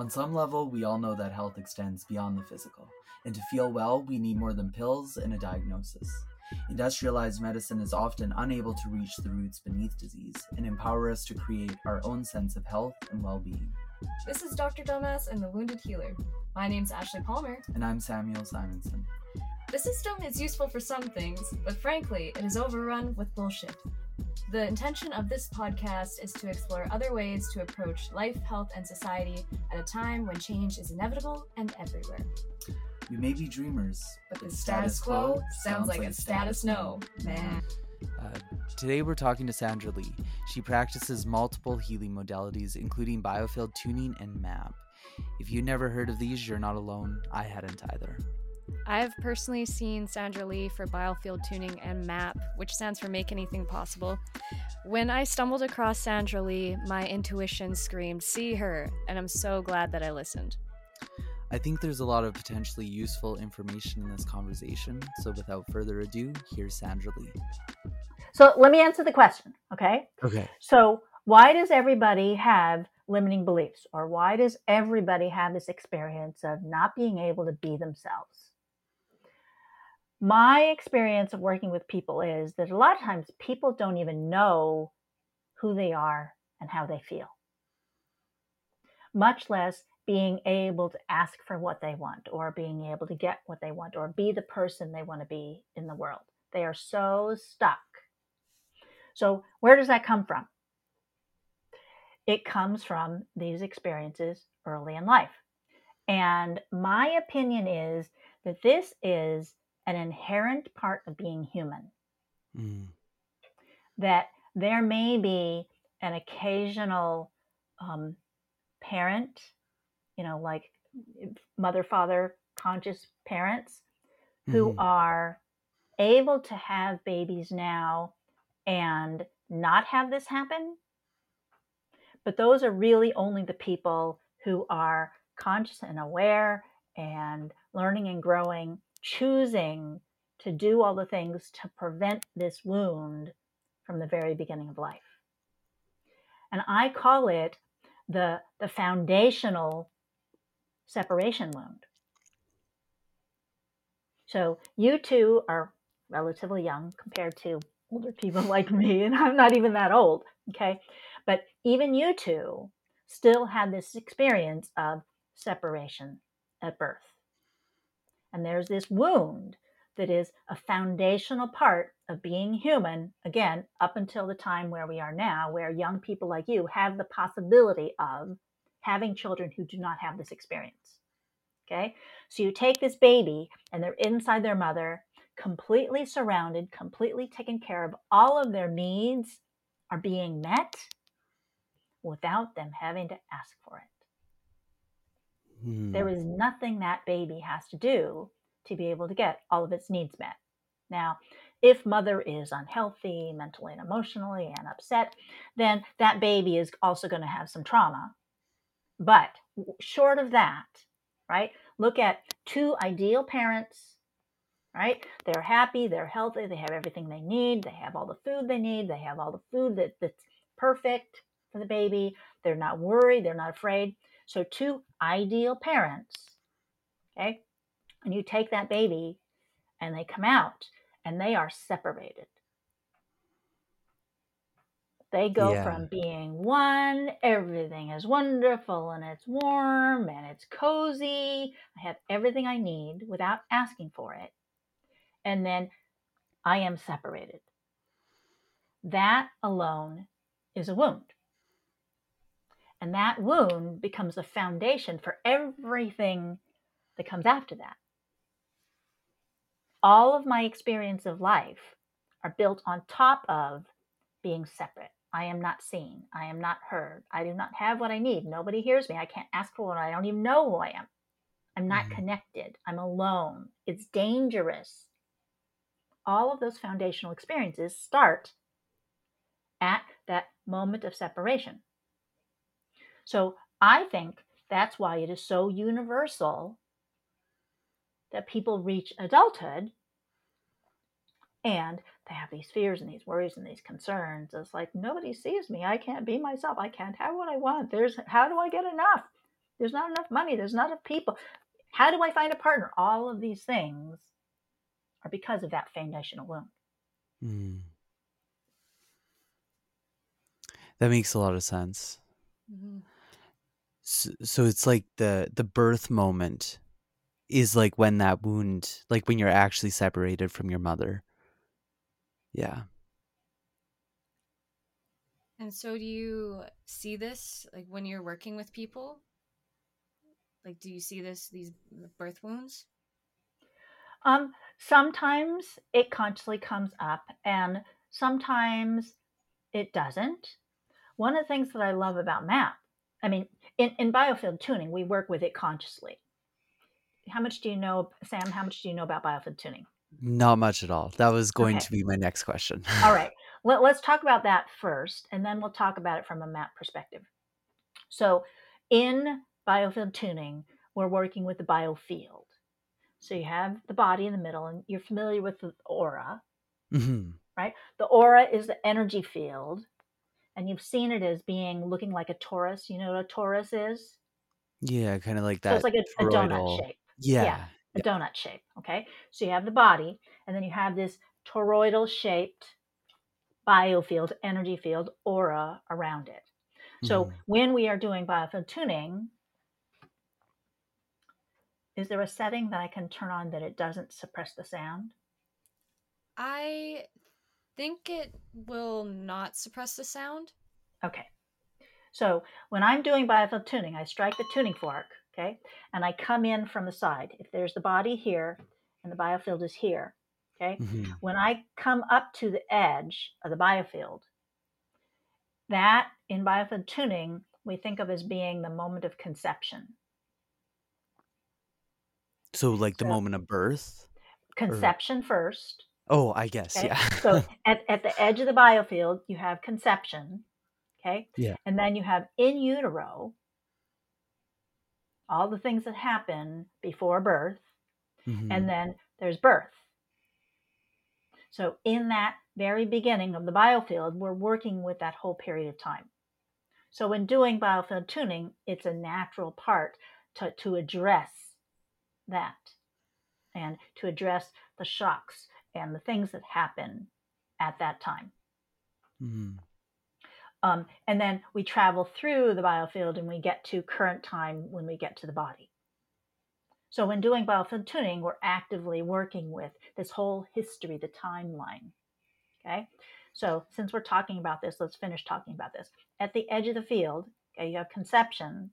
On 0.00 0.08
some 0.08 0.34
level, 0.34 0.70
we 0.70 0.84
all 0.84 0.96
know 0.96 1.14
that 1.14 1.30
health 1.30 1.58
extends 1.58 2.06
beyond 2.06 2.38
the 2.38 2.42
physical, 2.44 2.88
and 3.26 3.34
to 3.34 3.42
feel 3.50 3.70
well, 3.70 4.00
we 4.00 4.18
need 4.18 4.38
more 4.38 4.54
than 4.54 4.70
pills 4.70 5.18
and 5.18 5.34
a 5.34 5.36
diagnosis. 5.36 6.10
Industrialized 6.70 7.42
medicine 7.42 7.82
is 7.82 7.92
often 7.92 8.32
unable 8.38 8.72
to 8.72 8.88
reach 8.88 9.14
the 9.18 9.28
roots 9.28 9.60
beneath 9.60 9.98
disease 9.98 10.46
and 10.56 10.64
empower 10.64 11.10
us 11.10 11.22
to 11.26 11.34
create 11.34 11.76
our 11.84 12.00
own 12.02 12.24
sense 12.24 12.56
of 12.56 12.64
health 12.64 12.94
and 13.10 13.22
well 13.22 13.40
being. 13.40 13.70
This 14.26 14.40
is 14.40 14.54
Dr. 14.54 14.84
Dumbass 14.84 15.28
and 15.28 15.42
the 15.42 15.50
Wounded 15.50 15.80
Healer. 15.84 16.14
My 16.56 16.66
name's 16.66 16.92
Ashley 16.92 17.20
Palmer. 17.20 17.58
And 17.74 17.84
I'm 17.84 18.00
Samuel 18.00 18.46
Simonson. 18.46 19.04
The 19.70 19.78
system 19.78 20.14
is 20.26 20.40
useful 20.40 20.68
for 20.68 20.80
some 20.80 21.02
things, 21.02 21.42
but 21.62 21.76
frankly, 21.76 22.32
it 22.38 22.44
is 22.46 22.56
overrun 22.56 23.14
with 23.16 23.34
bullshit. 23.34 23.76
The 24.50 24.66
intention 24.66 25.12
of 25.12 25.28
this 25.28 25.48
podcast 25.48 26.20
is 26.20 26.32
to 26.32 26.48
explore 26.48 26.88
other 26.90 27.14
ways 27.14 27.48
to 27.52 27.62
approach 27.62 28.10
life, 28.12 28.36
health, 28.42 28.72
and 28.74 28.84
society 28.84 29.44
at 29.72 29.78
a 29.78 29.84
time 29.84 30.26
when 30.26 30.40
change 30.40 30.76
is 30.78 30.90
inevitable 30.90 31.46
and 31.56 31.72
everywhere. 31.78 32.26
We 33.08 33.16
may 33.16 33.32
be 33.32 33.46
dreamers, 33.46 34.04
but 34.28 34.40
the 34.40 34.50
status 34.50 34.98
quo 34.98 35.40
sounds 35.62 35.86
like 35.86 36.02
a 36.02 36.12
status 36.12 36.64
no, 36.64 36.98
man. 37.22 37.62
Uh, 38.20 38.38
today 38.76 39.02
we're 39.02 39.14
talking 39.14 39.46
to 39.46 39.52
Sandra 39.52 39.92
Lee. 39.92 40.12
She 40.52 40.60
practices 40.60 41.26
multiple 41.26 41.76
healing 41.76 42.10
modalities, 42.10 42.74
including 42.74 43.22
biofield 43.22 43.72
tuning 43.74 44.16
and 44.18 44.34
MAP. 44.42 44.74
If 45.38 45.48
you 45.48 45.62
never 45.62 45.88
heard 45.88 46.08
of 46.08 46.18
these, 46.18 46.48
you're 46.48 46.58
not 46.58 46.74
alone. 46.74 47.22
I 47.30 47.44
hadn't 47.44 47.84
either. 47.92 48.18
I've 48.86 49.16
personally 49.18 49.66
seen 49.66 50.06
Sandra 50.06 50.44
Lee 50.44 50.68
for 50.68 50.86
biofield 50.86 51.40
tuning 51.48 51.78
and 51.80 52.06
MAP, 52.06 52.36
which 52.56 52.72
stands 52.72 52.98
for 52.98 53.08
Make 53.08 53.32
Anything 53.32 53.64
Possible. 53.64 54.18
When 54.84 55.10
I 55.10 55.24
stumbled 55.24 55.62
across 55.62 55.98
Sandra 55.98 56.42
Lee, 56.42 56.76
my 56.86 57.06
intuition 57.06 57.74
screamed, 57.74 58.22
See 58.22 58.54
her, 58.54 58.88
and 59.08 59.18
I'm 59.18 59.28
so 59.28 59.62
glad 59.62 59.92
that 59.92 60.02
I 60.02 60.10
listened. 60.10 60.56
I 61.52 61.58
think 61.58 61.80
there's 61.80 62.00
a 62.00 62.04
lot 62.04 62.24
of 62.24 62.34
potentially 62.34 62.86
useful 62.86 63.36
information 63.36 64.02
in 64.02 64.10
this 64.10 64.24
conversation, 64.24 65.00
so 65.22 65.32
without 65.32 65.70
further 65.72 66.00
ado, 66.00 66.32
here's 66.54 66.74
Sandra 66.74 67.12
Lee. 67.18 67.32
So 68.32 68.52
let 68.56 68.70
me 68.70 68.80
answer 68.80 69.02
the 69.02 69.12
question, 69.12 69.54
okay? 69.72 70.08
Okay. 70.22 70.48
So, 70.60 71.02
why 71.24 71.52
does 71.52 71.70
everybody 71.70 72.34
have 72.36 72.86
limiting 73.08 73.44
beliefs, 73.44 73.86
or 73.92 74.06
why 74.06 74.36
does 74.36 74.56
everybody 74.68 75.28
have 75.28 75.52
this 75.52 75.68
experience 75.68 76.40
of 76.44 76.62
not 76.62 76.94
being 76.94 77.18
able 77.18 77.44
to 77.44 77.52
be 77.52 77.76
themselves? 77.76 78.49
My 80.20 80.62
experience 80.64 81.32
of 81.32 81.40
working 81.40 81.70
with 81.70 81.88
people 81.88 82.20
is 82.20 82.52
that 82.54 82.70
a 82.70 82.76
lot 82.76 82.96
of 82.96 83.02
times 83.02 83.30
people 83.38 83.72
don't 83.72 83.96
even 83.96 84.28
know 84.28 84.92
who 85.60 85.74
they 85.74 85.92
are 85.92 86.34
and 86.60 86.68
how 86.68 86.86
they 86.86 87.00
feel, 87.08 87.28
much 89.14 89.48
less 89.48 89.82
being 90.06 90.40
able 90.44 90.90
to 90.90 90.98
ask 91.08 91.34
for 91.46 91.58
what 91.58 91.80
they 91.80 91.94
want 91.94 92.28
or 92.30 92.50
being 92.50 92.84
able 92.84 93.06
to 93.06 93.14
get 93.14 93.38
what 93.46 93.60
they 93.62 93.70
want 93.70 93.96
or 93.96 94.08
be 94.08 94.32
the 94.32 94.42
person 94.42 94.92
they 94.92 95.02
want 95.02 95.20
to 95.20 95.26
be 95.26 95.62
in 95.76 95.86
the 95.86 95.94
world. 95.94 96.20
They 96.52 96.64
are 96.64 96.74
so 96.74 97.36
stuck. 97.38 97.78
So, 99.14 99.44
where 99.60 99.76
does 99.76 99.86
that 99.86 100.04
come 100.04 100.26
from? 100.26 100.46
It 102.26 102.44
comes 102.44 102.84
from 102.84 103.24
these 103.36 103.62
experiences 103.62 104.44
early 104.66 104.96
in 104.96 105.06
life. 105.06 105.30
And 106.08 106.60
my 106.72 107.18
opinion 107.22 107.66
is 107.66 108.10
that 108.44 108.62
this 108.62 108.92
is 109.02 109.54
an 109.86 109.96
inherent 109.96 110.74
part 110.74 111.02
of 111.06 111.16
being 111.16 111.44
human. 111.44 111.90
Mm. 112.56 112.86
That 113.98 114.26
there 114.54 114.82
may 114.82 115.18
be 115.18 115.66
an 116.02 116.14
occasional 116.14 117.30
um, 117.80 118.16
parent, 118.82 119.40
you 120.16 120.24
know, 120.24 120.38
like 120.38 120.70
mother, 121.58 121.82
father, 121.82 122.34
conscious 122.56 123.06
parents 123.26 123.82
who 124.46 124.70
mm-hmm. 124.70 124.78
are 124.78 125.38
able 125.98 126.40
to 126.40 126.54
have 126.54 127.04
babies 127.04 127.50
now 127.50 128.14
and 128.66 129.24
not 129.48 129.84
have 129.86 130.10
this 130.10 130.26
happen. 130.26 130.76
But 132.24 132.36
those 132.36 132.62
are 132.62 132.70
really 132.70 133.12
only 133.14 133.44
the 133.44 133.54
people 133.54 134.20
who 134.44 134.66
are 134.68 135.12
conscious 135.38 135.82
and 135.82 135.98
aware 135.98 136.64
and 136.96 137.52
learning 137.72 138.08
and 138.08 138.22
growing 138.22 138.78
choosing 139.02 140.00
to 140.40 140.52
do 140.52 140.82
all 140.82 140.94
the 140.94 141.06
things 141.06 141.50
to 141.62 141.68
prevent 141.76 142.24
this 142.34 142.64
wound 142.64 143.32
from 143.84 143.98
the 143.98 144.06
very 144.06 144.34
beginning 144.34 144.68
of 144.68 144.78
life. 144.78 144.98
And 146.52 146.62
I 146.66 146.88
call 146.88 147.28
it 147.28 147.58
the, 148.08 148.40
the 148.58 148.68
foundational 148.68 149.90
separation 150.86 151.50
wound. 151.52 151.84
So 154.26 154.58
you 154.76 154.98
two 154.98 155.42
are 155.48 155.72
relatively 156.08 156.62
young 156.62 156.94
compared 157.00 157.36
to 157.38 157.60
older 157.90 158.12
people 158.12 158.42
like 158.48 158.70
me, 158.70 159.02
and 159.02 159.14
I'm 159.14 159.36
not 159.36 159.56
even 159.56 159.74
that 159.74 159.92
old, 159.92 160.24
okay? 160.50 160.80
But 161.26 161.42
even 161.64 161.94
you 161.94 162.14
two 162.14 162.70
still 163.06 163.46
had 163.46 163.72
this 163.72 163.94
experience 163.94 164.70
of 164.76 165.02
separation 165.34 166.20
at 166.62 166.78
birth. 166.78 167.09
And 168.32 168.44
there's 168.44 168.68
this 168.68 168.90
wound 168.90 169.56
that 169.96 170.10
is 170.10 170.30
a 170.48 170.56
foundational 170.56 171.48
part 171.48 171.94
of 172.08 172.22
being 172.22 172.54
human, 172.54 173.12
again, 173.24 173.64
up 173.80 173.96
until 173.96 174.26
the 174.26 174.34
time 174.34 174.70
where 174.70 174.86
we 174.86 175.00
are 175.00 175.12
now, 175.12 175.50
where 175.52 175.70
young 175.70 176.00
people 176.00 176.28
like 176.28 176.44
you 176.48 176.66
have 176.72 176.96
the 176.96 177.04
possibility 177.04 177.92
of 177.98 178.36
having 178.80 179.14
children 179.14 179.50
who 179.56 179.64
do 179.64 179.76
not 179.76 179.98
have 180.00 180.16
this 180.16 180.30
experience. 180.30 180.98
Okay? 181.70 181.94
So 182.28 182.42
you 182.42 182.52
take 182.52 182.80
this 182.80 182.96
baby 182.96 183.50
and 183.72 183.82
they're 183.82 183.92
inside 183.98 184.42
their 184.44 184.54
mother, 184.54 185.02
completely 185.36 186.06
surrounded, 186.06 186.70
completely 186.70 187.28
taken 187.28 187.58
care 187.58 187.84
of. 187.84 187.94
All 188.10 188.40
of 188.40 188.52
their 188.52 188.68
needs 188.68 189.40
are 189.90 189.98
being 189.98 190.40
met 190.40 190.76
without 192.02 192.54
them 192.54 192.70
having 192.80 193.08
to 193.08 193.18
ask 193.32 193.54
for 193.68 193.78
it. 193.78 193.89
Hmm. 195.64 195.92
There 195.92 196.08
is 196.08 196.24
nothing 196.24 196.80
that 196.80 197.06
baby 197.06 197.40
has 197.40 197.66
to 197.68 197.76
do 197.76 198.30
to 198.66 198.76
be 198.76 198.90
able 198.90 199.08
to 199.08 199.14
get 199.14 199.40
all 199.50 199.64
of 199.64 199.72
its 199.72 199.90
needs 199.90 200.18
met. 200.18 200.36
Now, 200.90 201.18
if 201.62 201.84
mother 201.84 202.20
is 202.20 202.52
unhealthy 202.52 203.32
mentally 203.34 203.72
and 203.72 203.82
emotionally 203.82 204.52
and 204.56 204.66
upset, 204.66 205.14
then 205.56 205.82
that 205.98 206.20
baby 206.20 206.56
is 206.56 206.70
also 206.82 207.08
going 207.08 207.22
to 207.22 207.28
have 207.28 207.50
some 207.50 207.64
trauma. 207.64 208.14
But 208.98 209.30
short 209.80 210.18
of 210.18 210.30
that, 210.32 210.66
right? 211.28 211.50
Look 211.78 211.98
at 211.98 212.20
two 212.46 212.76
ideal 212.82 213.24
parents, 213.24 213.96
right? 214.74 215.04
They're 215.24 215.42
happy, 215.42 215.88
they're 215.88 216.06
healthy, 216.06 216.46
they 216.46 216.56
have 216.56 216.70
everything 216.70 217.08
they 217.08 217.20
need, 217.20 217.62
they 217.62 217.70
have 217.70 217.96
all 217.96 218.06
the 218.06 218.18
food 218.24 218.48
they 218.48 218.58
need, 218.58 218.88
they 218.88 218.98
have 218.98 219.18
all 219.18 219.32
the 219.32 219.40
food 219.50 219.76
that, 219.76 219.96
that's 220.00 220.22
perfect 220.56 221.22
for 221.52 221.58
the 221.58 221.66
baby. 221.66 222.14
They're 222.44 222.56
not 222.56 222.78
worried, 222.78 223.24
they're 223.24 223.34
not 223.34 223.50
afraid. 223.50 223.96
So, 224.30 224.44
two 224.44 224.82
ideal 225.02 225.56
parents, 225.56 226.14
okay? 227.18 227.40
And 228.04 228.14
you 228.14 228.22
take 228.22 228.52
that 228.52 228.68
baby 228.70 229.18
and 229.80 229.92
they 229.92 230.04
come 230.04 230.24
out 230.24 230.66
and 231.04 231.20
they 231.20 231.34
are 231.34 231.50
separated. 231.50 232.26
They 235.10 235.30
go 235.30 235.54
yeah. 235.54 235.64
from 235.64 235.88
being 235.90 236.44
one, 236.44 237.10
everything 237.24 237.90
is 237.90 238.06
wonderful 238.06 238.90
and 238.90 239.02
it's 239.02 239.26
warm 239.26 240.08
and 240.08 240.24
it's 240.26 240.46
cozy. 240.48 241.52
I 241.76 241.80
have 241.80 241.96
everything 242.08 242.46
I 242.46 242.58
need 242.58 243.00
without 243.08 243.40
asking 243.50 243.90
for 243.96 244.14
it. 244.14 244.32
And 245.24 245.44
then 245.44 245.70
I 246.44 246.58
am 246.58 246.76
separated. 246.76 247.40
That 248.84 249.30
alone 249.42 250.06
is 250.54 250.68
a 250.68 250.74
wound. 250.76 251.12
And 252.80 252.94
that 252.94 253.20
wound 253.20 253.82
becomes 253.82 254.16
a 254.16 254.22
foundation 254.22 254.98
for 254.98 255.18
everything 255.24 256.38
that 256.96 257.08
comes 257.08 257.26
after 257.26 257.54
that. 257.56 257.76
All 259.82 260.16
of 260.16 260.26
my 260.26 260.42
experience 260.42 261.06
of 261.06 261.20
life 261.20 261.74
are 262.24 262.34
built 262.36 262.62
on 262.66 262.82
top 262.88 263.22
of 263.28 263.64
being 264.22 264.46
separate. 264.46 264.90
I 265.12 265.24
am 265.24 265.40
not 265.40 265.62
seen. 265.62 266.04
I 266.14 266.26
am 266.26 266.40
not 266.40 266.58
heard. 266.68 267.02
I 267.12 267.24
do 267.24 267.34
not 267.34 267.54
have 267.54 267.80
what 267.80 267.90
I 267.90 267.98
need. 267.98 268.24
Nobody 268.24 268.60
hears 268.60 268.88
me. 268.88 268.96
I 268.96 269.06
can't 269.06 269.26
ask 269.34 269.54
for 269.54 269.66
what 269.66 269.78
I 269.78 269.90
don't 269.90 270.04
even 270.04 270.22
know 270.22 270.50
who 270.50 270.56
I 270.56 270.68
am. 270.68 270.86
I'm 271.56 271.68
not 271.68 271.86
mm-hmm. 271.86 271.94
connected. 271.96 272.56
I'm 272.66 272.78
alone. 272.78 273.48
It's 273.66 273.86
dangerous. 273.86 274.86
All 276.06 276.32
of 276.32 276.40
those 276.40 276.58
foundational 276.58 277.12
experiences 277.12 277.76
start 277.76 278.32
at 279.60 279.82
that 280.06 280.26
moment 280.46 280.84
of 280.84 280.94
separation. 280.94 281.60
So 283.10 283.34
I 283.60 283.86
think 283.90 284.22
that's 284.50 284.78
why 284.78 284.98
it 284.98 285.10
is 285.10 285.20
so 285.20 285.48
universal 285.48 286.56
that 288.12 288.28
people 288.28 288.62
reach 288.62 288.92
adulthood 289.00 289.72
and 291.42 291.80
they 292.08 292.14
have 292.14 292.30
these 292.30 292.52
fears 292.52 292.80
and 292.80 292.88
these 292.88 293.04
worries 293.08 293.36
and 293.36 293.44
these 293.44 293.62
concerns. 293.62 294.30
It's 294.32 294.54
like 294.54 294.68
nobody 294.74 295.12
sees 295.12 295.50
me. 295.50 295.64
I 295.64 295.76
can't 295.76 296.04
be 296.04 296.18
myself. 296.18 296.56
I 296.56 296.68
can't 296.68 296.94
have 296.96 297.16
what 297.16 297.28
I 297.28 297.36
want. 297.36 297.72
There's 297.72 297.98
how 298.06 298.28
do 298.28 298.38
I 298.38 298.48
get 298.48 298.64
enough? 298.64 299.02
There's 299.58 299.72
not 299.72 299.90
enough 299.90 300.08
money. 300.12 300.36
There's 300.36 300.54
not 300.54 300.68
enough 300.68 300.84
people. 300.84 301.18
How 301.72 301.90
do 301.90 302.00
I 302.04 302.12
find 302.12 302.32
a 302.32 302.36
partner? 302.36 302.70
All 302.76 303.10
of 303.10 303.20
these 303.20 303.42
things 303.42 303.98
are 305.04 305.10
because 305.10 305.42
of 305.42 305.50
that 305.50 305.74
foundational 305.74 306.26
wound. 306.26 306.46
Mm. 307.24 307.62
That 310.78 310.90
makes 310.90 311.14
a 311.14 311.18
lot 311.18 311.34
of 311.34 311.42
sense. 311.42 311.98
Mm-hmm. 312.52 312.78
So, 313.92 314.10
so 314.22 314.44
it's 314.44 314.68
like 314.68 314.84
the 314.98 315.28
the 315.34 315.42
birth 315.42 315.90
moment 315.90 316.60
is 317.28 317.56
like 317.56 317.76
when 317.76 317.98
that 317.98 318.22
wound, 318.22 318.82
like 318.88 319.08
when 319.08 319.18
you're 319.18 319.28
actually 319.28 319.70
separated 319.70 320.30
from 320.30 320.48
your 320.48 320.60
mother. 320.60 321.02
Yeah. 322.32 322.62
And 325.40 325.52
so 325.52 325.76
do 325.76 325.84
you 325.84 326.44
see 326.66 326.94
this 326.94 327.48
like 327.52 327.66
when 327.68 327.84
you're 327.84 328.00
working 328.00 328.36
with 328.36 328.52
people? 328.52 329.00
Like 330.44 330.60
do 330.60 330.70
you 330.70 330.78
see 330.78 331.00
this 331.00 331.28
these 331.28 331.50
birth 331.98 332.22
wounds? 332.22 332.66
Um 334.04 334.32
sometimes 334.56 335.58
it 335.72 335.90
consciously 335.90 336.38
comes 336.38 336.70
up 336.78 337.02
and 337.24 337.62
sometimes 337.90 338.94
it 339.52 339.72
doesn't. 339.72 340.36
One 340.94 341.16
of 341.16 341.24
the 341.24 341.28
things 341.28 341.52
that 341.54 341.62
I 341.62 341.72
love 341.72 341.96
about 341.96 342.24
MAP, 342.24 342.54
I 343.02 343.08
mean, 343.08 343.26
in, 343.58 343.70
in 343.78 343.92
biofield 343.92 344.40
tuning, 344.40 344.70
we 344.70 344.84
work 344.84 345.08
with 345.08 345.22
it 345.22 345.34
consciously. 345.34 345.98
How 347.08 347.20
much 347.20 347.40
do 347.40 347.48
you 347.50 347.56
know, 347.56 347.90
Sam? 348.04 348.26
How 348.30 348.44
much 348.44 348.62
do 348.62 348.68
you 348.68 348.74
know 348.74 348.82
about 348.82 349.02
biofield 349.02 349.38
tuning? 349.38 349.64
Not 350.00 350.38
much 350.38 350.62
at 350.62 350.70
all. 350.70 350.92
That 350.98 351.12
was 351.12 351.30
going 351.32 351.56
Okay. 351.56 351.64
to 351.64 351.72
be 351.72 351.82
my 351.84 351.96
next 351.96 352.22
question. 352.24 352.62
All 352.84 352.94
right. 352.94 353.10
Let, 353.44 353.62
let's 353.62 353.80
talk 353.80 354.02
about 354.02 354.22
that 354.24 354.46
first, 354.60 355.08
and 355.12 355.24
then 355.24 355.40
we'll 355.40 355.50
talk 355.50 355.78
about 355.78 355.98
it 355.98 356.06
from 356.06 356.20
a 356.20 356.26
MAP 356.26 356.54
perspective. 356.56 357.02
So, 357.88 358.22
in 358.68 359.22
biofield 359.48 359.94
tuning, 359.94 360.44
we're 360.74 360.88
working 360.88 361.24
with 361.24 361.38
the 361.38 361.44
biofield. 361.44 362.26
So, 362.98 363.14
you 363.14 363.24
have 363.24 363.56
the 363.66 363.72
body 363.72 364.06
in 364.06 364.12
the 364.12 364.18
middle, 364.18 364.46
and 364.46 364.62
you're 364.68 364.78
familiar 364.80 365.22
with 365.22 365.38
the 365.40 365.54
aura. 365.64 366.20
Mhm. 366.72 367.14
The 367.78 367.86
aura 367.86 368.24
is 368.30 368.46
the 368.46 368.64
energy 368.66 369.00
field, 369.00 369.64
and 370.40 370.48
you've 370.48 370.62
seen 370.62 370.90
it 370.90 371.02
as 371.02 371.20
being 371.20 371.62
looking 371.66 371.92
like 371.92 372.08
a 372.08 372.14
torus. 372.14 372.70
You 372.70 372.78
know 372.78 372.92
what 372.92 373.04
a 373.04 373.14
torus 373.14 373.72
is? 373.72 373.98
Yeah, 374.62 374.98
kind 374.98 375.18
of 375.18 375.24
like 375.24 375.42
that. 375.42 375.50
so, 375.50 375.56
it's 375.56 375.64
like 375.64 375.74
a, 375.74 376.02
a 376.02 376.08
donut 376.08 376.64
shape. 376.64 376.76
Yeah. 376.98 377.24
Yeah. 377.24 377.44
a 377.74 377.80
donut 377.80 378.14
shape. 378.14 378.40
Okay. 378.58 378.86
So 379.10 379.26
you 379.26 379.32
have 379.32 379.44
the 379.44 379.50
body, 379.50 380.00
and 380.26 380.34
then 380.34 380.42
you 380.42 380.50
have 380.50 380.74
this 380.74 380.96
toroidal 381.26 381.86
shaped 381.86 382.46
biofield, 383.46 384.12
energy 384.22 384.56
field, 384.56 384.90
aura 385.04 385.60
around 385.70 386.08
it. 386.08 386.22
So 386.84 387.04
Mhm. 387.04 387.12
when 387.26 387.52
we 387.52 387.68
are 387.68 387.76
doing 387.76 388.06
biofield 388.06 388.46
tuning, 388.46 389.10
is 391.76 391.88
there 391.88 392.00
a 392.00 392.06
setting 392.06 392.48
that 392.50 392.60
I 392.60 392.68
can 392.68 392.88
turn 392.88 393.10
on 393.10 393.30
that 393.30 393.42
it 393.42 393.56
doesn't 393.58 393.92
suppress 393.92 394.34
the 394.34 394.44
sound? 394.44 394.90
I 396.16 396.84
think 397.60 397.90
it 397.90 398.14
will 398.32 398.84
not 398.84 399.36
suppress 399.36 399.76
the 399.76 399.84
sound. 399.84 400.32
Okay. 400.82 401.04
So 401.92 402.22
when 402.48 402.62
I'm 402.62 402.82
doing 402.82 403.06
biofield 403.06 403.44
tuning, 403.44 403.76
I 403.76 403.84
strike 403.84 404.16
the 404.16 404.24
tuning 404.32 404.54
fork, 404.54 404.86
okay, 405.12 405.38
and 405.74 405.84
I 405.84 405.92
come 405.92 406.24
in 406.24 406.46
from 406.46 406.64
the 406.64 406.72
side. 406.72 407.12
If 407.18 407.30
there's 407.32 407.52
the 407.52 407.60
body 407.60 407.96
here 407.96 408.38
and 408.82 408.90
the 408.90 408.96
biofield 408.96 409.42
is 409.42 409.52
here, 409.52 409.94
okay, 410.40 410.56
Mhm. 410.56 410.92
when 411.00 411.16
I 411.16 411.44
come 411.58 411.84
up 411.90 412.14
to 412.14 412.30
the 412.30 412.50
edge 412.50 413.14
of 413.24 413.30
the 413.30 413.36
biofield, 413.36 414.04
that 415.50 415.92
in 416.08 416.24
biofield 416.24 416.66
tuning, 416.66 417.26
we 417.44 417.58
think 417.58 417.78
of 417.78 417.90
as 417.90 418.02
being 418.02 418.40
the 418.40 418.48
moment 418.48 418.86
of 418.86 418.96
conception. 418.96 419.76
So 422.32 422.52
like 422.52 422.78
the 422.78 422.86
moment 422.86 423.16
of 423.16 423.26
birth. 423.26 423.86
Conception 424.36 425.02
first. 425.02 425.66
Oh, 425.90 426.12
I 426.14 426.28
guess. 426.28 426.56
Okay. 426.56 426.68
Yeah. 426.68 426.88
So 427.00 427.22
at, 427.46 427.62
at 427.68 427.82
the 427.82 428.00
edge 428.00 428.20
of 428.20 428.26
the 428.26 428.32
biofield, 428.32 429.00
you 429.08 429.16
have 429.16 429.42
conception. 429.42 430.24
Okay. 430.80 431.08
Yeah. 431.16 431.34
And 431.44 431.58
then 431.58 431.76
you 431.76 431.82
have 431.82 432.06
in 432.16 432.38
utero 432.38 433.12
all 435.08 435.28
the 435.28 435.38
things 435.38 435.64
that 435.64 435.74
happen 435.74 436.46
before 436.62 437.00
birth. 437.00 437.38
Mhm. 438.06 438.28
and 438.30 438.48
then 438.48 438.74
there's 438.98 439.18
birth. 439.18 439.52
So, 441.30 441.56
in 441.64 441.88
that 441.88 442.16
very 442.36 442.64
beginning 442.64 443.14
of 443.14 443.26
the 443.26 443.32
biofield, 443.32 443.94
we're 443.94 444.12
working 444.14 444.62
with 444.62 444.78
that 444.78 444.94
whole 444.94 445.14
period 445.14 445.48
of 445.48 445.58
time. 445.58 445.90
So, 446.70 446.88
when 446.88 447.06
doing 447.06 447.38
biofield 447.38 447.88
tuning, 447.88 448.32
it's 448.46 448.66
a 448.66 448.72
natural 448.72 449.32
part 449.32 449.76
to, 450.14 450.30
to 450.38 450.56
address 450.56 451.12
that 452.08 452.36
and 453.34 453.58
to 453.76 453.86
address 453.86 454.32
the 454.58 454.64
shocks 454.64 455.28
and 455.54 455.74
the 455.74 455.80
things 455.80 456.10
that 456.12 456.22
happen 456.22 456.88
at 457.38 457.58
that 457.58 457.80
time. 457.80 458.12
Mhm. 459.00 459.38
Um, 460.42 460.66
and 460.86 461.00
then 461.00 461.22
we 461.34 461.44
travel 461.44 461.84
through 461.84 462.34
the 462.34 462.42
biofield 462.42 462.98
and 462.98 463.06
we 463.06 463.18
get 463.18 463.44
to 463.44 463.62
current 463.62 464.02
time 464.02 464.50
when 464.50 464.66
we 464.66 464.76
get 464.76 464.96
to 464.98 465.06
the 465.06 465.12
body. 465.12 465.50
So 466.70 466.86
when 466.86 467.00
doing 467.00 467.26
biofield 467.26 467.66
tuning, 467.66 468.00
we're 468.00 468.16
actively 468.22 468.80
working 468.80 469.30
with 469.32 469.52
this 469.76 469.90
whole 469.90 470.26
history, 470.34 470.78
the 470.78 470.88
timeline. 470.88 471.72
Okay. 472.46 472.68
So 473.12 473.44
since 473.50 473.72
we're 473.72 473.80
talking 473.80 474.18
about 474.18 474.40
this, 474.40 474.60
let's 474.60 474.76
finish 474.76 475.04
talking 475.04 475.34
about 475.34 475.52
this. 475.52 475.70
At 475.98 476.12
the 476.12 476.30
edge 476.30 476.46
of 476.46 476.54
the 476.54 476.62
field, 476.62 477.10
okay, 477.36 477.50
you 477.50 477.58
have 477.58 477.68
conception. 477.68 478.50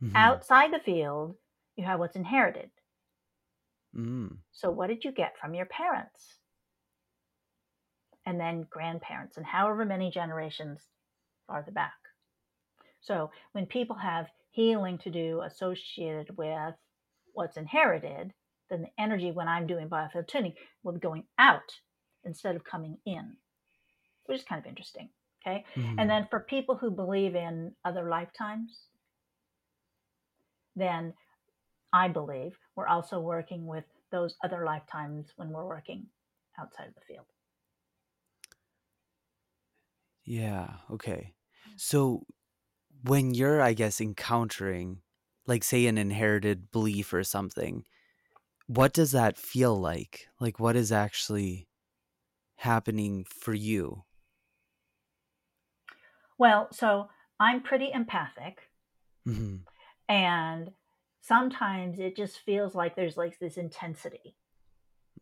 Mhm. 0.00 0.14
Outside 0.14 0.72
the 0.72 0.78
field, 0.80 1.36
you 1.76 1.84
have 1.84 1.98
what's 1.98 2.16
inherited. 2.16 2.70
Mm. 3.96 4.38
So 4.52 4.70
what 4.70 4.88
did 4.88 5.04
you 5.04 5.12
get 5.12 5.38
from 5.38 5.54
your 5.54 5.66
parents? 5.66 6.38
And 8.26 8.38
then 8.38 8.66
grandparents, 8.70 9.36
and 9.36 9.46
however 9.46 9.84
many 9.84 10.10
generations 10.10 10.86
farther 11.46 11.72
back. 11.72 11.94
So 13.00 13.30
when 13.52 13.66
people 13.66 13.96
have 13.96 14.28
healing 14.50 14.98
to 14.98 15.10
do 15.10 15.42
associated 15.42 16.36
with 16.36 16.74
what's 17.32 17.56
inherited, 17.56 18.32
then 18.68 18.82
the 18.82 18.90
energy 19.02 19.32
when 19.32 19.48
I'm 19.48 19.66
doing 19.66 19.88
biofield 19.88 20.28
tuning 20.28 20.54
will 20.82 20.92
be 20.92 21.00
going 21.00 21.24
out 21.38 21.80
instead 22.24 22.56
of 22.56 22.64
coming 22.64 22.98
in, 23.06 23.36
which 24.26 24.38
is 24.38 24.44
kind 24.44 24.60
of 24.60 24.66
interesting. 24.66 25.08
Okay. 25.42 25.64
Mhm. 25.74 25.94
And 25.98 26.10
then 26.10 26.26
for 26.28 26.40
people 26.40 26.76
who 26.76 26.90
believe 26.90 27.34
in 27.34 27.74
other 27.84 28.08
lifetimes, 28.08 28.88
then 30.76 31.14
I 31.92 32.08
believe 32.08 32.58
we're 32.76 32.88
also 32.88 33.20
working 33.20 33.66
with 33.66 33.84
those 34.10 34.36
other 34.42 34.64
lifetimes 34.64 35.32
when 35.36 35.50
we're 35.50 35.66
working 35.66 36.10
outside 36.58 36.88
of 36.88 36.94
the 36.94 37.00
field. 37.02 37.26
Yeah. 40.24 40.78
Okay. 40.90 41.34
So 41.76 42.26
when 43.04 43.34
you're, 43.34 43.62
I 43.62 43.74
guess, 43.74 44.00
encountering, 44.00 45.02
like, 45.46 45.64
say, 45.64 45.86
an 45.86 45.98
inherited 45.98 46.70
belief 46.72 47.12
or 47.12 47.24
something, 47.24 47.86
what 48.66 48.94
does 48.94 49.12
that 49.12 49.38
feel 49.38 49.76
like? 49.76 50.28
Like, 50.40 50.60
what 50.60 50.76
is 50.76 50.92
actually 50.92 51.68
happening 52.56 53.24
for 53.24 53.54
you? 53.54 54.04
Well, 56.38 56.72
so 56.72 57.08
I'm 57.38 57.62
pretty 57.62 57.92
empathic, 57.92 58.72
hmm 59.26 59.66
and 60.08 60.72
sometimes 61.20 61.98
it 61.98 62.16
just 62.16 62.38
feels 62.40 62.74
like 62.74 62.96
there's 62.96 63.16
like 63.16 63.38
this 63.38 63.56
intensity. 63.56 64.36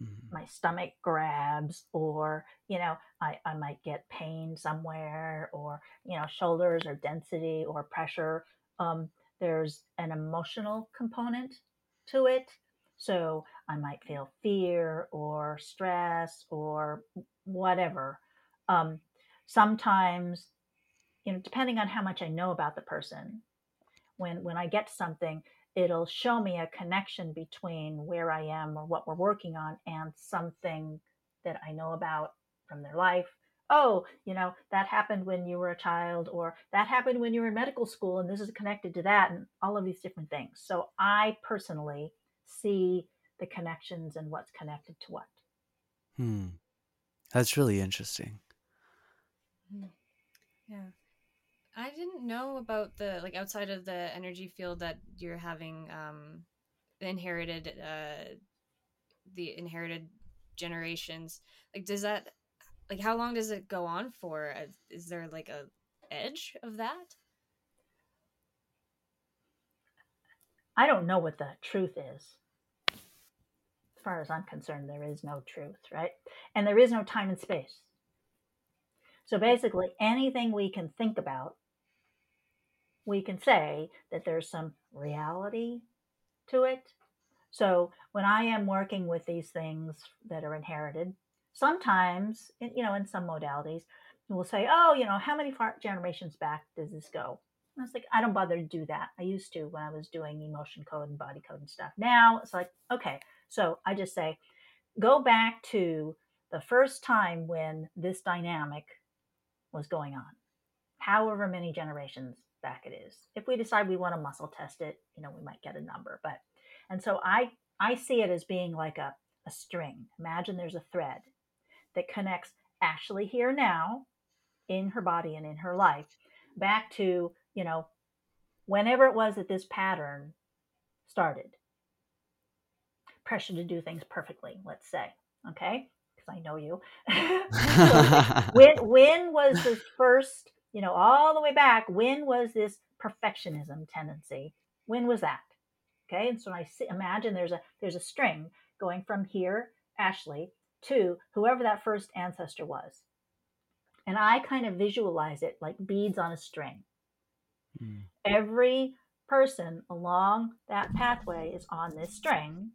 hmm 0.00 0.28
My 0.30 0.44
stomach 0.46 0.92
grabs, 1.02 1.84
or, 1.92 2.44
you 2.68 2.78
know, 2.78 2.96
I, 3.20 3.38
I 3.46 3.54
might 3.54 3.82
get 3.82 4.08
pain 4.10 4.56
somewhere, 4.56 5.50
or, 5.52 5.80
you 6.04 6.18
know, 6.18 6.26
shoulders 6.28 6.86
or 6.86 6.94
density 6.96 7.64
or 7.66 7.82
pressure. 7.84 8.44
Um, 8.78 9.08
there's 9.40 9.84
an 9.98 10.12
emotional 10.12 10.90
component 10.96 11.54
to 12.08 12.26
it. 12.26 12.50
So 12.98 13.44
I 13.68 13.76
might 13.76 14.04
feel 14.04 14.30
fear 14.42 15.08
or 15.12 15.58
stress 15.60 16.44
or 16.50 17.04
whatever. 17.44 18.18
Um, 18.68 19.00
sometimes, 19.46 20.46
you 21.24 21.32
know, 21.32 21.38
depending 21.38 21.78
on 21.78 21.88
how 21.88 22.02
much 22.02 22.22
I 22.22 22.28
know 22.28 22.50
about 22.50 22.74
the 22.74 22.82
person, 22.82 23.42
when 24.16 24.42
when 24.42 24.56
I 24.56 24.66
get 24.66 24.90
something, 24.90 25.42
it'll 25.78 26.06
show 26.06 26.42
me 26.42 26.58
a 26.58 26.66
connection 26.76 27.32
between 27.32 28.04
where 28.04 28.32
I 28.32 28.42
am 28.42 28.76
or 28.76 28.84
what 28.84 29.06
we're 29.06 29.14
working 29.14 29.54
on 29.54 29.78
and 29.86 30.12
something 30.16 30.98
that 31.44 31.60
I 31.66 31.70
know 31.70 31.92
about 31.92 32.32
from 32.68 32.82
their 32.82 32.96
life. 32.96 33.26
Oh, 33.70 34.04
you 34.24 34.34
know, 34.34 34.54
that 34.72 34.88
happened 34.88 35.24
when 35.24 35.46
you 35.46 35.58
were 35.58 35.70
a 35.70 35.78
child, 35.78 36.28
or 36.32 36.56
that 36.72 36.88
happened 36.88 37.20
when 37.20 37.32
you 37.32 37.42
were 37.42 37.48
in 37.48 37.54
medical 37.54 37.86
school, 37.86 38.18
and 38.18 38.28
this 38.28 38.40
is 38.40 38.50
connected 38.50 38.92
to 38.94 39.02
that, 39.02 39.30
and 39.30 39.46
all 39.62 39.76
of 39.76 39.84
these 39.84 40.00
different 40.00 40.30
things. 40.30 40.62
So 40.64 40.88
I 40.98 41.36
personally 41.44 42.12
see 42.46 43.06
the 43.38 43.46
connections 43.46 44.16
and 44.16 44.30
what's 44.30 44.50
connected 44.50 44.98
to 45.00 45.12
what. 45.12 45.26
Hmm. 46.16 46.46
That's 47.32 47.56
really 47.56 47.78
interesting. 47.78 48.40
Yeah. 50.68 50.90
I 51.78 51.90
didn't 51.90 52.26
know 52.26 52.56
about 52.56 52.96
the 52.96 53.20
like 53.22 53.36
outside 53.36 53.70
of 53.70 53.84
the 53.84 54.14
energy 54.14 54.52
field 54.56 54.80
that 54.80 54.98
you're 55.16 55.38
having 55.38 55.88
um 55.92 56.42
inherited 57.00 57.72
uh 57.80 58.34
the 59.36 59.56
inherited 59.56 60.08
generations. 60.56 61.40
Like 61.72 61.84
does 61.84 62.02
that 62.02 62.30
like 62.90 63.00
how 63.00 63.16
long 63.16 63.34
does 63.34 63.52
it 63.52 63.68
go 63.68 63.86
on 63.86 64.10
for? 64.20 64.52
Uh, 64.56 64.66
Is 64.90 65.06
there 65.06 65.28
like 65.30 65.48
a 65.48 65.66
edge 66.10 66.56
of 66.64 66.78
that? 66.78 67.14
I 70.76 70.88
don't 70.88 71.06
know 71.06 71.18
what 71.18 71.38
the 71.38 71.50
truth 71.62 71.96
is. 71.96 72.24
As 72.88 74.02
far 74.02 74.20
as 74.20 74.30
I'm 74.30 74.44
concerned, 74.44 74.88
there 74.88 75.04
is 75.04 75.22
no 75.22 75.42
truth, 75.46 75.76
right? 75.92 76.12
And 76.56 76.66
there 76.66 76.78
is 76.78 76.90
no 76.90 77.04
time 77.04 77.28
and 77.28 77.38
space. 77.38 77.78
So 79.26 79.38
basically, 79.38 79.88
anything 80.00 80.52
we 80.52 80.72
can 80.72 80.90
think 80.96 81.18
about, 81.18 81.57
we 83.08 83.22
can 83.22 83.40
say 83.40 83.88
that 84.12 84.26
there's 84.26 84.50
some 84.50 84.74
reality 84.92 85.80
to 86.50 86.64
it. 86.64 86.92
So 87.50 87.90
when 88.12 88.26
I 88.26 88.42
am 88.42 88.66
working 88.66 89.06
with 89.06 89.24
these 89.24 89.48
things 89.48 89.96
that 90.28 90.44
are 90.44 90.54
inherited, 90.54 91.14
sometimes, 91.54 92.50
you 92.60 92.82
know, 92.82 92.92
in 92.92 93.06
some 93.06 93.24
modalities, 93.24 93.80
we'll 94.28 94.44
say, 94.44 94.68
oh, 94.70 94.94
you 94.94 95.06
know, 95.06 95.16
how 95.18 95.34
many 95.34 95.54
generations 95.82 96.36
back 96.36 96.66
does 96.76 96.90
this 96.92 97.08
go? 97.10 97.40
And 97.74 97.82
I 97.82 97.84
was 97.84 97.94
like, 97.94 98.04
I 98.12 98.20
don't 98.20 98.34
bother 98.34 98.56
to 98.56 98.62
do 98.62 98.84
that. 98.88 99.08
I 99.18 99.22
used 99.22 99.54
to 99.54 99.64
when 99.64 99.82
I 99.82 99.90
was 99.90 100.08
doing 100.08 100.42
emotion 100.42 100.84
code 100.84 101.08
and 101.08 101.16
body 101.16 101.40
code 101.48 101.60
and 101.60 101.70
stuff. 101.70 101.92
Now 101.96 102.40
it's 102.42 102.52
like, 102.52 102.68
okay, 102.92 103.20
so 103.48 103.78
I 103.86 103.94
just 103.94 104.14
say, 104.14 104.36
go 105.00 105.22
back 105.22 105.62
to 105.70 106.14
the 106.52 106.60
first 106.60 107.02
time 107.02 107.46
when 107.46 107.88
this 107.96 108.20
dynamic 108.20 108.84
was 109.72 109.86
going 109.86 110.12
on, 110.12 110.36
however 110.98 111.48
many 111.48 111.72
generations 111.72 112.36
back 112.62 112.84
it 112.84 112.94
is. 113.06 113.14
If 113.34 113.46
we 113.46 113.56
decide 113.56 113.88
we 113.88 113.96
want 113.96 114.14
to 114.14 114.20
muscle 114.20 114.48
test 114.48 114.80
it, 114.80 114.98
you 115.16 115.22
know, 115.22 115.30
we 115.36 115.44
might 115.44 115.62
get 115.62 115.76
a 115.76 115.80
number. 115.80 116.20
But 116.22 116.38
and 116.90 117.02
so 117.02 117.20
I 117.24 117.50
I 117.80 117.94
see 117.94 118.22
it 118.22 118.30
as 118.30 118.44
being 118.44 118.72
like 118.72 118.98
a, 118.98 119.14
a 119.46 119.50
string. 119.50 120.06
Imagine 120.18 120.56
there's 120.56 120.74
a 120.74 120.84
thread 120.92 121.20
that 121.94 122.08
connects 122.08 122.50
Ashley 122.82 123.26
here 123.26 123.52
now 123.52 124.06
in 124.68 124.90
her 124.90 125.00
body 125.00 125.36
and 125.36 125.46
in 125.46 125.56
her 125.58 125.76
life 125.76 126.06
back 126.56 126.90
to, 126.92 127.32
you 127.54 127.64
know, 127.64 127.86
whenever 128.66 129.06
it 129.06 129.14
was 129.14 129.36
that 129.36 129.48
this 129.48 129.66
pattern 129.70 130.34
started. 131.06 131.50
Pressure 133.24 133.54
to 133.54 133.64
do 133.64 133.80
things 133.80 134.02
perfectly, 134.08 134.56
let's 134.64 134.90
say. 134.90 135.12
Okay? 135.50 135.88
Because 136.16 136.36
I 136.36 136.40
know 136.40 136.56
you. 136.56 136.80
so 137.76 138.42
when 138.52 138.76
when 138.88 139.32
was 139.32 139.62
this 139.62 139.80
first, 139.96 140.50
you 140.72 140.80
know, 140.82 140.92
all 140.92 141.34
the 141.34 141.40
way 141.40 141.52
back, 141.52 141.88
when 141.88 142.26
was 142.26 142.52
this 142.52 142.78
perfectionism 143.02 143.86
tendency? 143.92 144.54
When 144.86 145.06
was 145.06 145.20
that? 145.20 145.40
Okay, 146.10 146.28
and 146.28 146.40
so 146.40 146.52
I 146.52 146.64
see, 146.64 146.86
imagine 146.88 147.34
there's 147.34 147.52
a 147.52 147.60
there's 147.80 147.96
a 147.96 148.00
string 148.00 148.50
going 148.80 149.04
from 149.06 149.24
here, 149.24 149.70
Ashley, 149.98 150.52
to 150.82 151.18
whoever 151.34 151.62
that 151.62 151.84
first 151.84 152.10
ancestor 152.16 152.64
was, 152.64 153.02
and 154.06 154.16
I 154.16 154.38
kind 154.40 154.66
of 154.66 154.74
visualize 154.74 155.42
it 155.42 155.58
like 155.60 155.76
beads 155.84 156.16
on 156.16 156.32
a 156.32 156.36
string. 156.36 156.84
Mm. 157.82 158.04
Every 158.24 158.94
person 159.28 159.82
along 159.90 160.52
that 160.68 160.94
pathway 160.94 161.52
is 161.54 161.66
on 161.70 161.94
this 161.94 162.14
string, 162.14 162.70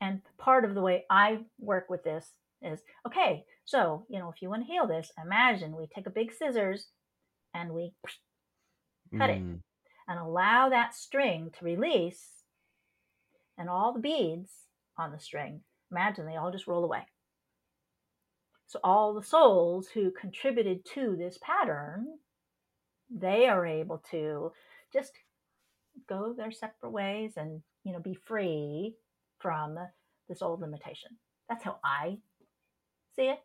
and 0.00 0.20
part 0.36 0.66
of 0.66 0.74
the 0.74 0.82
way 0.82 1.06
I 1.08 1.38
work 1.58 1.88
with 1.88 2.04
this 2.04 2.32
is 2.62 2.80
okay. 3.06 3.44
So 3.64 4.06
you 4.08 4.18
know, 4.18 4.30
if 4.34 4.42
you 4.42 4.48
want 4.48 4.66
to 4.66 4.72
heal 4.72 4.86
this, 4.86 5.10
imagine 5.22 5.76
we 5.76 5.86
take 5.86 6.06
a 6.06 6.10
big 6.10 6.32
scissors 6.32 6.88
and 7.54 7.72
we 7.72 7.92
cut 9.18 9.30
it 9.30 9.38
Mm. 9.38 9.60
and 10.08 10.18
allow 10.18 10.68
that 10.68 10.94
string 10.94 11.50
to 11.58 11.64
release 11.64 12.42
and 13.58 13.68
all 13.70 13.92
the 13.92 14.00
beads 14.00 14.50
on 14.98 15.12
the 15.12 15.18
string 15.18 15.60
imagine 15.90 16.26
they 16.26 16.36
all 16.36 16.50
just 16.50 16.66
roll 16.66 16.84
away 16.84 17.02
so 18.66 18.80
all 18.82 19.14
the 19.14 19.22
souls 19.22 19.88
who 19.88 20.10
contributed 20.10 20.84
to 20.84 21.14
this 21.16 21.38
pattern 21.40 22.06
they 23.10 23.46
are 23.46 23.64
able 23.64 23.98
to 24.10 24.52
just 24.92 25.12
go 26.08 26.34
their 26.36 26.50
separate 26.50 26.90
ways 26.90 27.34
and 27.36 27.62
you 27.84 27.92
know 27.92 28.00
be 28.00 28.14
free 28.26 28.94
from 29.38 29.78
this 30.28 30.42
old 30.42 30.60
limitation 30.60 31.10
that's 31.48 31.62
how 31.64 31.78
i 31.84 32.18
see 33.16 33.28
it 33.28 33.40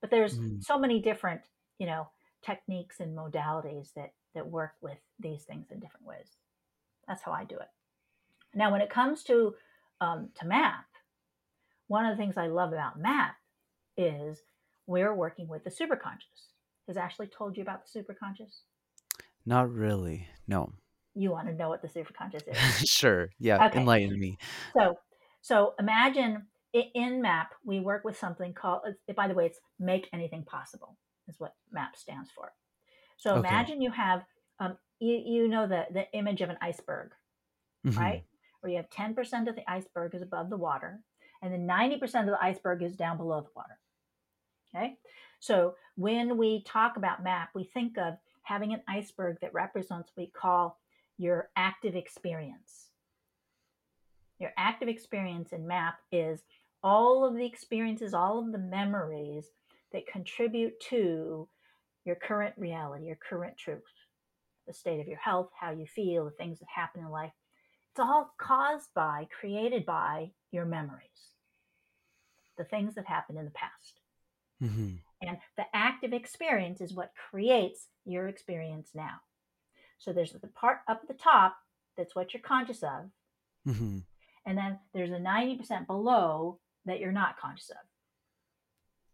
but 0.00 0.10
there's 0.10 0.38
Mm. 0.38 0.62
so 0.62 0.78
many 0.78 1.00
different 1.00 1.40
you 1.78 1.86
know 1.86 2.08
techniques 2.42 3.00
and 3.00 3.16
modalities 3.16 3.92
that 3.94 4.12
that 4.34 4.46
work 4.46 4.72
with 4.80 4.98
these 5.18 5.44
things 5.44 5.70
in 5.70 5.80
different 5.80 6.06
ways 6.06 6.36
that's 7.06 7.22
how 7.22 7.32
i 7.32 7.44
do 7.44 7.56
it 7.56 7.68
now 8.54 8.70
when 8.72 8.80
it 8.80 8.90
comes 8.90 9.22
to 9.24 9.54
um, 10.00 10.30
to 10.38 10.46
MAP 10.46 10.86
one 11.88 12.06
of 12.06 12.16
the 12.16 12.22
things 12.22 12.36
i 12.38 12.46
love 12.46 12.72
about 12.72 12.98
MAP 12.98 13.34
is 13.96 14.38
we're 14.86 15.14
working 15.14 15.46
with 15.48 15.62
the 15.64 15.70
superconscious 15.70 16.52
has 16.86 16.96
ashley 16.96 17.26
told 17.26 17.56
you 17.56 17.62
about 17.62 17.82
the 17.84 18.00
superconscious 18.00 18.62
Not 19.44 19.70
really. 19.72 20.26
No. 20.46 20.72
you 21.14 21.30
want 21.30 21.48
to 21.48 21.54
know 21.54 21.68
what 21.68 21.82
the 21.82 21.88
superconscious 21.88 22.46
is 22.48 22.88
sure. 22.88 23.30
Yeah. 23.38 23.66
Okay. 23.66 23.80
Enlighten 23.80 24.18
me. 24.18 24.38
So, 24.76 24.98
so 25.42 25.74
imagine 25.78 26.46
in 26.72 27.20
MAP 27.20 27.52
we 27.64 27.80
work 27.80 28.04
with 28.04 28.18
something 28.18 28.52
called. 28.54 28.82
By 29.14 29.28
the 29.28 29.34
way, 29.34 29.46
it's 29.46 29.60
make 29.78 30.08
anything 30.12 30.44
possible 30.44 30.96
is 31.28 31.38
what 31.38 31.54
MAP 31.72 31.96
stands 31.96 32.30
for. 32.30 32.52
So 33.16 33.36
Okay. 33.36 33.40
imagine 33.40 33.80
you 33.82 33.90
have, 33.90 34.24
um, 34.58 34.78
you 34.98 35.16
you 35.16 35.48
know 35.48 35.66
the 35.66 35.86
the 35.90 36.10
image 36.12 36.40
of 36.40 36.50
an 36.50 36.58
iceberg, 36.60 37.12
Mhm. 37.84 37.96
right? 37.96 38.26
Where 38.60 38.70
you 38.70 38.76
have 38.76 38.90
ten 38.90 39.14
percent 39.14 39.48
of 39.48 39.56
the 39.56 39.70
iceberg 39.70 40.14
is 40.14 40.22
above 40.22 40.50
the 40.50 40.56
water, 40.56 41.02
and 41.42 41.52
then 41.52 41.66
ninety 41.66 41.98
percent 41.98 42.28
of 42.28 42.32
the 42.32 42.44
iceberg 42.44 42.82
is 42.82 42.96
down 42.96 43.16
below 43.16 43.40
the 43.40 43.50
water. 43.54 43.78
Okay, 44.74 44.98
so 45.40 45.76
when 45.96 46.36
we 46.36 46.62
talk 46.62 46.96
about 46.96 47.22
MAP, 47.22 47.54
we 47.54 47.64
think 47.64 47.98
of 47.98 48.18
having 48.42 48.72
an 48.72 48.82
iceberg 48.86 49.38
that 49.40 49.52
represents 49.52 50.10
what 50.14 50.26
we 50.26 50.30
call 50.30 50.78
your 51.18 51.50
active 51.56 51.96
experience. 51.96 52.90
Your 54.38 54.52
active 54.56 54.88
experience 54.88 55.52
in 55.52 55.66
MAP 55.66 55.98
is 56.12 56.44
all 56.82 57.24
of 57.24 57.34
the 57.34 57.46
experiences, 57.46 58.14
all 58.14 58.38
of 58.38 58.52
the 58.52 58.58
memories 58.58 59.46
that 59.92 60.06
contribute 60.06 60.78
to 60.88 61.48
your 62.04 62.16
current 62.16 62.54
reality, 62.56 63.06
your 63.06 63.16
current 63.16 63.56
truth, 63.56 63.82
the 64.66 64.72
state 64.72 65.00
of 65.00 65.06
your 65.06 65.18
health, 65.18 65.50
how 65.58 65.70
you 65.70 65.86
feel, 65.86 66.24
the 66.24 66.30
things 66.30 66.58
that 66.58 66.68
happen 66.74 67.02
in 67.02 67.10
life. 67.10 67.32
It's 67.90 68.00
all 68.00 68.32
caused 68.38 68.94
by, 68.94 69.28
created 69.38 69.84
by 69.84 70.32
your 70.52 70.64
memories, 70.64 71.34
the 72.56 72.64
things 72.64 72.94
that 72.94 73.06
happened 73.06 73.38
in 73.38 73.44
the 73.44 73.50
past. 73.50 74.00
Mhm. 74.60 75.02
And 75.20 75.38
the 75.56 75.66
active 75.74 76.12
experience 76.12 76.80
is 76.80 76.94
what 76.94 77.14
creates 77.14 77.88
your 78.04 78.28
experience 78.28 78.94
now. 78.94 79.20
So 79.98 80.12
there's 80.12 80.32
the 80.32 80.46
part 80.48 80.80
up 80.88 81.00
at 81.02 81.08
the 81.08 81.14
top 81.14 81.58
that's 81.96 82.14
what 82.14 82.32
you're 82.32 82.42
conscious 82.42 82.82
of. 82.82 83.10
Mhm. 83.66 84.06
And 84.46 84.56
then 84.56 84.80
there's 84.92 85.10
a 85.10 85.18
90% 85.18 85.86
below 85.86 86.60
that 86.86 87.00
you're 87.00 87.12
not 87.12 87.38
conscious 87.38 87.70
of 87.70 87.76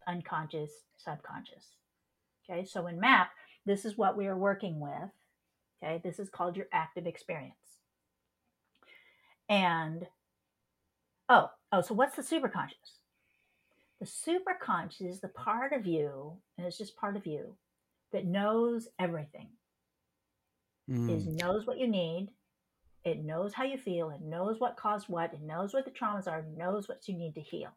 unconscious, 0.07 0.71
subconscious. 0.97 1.65
Okay, 2.49 2.63
so 2.65 2.87
in 2.87 2.99
MAP, 2.99 3.29
this 3.65 3.85
is 3.85 3.97
what 3.97 4.17
we 4.17 4.27
are 4.27 4.37
working 4.37 4.79
with. 4.79 5.11
Okay, 5.83 6.01
this 6.03 6.17
is 6.17 6.29
called 6.29 6.55
your 6.55 6.67
active 6.71 7.05
experience. 7.05 7.81
And 9.49 10.07
oh, 11.29 11.49
oh, 11.71 11.81
so 11.81 11.93
what's 11.93 12.15
the 12.15 12.21
superconscious? 12.21 12.99
The 13.99 14.05
superconscious 14.05 15.09
is 15.09 15.19
the 15.19 15.27
part 15.27 15.73
of 15.73 15.85
you, 15.85 16.37
and 16.57 16.65
it's 16.65 16.77
just 16.77 16.95
part 16.95 17.15
of 17.15 17.25
you, 17.25 17.55
that 18.11 18.25
knows 18.25 18.87
everything. 18.99 19.49
Is 20.89 21.25
Mm. 21.25 21.41
knows 21.41 21.67
what 21.67 21.79
you 21.79 21.87
need, 21.87 22.29
it 23.07 23.23
knows 23.23 23.53
how 23.53 23.63
you 23.63 23.77
feel, 23.77 24.09
it 24.09 24.21
knows 24.21 24.59
what 24.59 24.77
caused 24.77 25.07
what, 25.09 25.33
it 25.33 25.41
knows 25.41 25.73
what 25.73 25.85
the 25.85 25.91
traumas 25.91 26.27
are, 26.27 26.39
it 26.39 26.57
knows 26.57 26.87
what 26.87 27.07
you 27.07 27.15
need 27.15 27.35
to 27.35 27.41
heal. 27.41 27.69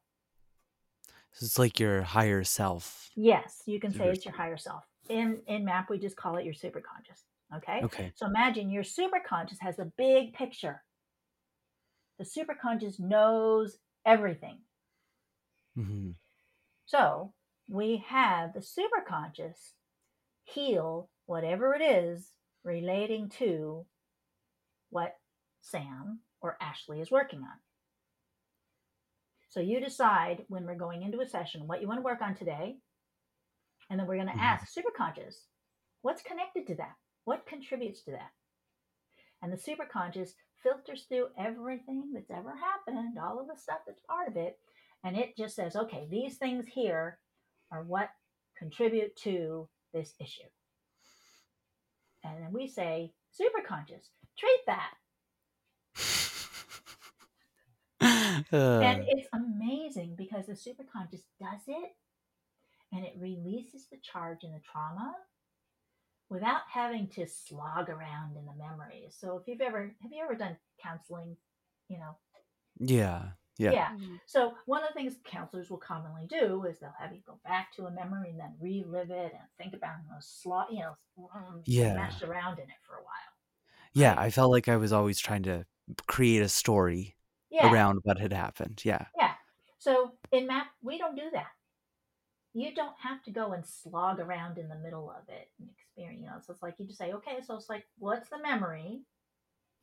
So 1.33 1.47
it's 1.47 1.59
like 1.59 1.79
your 1.79 2.03
higher 2.03 2.43
self. 2.45 3.11
Yes, 3.15 3.63
you 3.67 3.79
can 3.79 3.93
say 3.93 4.11
it's 4.11 4.25
your 4.25 4.35
higher 4.35 4.57
self. 4.57 4.85
In 5.09 5.43
in 5.47 5.65
MAP, 5.65 5.91
we 5.91 5.99
just 5.99 6.17
call 6.17 6.37
it 6.37 6.45
your 6.45 6.55
superconscious. 6.55 7.23
Okay. 7.57 7.81
Okay. 7.83 8.13
So 8.15 8.27
imagine 8.27 8.71
your 8.71 8.83
superconscious 8.85 9.59
has 9.61 9.79
a 9.79 9.93
big 9.97 10.33
picture. 10.35 10.83
The 12.19 12.25
superconscious 12.25 13.01
knows 13.01 13.79
everything. 14.05 14.59
Mhm. 15.77 16.17
So 16.87 17.33
we 17.69 17.99
have 18.09 18.53
the 18.53 18.61
superconscious 18.61 19.75
heal 20.45 21.09
whatever 21.27 21.75
it 21.75 21.83
is 21.83 22.33
relating 22.65 23.29
to 23.29 23.87
what 24.91 25.17
Sam 25.61 26.21
or 26.41 26.57
Ashley 26.61 27.01
is 27.01 27.11
working 27.11 27.41
on. 27.41 27.59
So 29.49 29.61
you 29.61 29.81
decide 29.81 30.45
when 30.49 30.65
we're 30.65 30.77
going 30.77 31.03
into 31.03 31.21
a 31.21 31.27
session 31.27 31.67
what 31.67 31.81
you 31.81 31.89
want 31.89 31.99
to 31.99 32.05
work 32.05 32.23
on 32.23 32.35
today. 32.35 32.77
And 33.91 33.99
then 33.99 34.07
we're 34.07 34.17
going 34.17 34.29
to 34.29 34.33
Mhm. 34.33 34.41
ask 34.41 34.73
superconscious, 34.73 35.47
What's 36.03 36.23
connected 36.23 36.67
to 36.69 36.75
that? 36.77 36.97
What 37.25 37.47
contributes 37.47 38.03
to 38.05 38.13
that? 38.13 38.33
And 39.43 39.53
the 39.53 39.57
superconscious 39.57 40.35
filters 40.63 41.05
through 41.05 41.29
everything 41.39 42.13
that's 42.13 42.31
ever 42.31 42.55
happened, 42.57 43.19
all 43.19 43.39
of 43.41 43.49
the 43.49 43.57
stuff 43.57 43.81
that's 43.87 44.01
part 44.03 44.29
of 44.29 44.37
it, 44.37 44.59
and 45.05 45.17
it 45.17 45.37
just 45.37 45.57
says, 45.57 45.77
okay, 45.77 46.07
these 46.11 46.37
things 46.37 46.67
here 46.69 47.19
are 47.71 47.83
what 47.83 48.11
contribute 48.57 49.17
to 49.17 49.69
this 49.93 50.15
issue. 50.21 50.49
And 52.25 52.43
then 52.43 52.53
we 52.53 52.67
say, 52.69 53.13
superconscious, 53.39 54.09
treat 54.39 54.61
that. 54.67 54.95
Uh, 58.03 58.30
Uh. 58.53 58.81
And 58.81 59.05
it's 59.09 59.29
amazing 59.33 60.15
because 60.17 60.47
the 60.47 60.53
superconscious 60.53 61.23
does 61.41 61.61
it 61.67 61.91
and 62.93 63.05
it 63.05 63.15
releases 63.19 63.87
the 63.87 63.99
charge 63.99 64.45
and 64.45 64.55
the 64.55 64.61
trauma 64.61 65.15
without 66.29 66.63
having 66.73 67.09
to 67.09 67.27
slog 67.27 67.89
around 67.89 68.37
in 68.37 68.45
the 68.47 68.55
memories. 68.57 69.17
So 69.19 69.37
if 69.39 69.47
you've 69.49 69.61
ever 69.61 69.95
have 70.03 70.13
you 70.13 70.23
ever 70.23 70.35
done 70.35 70.57
counseling, 70.83 71.37
you 71.89 71.99
know, 71.99 72.17
yeah. 72.79 73.23
Yeah. 73.59 73.73
Yeah. 73.73 73.89
Mm-hmm. 73.91 74.15
So 74.25 74.55
one 74.65 74.83
of 74.83 74.89
the 74.89 74.95
things 74.95 75.17
counselors 75.25 75.69
will 75.69 75.77
commonly 75.79 76.27
do 76.31 76.65
is 76.65 76.79
they'll 76.79 76.95
have 76.99 77.13
you 77.13 77.21
go 77.27 77.39
back 77.45 77.73
to 77.77 77.87
a 77.87 77.91
memory 77.91 78.31
and 78.31 78.41
then 78.41 78.55
relive 78.59 79.11
it 79.11 79.33
and 79.35 79.43
think 79.59 79.75
about 79.75 79.97
it 79.99 80.11
and 80.11 80.25
slot, 80.25 80.69
you 80.73 80.79
know, 80.79 80.97
Yeah. 81.67 81.95
mess 81.95 82.23
around 82.23 82.55
in 82.59 82.65
it 82.65 82.81
for 82.87 82.95
a 82.95 83.03
while. 83.03 83.35
Yeah. 83.93 84.15
I 84.17 84.31
felt 84.31 84.51
like 84.51 84.69
I 84.69 84.77
was 84.77 84.93
always 84.93 85.19
trying 85.19 85.43
to 85.43 85.67
create 86.07 86.41
a 86.41 86.49
story 86.49 87.17
Yeah. 87.51 87.73
around 87.73 88.01
what 88.05 88.19
had 88.19 88.33
happened. 88.33 88.83
Yeah. 88.85 89.07
Yeah. 89.17 89.35
So 89.79 90.13
in 90.33 90.47
MAP, 90.47 90.67
we 90.83 90.99
don't 90.99 91.17
do 91.17 91.31
that. 91.33 91.49
You 92.53 92.75
don't 92.75 92.95
have 93.01 93.23
to 93.25 93.31
go 93.31 93.53
and 93.53 93.65
slog 93.65 94.19
around 94.21 94.59
in 94.59 94.69
the 94.69 94.77
middle 94.79 95.11
of 95.11 95.29
it 95.29 95.49
and 95.59 95.69
experience. 95.71 96.21
You 96.21 96.27
know, 96.27 96.39
so 96.45 96.53
it's 96.53 96.63
like 96.63 96.75
you 96.79 96.87
just 96.87 96.99
say, 96.99 97.13
okay, 97.13 97.39
so 97.45 97.55
it's 97.57 97.69
like, 97.69 97.85
what's 97.99 98.29
the 98.29 98.39
memory? 98.43 99.03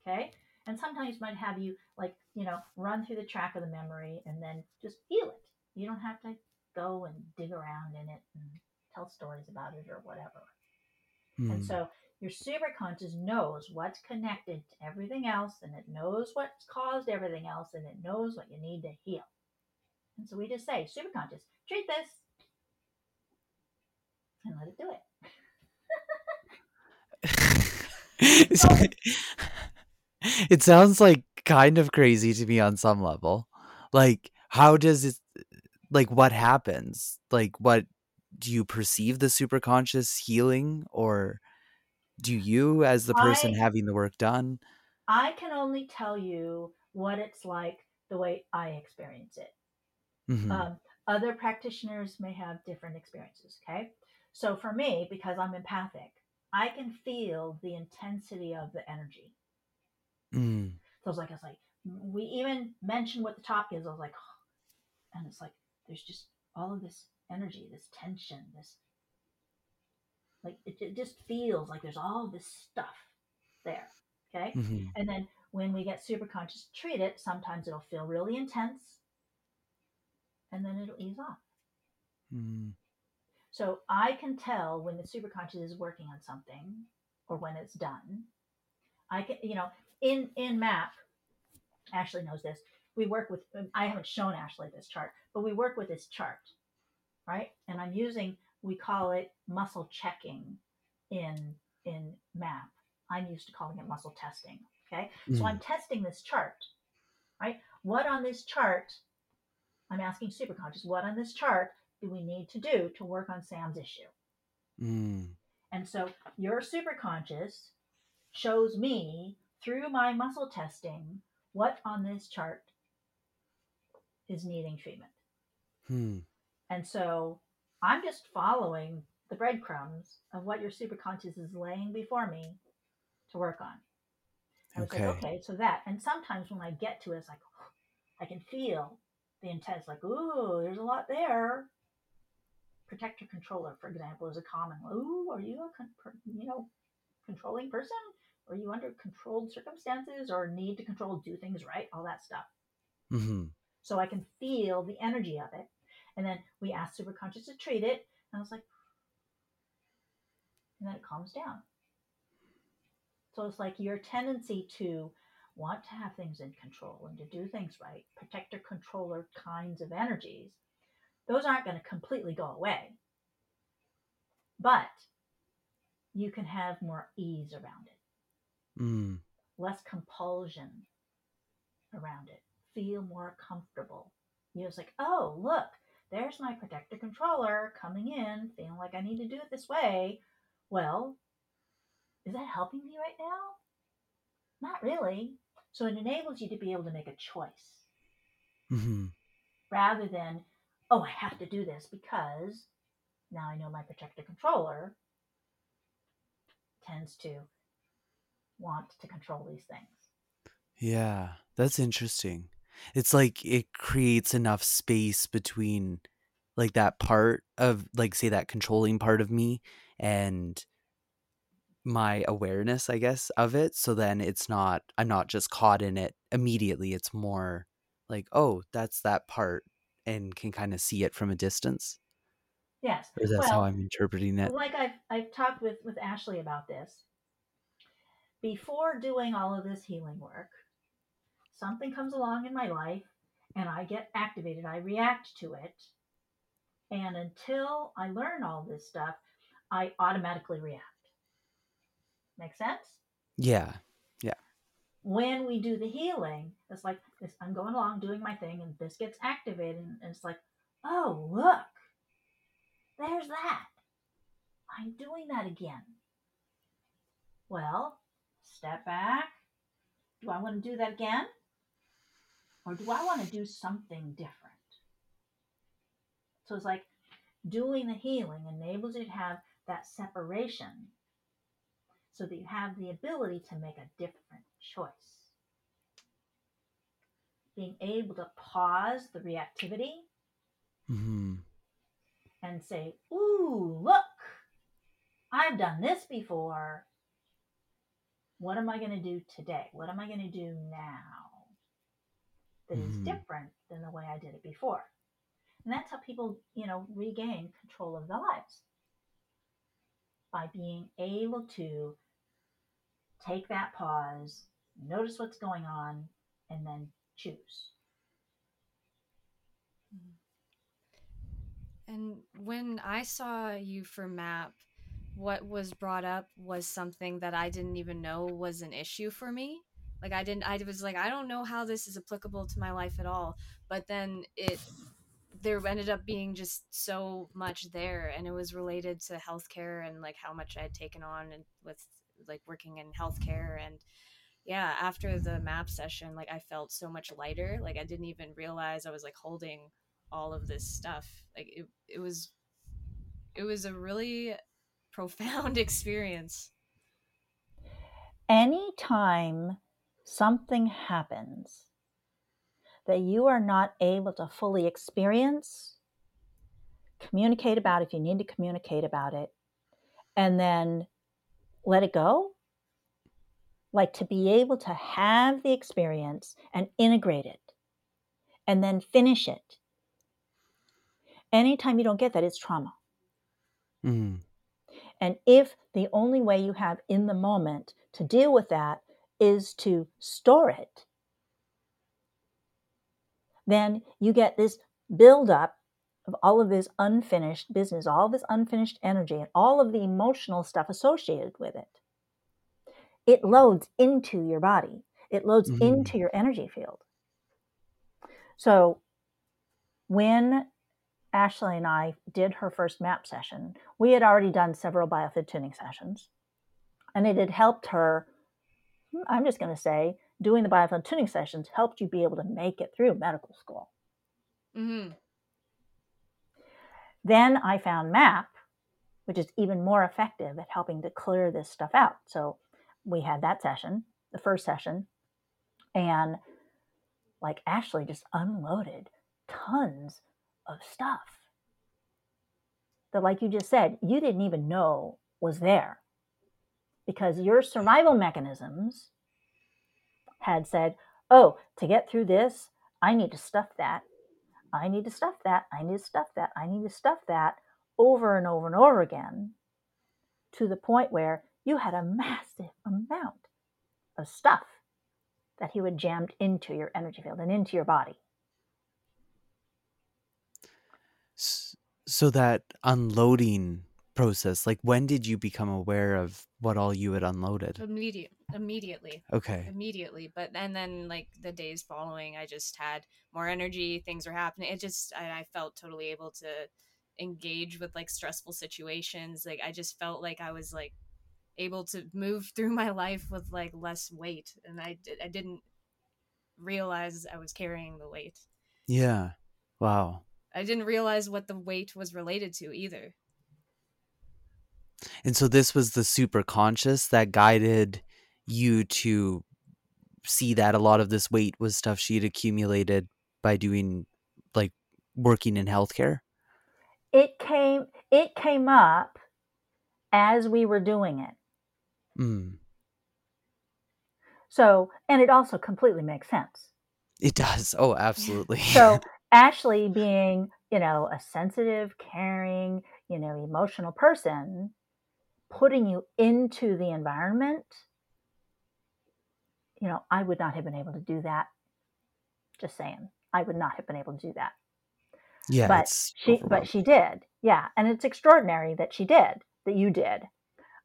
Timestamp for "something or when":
86.21-87.55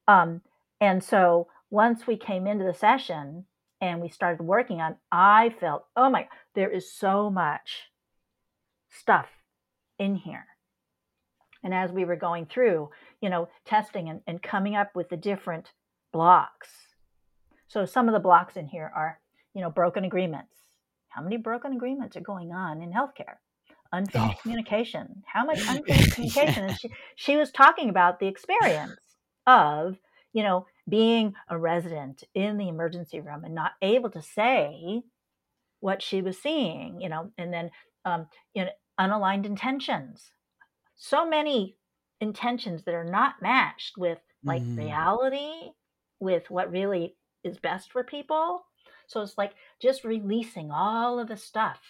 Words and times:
Um, 0.07 0.43
and 0.81 1.03
so 1.03 1.49
once 1.71 2.07
we 2.07 2.17
came 2.17 2.47
into 2.47 2.65
the 2.65 2.75
session 2.75 3.47
and 3.81 4.01
we 4.01 4.09
started 4.09 4.43
working 4.45 4.81
on, 4.81 4.97
I 5.11 5.55
felt, 5.59 5.87
oh 5.97 6.11
my, 6.11 6.29
there 6.55 6.71
is 6.71 6.93
so 6.93 7.31
much 7.31 7.85
stuff 8.91 9.27
in 9.99 10.15
here. 10.15 10.47
And 11.65 11.73
as 11.75 11.93
we 11.93 12.05
were 12.05 12.17
going 12.17 12.47
through, 12.47 12.91
you 13.21 13.31
know, 13.31 13.49
testing 13.65 14.09
and, 14.09 14.21
and 14.27 14.43
coming 14.43 14.75
up 14.75 14.95
with 14.95 15.09
the 15.09 15.17
different 15.17 15.73
blocks. 16.13 16.69
So 17.69 17.85
some 17.87 18.09
of 18.09 18.15
the 18.15 18.21
blocks 18.21 18.57
in 18.57 18.67
here 18.67 18.91
are, 18.95 19.19
you 19.55 19.63
know, 19.63 19.71
broken 19.71 20.05
agreements. 20.05 20.55
How 21.09 21.23
many 21.23 21.37
broken 21.37 21.73
agreements 21.73 22.17
are 22.17 22.21
going 22.21 22.53
on 22.53 22.83
in 22.83 22.93
healthcare? 22.93 23.37
Unfinished 23.93 24.39
Oh. 24.39 24.43
communication. 24.43 25.23
How 25.27 25.45
much 25.45 25.61
unfinished 25.69 26.15
communication? 26.15 26.65
And 26.65 26.79
she, 26.79 26.91
she 27.17 27.37
was 27.37 27.51
talking 27.51 27.89
about 27.91 28.19
the 28.19 28.27
experience 28.27 29.01
of, 29.47 29.99
you 30.33 30.43
know, 30.43 30.67
being 30.89 31.35
a 31.49 31.57
resident 31.57 32.25
in 32.35 32.57
the 32.57 32.69
emergency 32.69 33.21
room 33.21 33.45
and 33.45 33.55
not 33.55 33.73
able 33.83 34.11
to 34.11 34.23
say 34.23 35.03
what 35.81 36.03
she 36.03 36.23
was 36.23 36.41
seeing, 36.41 37.01
you 37.01 37.09
know, 37.09 37.31
and 37.39 37.53
then 37.53 37.71
um, 38.05 38.27
you 38.55 38.65
know, 38.65 38.71
unaligned 38.99 39.47
intentions. 39.47 40.33
So 41.05 41.27
many 41.29 41.77
intentions 42.21 42.85
that 42.85 42.95
are 42.95 43.05
not 43.05 43.43
matched 43.43 43.99
with 43.99 44.21
like 44.47 44.63
Mhm. 44.63 44.77
reality, 44.77 45.73
with 46.21 46.49
what 46.49 46.71
really 46.71 47.17
is 47.43 47.59
best 47.59 47.91
for 47.91 48.05
people. 48.05 48.65
So 49.09 49.21
it's 49.21 49.37
like 49.37 49.55
just 49.81 50.05
releasing 50.05 50.71
all 50.71 51.19
of 51.19 51.27
the 51.27 51.37
stuff 51.37 51.83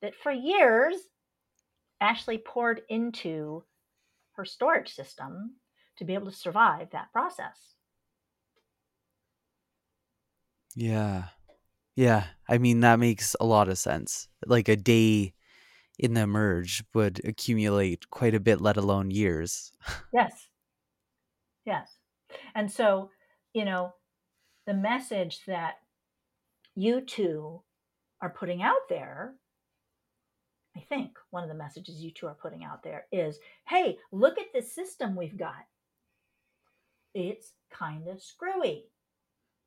that 0.00 0.14
for 0.16 0.32
years 0.32 0.96
Ashley 2.00 2.38
poured 2.38 2.82
into 2.88 3.66
her 4.32 4.44
storage 4.46 4.94
system 4.94 5.60
to 5.96 6.04
be 6.04 6.14
able 6.14 6.30
to 6.30 6.36
survive 6.36 6.90
that 6.90 7.12
process. 7.12 7.76
Yeah. 10.74 11.28
Yeah. 11.96 12.26
I 12.48 12.58
mean, 12.58 12.80
that 12.82 13.00
makes 13.00 13.36
a 13.40 13.46
lot 13.46 13.70
of 13.70 13.78
sense. 13.78 14.28
Like 14.46 14.68
a 14.68 14.76
day 14.76 15.34
in 15.98 16.14
the 16.14 16.26
merge 16.26 16.84
would 16.94 17.24
accumulate 17.24 18.10
quite 18.10 18.34
a 18.34 18.40
bit, 18.40 18.60
let 18.60 18.76
alone 18.76 19.10
years. 19.10 19.72
Yes. 20.12 20.48
Yes. 21.64 21.98
And 22.54 22.70
so, 22.70 23.10
you 23.52 23.64
know, 23.64 23.94
the 24.66 24.74
message 24.74 25.44
that 25.46 25.76
you 26.74 27.00
two 27.00 27.62
are 28.20 28.30
putting 28.30 28.62
out 28.62 28.88
there, 28.88 29.34
I 30.76 30.80
think 30.80 31.18
one 31.30 31.42
of 31.42 31.48
the 31.48 31.54
messages 31.54 32.02
you 32.02 32.12
two 32.12 32.26
are 32.28 32.34
putting 32.34 32.62
out 32.64 32.82
there 32.82 33.06
is 33.10 33.38
hey, 33.66 33.98
look 34.12 34.38
at 34.38 34.52
this 34.52 34.72
system 34.72 35.16
we've 35.16 35.36
got. 35.38 35.66
It's 37.14 37.52
kind 37.70 38.08
of 38.08 38.22
screwy. 38.22 38.90